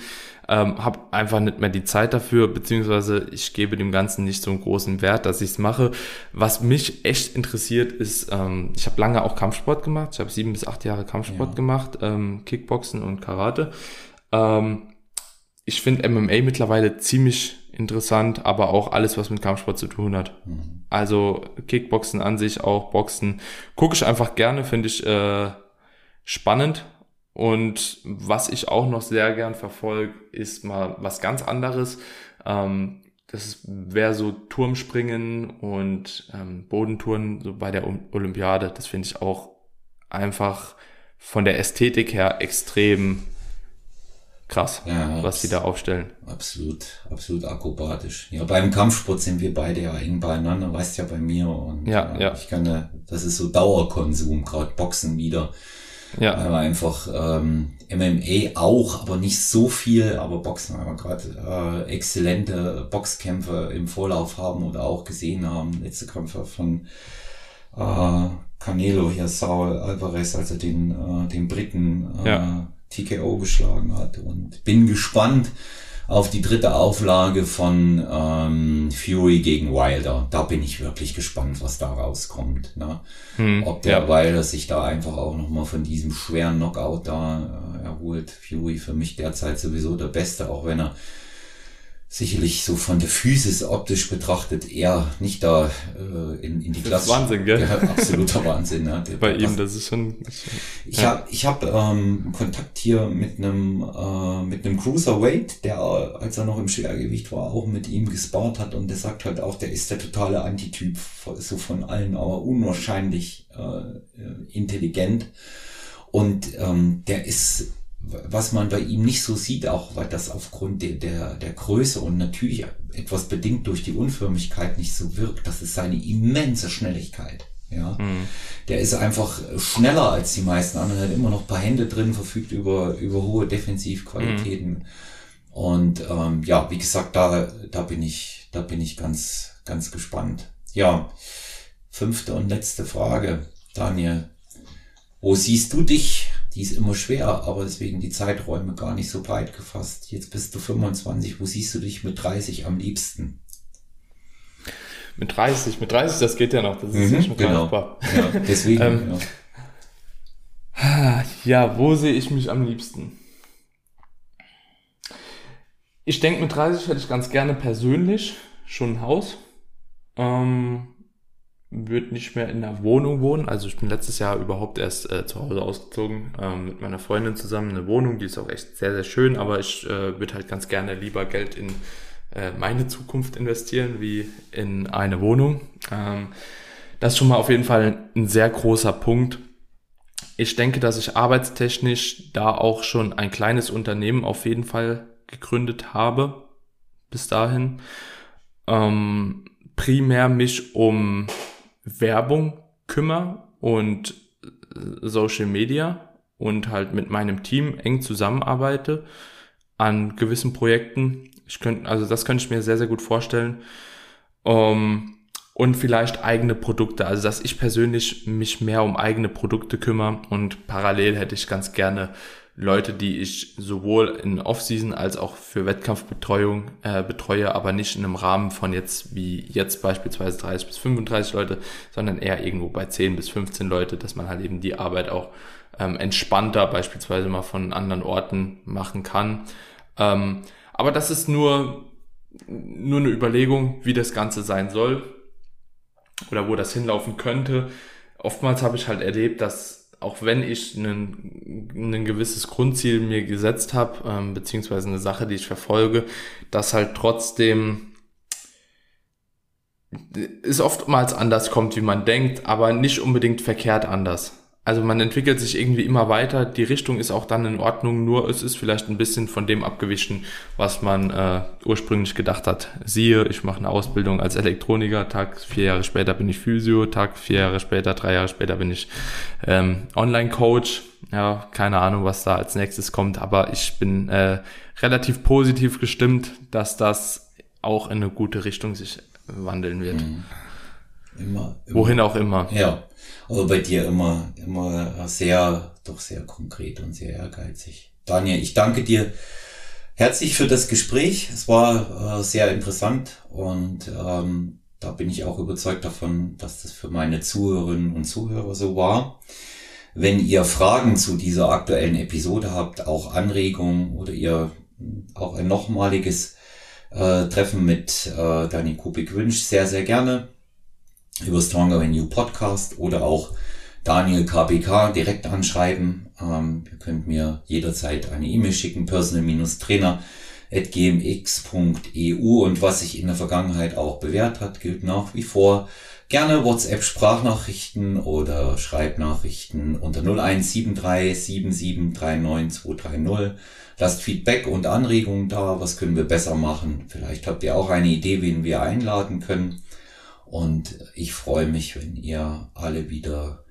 [0.50, 4.52] Ähm, habe einfach nicht mehr die Zeit dafür, beziehungsweise ich gebe dem Ganzen nicht so
[4.52, 5.92] einen großen Wert, dass ich es mache.
[6.32, 10.10] Was mich echt interessiert ist, ähm, ich habe lange auch Kampfsport gemacht.
[10.14, 11.56] Ich habe sieben bis acht Jahre Kampfsport ja.
[11.56, 13.72] gemacht, ähm, Kickboxen und Karate.
[14.32, 14.94] Ähm,
[15.66, 20.34] ich finde MMA mittlerweile ziemlich interessant, aber auch alles, was mit Kampfsport zu tun hat.
[20.46, 20.86] Mhm.
[20.90, 23.42] Also Kickboxen an sich, auch Boxen,
[23.76, 25.50] gucke ich einfach gerne, finde ich äh,
[26.24, 26.86] spannend.
[27.38, 32.00] Und was ich auch noch sehr gern verfolge, ist mal was ganz anderes.
[32.44, 38.74] Ähm, das wäre so Turmspringen und ähm, Bodentouren so bei der Olympiade.
[38.76, 39.52] Das finde ich auch
[40.10, 40.74] einfach
[41.20, 43.22] von der Ästhetik her extrem
[44.48, 46.14] krass, ja, was die da aufstellen.
[46.26, 48.30] Absolut, absolut akrobatisch.
[48.32, 51.48] Ja, beim Kampfsport sind wir beide ja eng beieinander, weißt ja bei mir.
[51.48, 52.34] Und ja, ja.
[52.34, 55.52] ich kann ja, das ist so Dauerkonsum, gerade Boxen wieder.
[56.20, 56.38] Ja.
[56.38, 61.86] Weil wir einfach ähm, MMA auch, aber nicht so viel, aber Boxen, weil wir gerade
[61.88, 65.82] äh, exzellente Boxkämpfe im Vorlauf haben oder auch gesehen haben.
[65.84, 66.88] Letzte Kämpfe von
[67.76, 68.30] äh,
[68.60, 72.08] Canelo hier, Saul Alvarez, also den, äh, den Briten.
[72.24, 74.18] Äh, ja TKO geschlagen hat.
[74.18, 75.52] Und bin gespannt
[76.08, 80.28] auf die dritte Auflage von ähm, Fury gegen Wilder.
[80.30, 82.78] Da bin ich wirklich gespannt, was da rauskommt.
[82.78, 83.02] Ne?
[83.36, 84.08] Hm, Ob der ja.
[84.08, 88.32] Wilder sich da einfach auch nochmal von diesem schweren Knockout da äh, erholt.
[88.32, 90.96] Fury für mich derzeit sowieso der Beste, auch wenn er
[92.10, 97.10] sicherlich so von der Physis optisch betrachtet eher nicht da äh, in, in die Klasse.
[97.10, 97.60] Wahnsinn, gell?
[97.60, 98.86] Ja, absoluter Wahnsinn.
[98.86, 99.04] Ja.
[99.20, 100.16] Bei ihm, das ist schon.
[100.86, 101.10] Ich ja.
[101.10, 106.46] habe ich hab, ähm, Kontakt hier mit einem äh, mit einem Cruiserweight, der als er
[106.46, 109.72] noch im Schwergewicht war, auch mit ihm gespart hat und der sagt halt auch, der
[109.72, 110.98] ist der totale Antityp,
[111.36, 115.26] so von allen, aber unwahrscheinlich äh, intelligent
[116.12, 117.74] und ähm, der ist
[118.28, 122.00] was man bei ihm nicht so sieht, auch weil das aufgrund der, der, der Größe
[122.00, 127.46] und natürlich etwas bedingt durch die Unförmigkeit nicht so wirkt, das ist seine immense Schnelligkeit.
[127.70, 128.28] Ja, mhm.
[128.70, 132.14] der ist einfach schneller als die meisten anderen, hat immer noch ein paar Hände drin,
[132.14, 134.70] verfügt über, über hohe Defensivqualitäten.
[134.70, 134.86] Mhm.
[135.52, 140.48] Und ähm, ja, wie gesagt, da, da bin ich, da bin ich ganz, ganz gespannt.
[140.74, 141.12] Ja,
[141.90, 144.30] fünfte und letzte Frage, Daniel.
[145.20, 146.27] Wo siehst du dich
[146.58, 150.12] die ist immer schwer, aber deswegen die Zeiträume gar nicht so breit gefasst.
[150.12, 153.42] Jetzt bist du 25, wo siehst du dich mit 30 am liebsten?
[155.18, 157.70] Mit 30, mit 30, das geht ja noch, das ist mhm, ja schon genau.
[157.72, 158.82] Ja, deswegen.
[158.82, 159.20] ähm,
[160.82, 161.24] ja.
[161.46, 163.20] ja, wo sehe ich mich am liebsten?
[166.06, 168.34] Ich denke, mit 30 hätte ich ganz gerne persönlich
[168.66, 169.38] schon ein Haus.
[170.16, 170.88] Ähm,
[171.70, 173.50] würde nicht mehr in der Wohnung wohnen.
[173.50, 177.36] Also ich bin letztes Jahr überhaupt erst äh, zu Hause ausgezogen ähm, mit meiner Freundin
[177.36, 178.20] zusammen eine Wohnung.
[178.20, 181.26] Die ist auch echt sehr, sehr schön, aber ich äh, würde halt ganz gerne lieber
[181.26, 181.68] Geld in
[182.34, 185.62] äh, meine Zukunft investieren wie in eine Wohnung.
[185.92, 186.30] Ähm,
[187.00, 189.40] das ist schon mal auf jeden Fall ein sehr großer Punkt.
[190.38, 195.94] Ich denke, dass ich arbeitstechnisch da auch schon ein kleines Unternehmen auf jeden Fall gegründet
[195.94, 196.48] habe
[197.10, 197.82] bis dahin.
[198.68, 199.46] Ähm,
[199.76, 201.28] primär mich um
[201.88, 204.16] Werbung kümmere und
[205.02, 209.06] Social Media und halt mit meinem Team eng zusammenarbeite
[209.78, 211.32] an gewissen Projekten.
[211.48, 213.62] Ich könnte, also das könnte ich mir sehr, sehr gut vorstellen.
[214.44, 215.14] Um, ähm,
[215.54, 217.08] und vielleicht eigene Produkte.
[217.08, 221.74] Also dass ich persönlich mich mehr um eigene Produkte kümmere und parallel hätte ich ganz
[221.74, 222.14] gerne
[222.60, 228.04] Leute, die ich sowohl in Off-Season als auch für Wettkampfbetreuung äh, betreue, aber nicht in
[228.04, 231.60] einem Rahmen von jetzt wie jetzt beispielsweise 30 bis 35 Leute,
[231.92, 235.30] sondern eher irgendwo bei 10 bis 15 Leute, dass man halt eben die Arbeit auch
[235.78, 239.44] ähm, entspannter beispielsweise mal von anderen Orten machen kann.
[240.00, 240.42] Ähm,
[240.74, 241.86] aber das ist nur,
[242.48, 245.04] nur eine Überlegung, wie das Ganze sein soll
[246.32, 247.70] oder wo das hinlaufen könnte.
[248.18, 253.74] Oftmals habe ich halt erlebt, dass auch wenn ich ein, ein gewisses Grundziel mir gesetzt
[253.74, 256.06] habe, ähm, beziehungsweise eine Sache, die ich verfolge,
[256.52, 257.94] dass halt trotzdem
[260.44, 264.37] es oftmals anders kommt, wie man denkt, aber nicht unbedingt verkehrt anders
[264.68, 266.44] also man entwickelt sich irgendwie immer weiter.
[266.44, 269.64] Die Richtung ist auch dann in Ordnung, nur es ist vielleicht ein bisschen von dem
[269.64, 270.26] abgewichen,
[270.58, 272.68] was man äh, ursprünglich gedacht hat.
[272.84, 277.18] Siehe, ich mache eine Ausbildung als Elektroniker, Tag vier Jahre später bin ich Physio, Tag
[277.18, 278.90] vier Jahre später, drei Jahre später bin ich
[279.46, 280.82] ähm, Online-Coach.
[281.14, 284.40] Ja, keine Ahnung, was da als nächstes kommt, aber ich bin äh,
[284.82, 287.32] relativ positiv gestimmt, dass das
[287.62, 290.02] auch in eine gute Richtung sich wandeln wird.
[290.02, 290.26] Mhm.
[291.18, 291.80] Immer, immer.
[291.80, 292.50] Wohin auch immer.
[292.52, 292.84] Ja
[293.30, 297.94] aber bei dir immer, immer sehr, doch sehr konkret und sehr ehrgeizig.
[298.06, 299.12] Daniel, ich danke dir
[299.96, 301.30] herzlich für das Gespräch.
[301.34, 306.72] Es war äh, sehr interessant und ähm, da bin ich auch überzeugt davon, dass das
[306.72, 309.20] für meine Zuhörerinnen und Zuhörer so war.
[309.96, 314.52] Wenn ihr Fragen zu dieser aktuellen Episode habt, auch Anregungen oder ihr
[315.16, 316.36] auch ein nochmaliges
[316.92, 320.28] äh, Treffen mit äh, Dani Kubik wünscht, sehr, sehr gerne
[321.26, 323.34] über Stronger Than You Podcast oder auch
[323.84, 326.08] Daniel KPK direkt anschreiben.
[326.22, 330.04] Ähm, ihr könnt mir jederzeit eine E-Mail schicken, personal-trainer
[330.50, 335.68] gmx.eu und was sich in der Vergangenheit auch bewährt hat, gilt nach wie vor.
[336.10, 343.34] Gerne WhatsApp-Sprachnachrichten oder Schreibnachrichten unter 0173 7739230.
[343.78, 345.60] Lasst Feedback und Anregungen da.
[345.60, 346.86] Was können wir besser machen?
[346.88, 349.64] Vielleicht habt ihr auch eine Idee, wen wir einladen können.
[350.30, 353.44] Und ich freue mich, wenn ihr alle wieder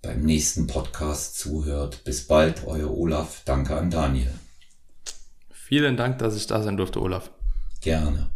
[0.00, 2.04] beim nächsten Podcast zuhört.
[2.04, 3.42] Bis bald, euer Olaf.
[3.44, 4.34] Danke an Daniel.
[5.50, 7.30] Vielen Dank, dass ich da sein durfte, Olaf.
[7.80, 8.30] Gerne.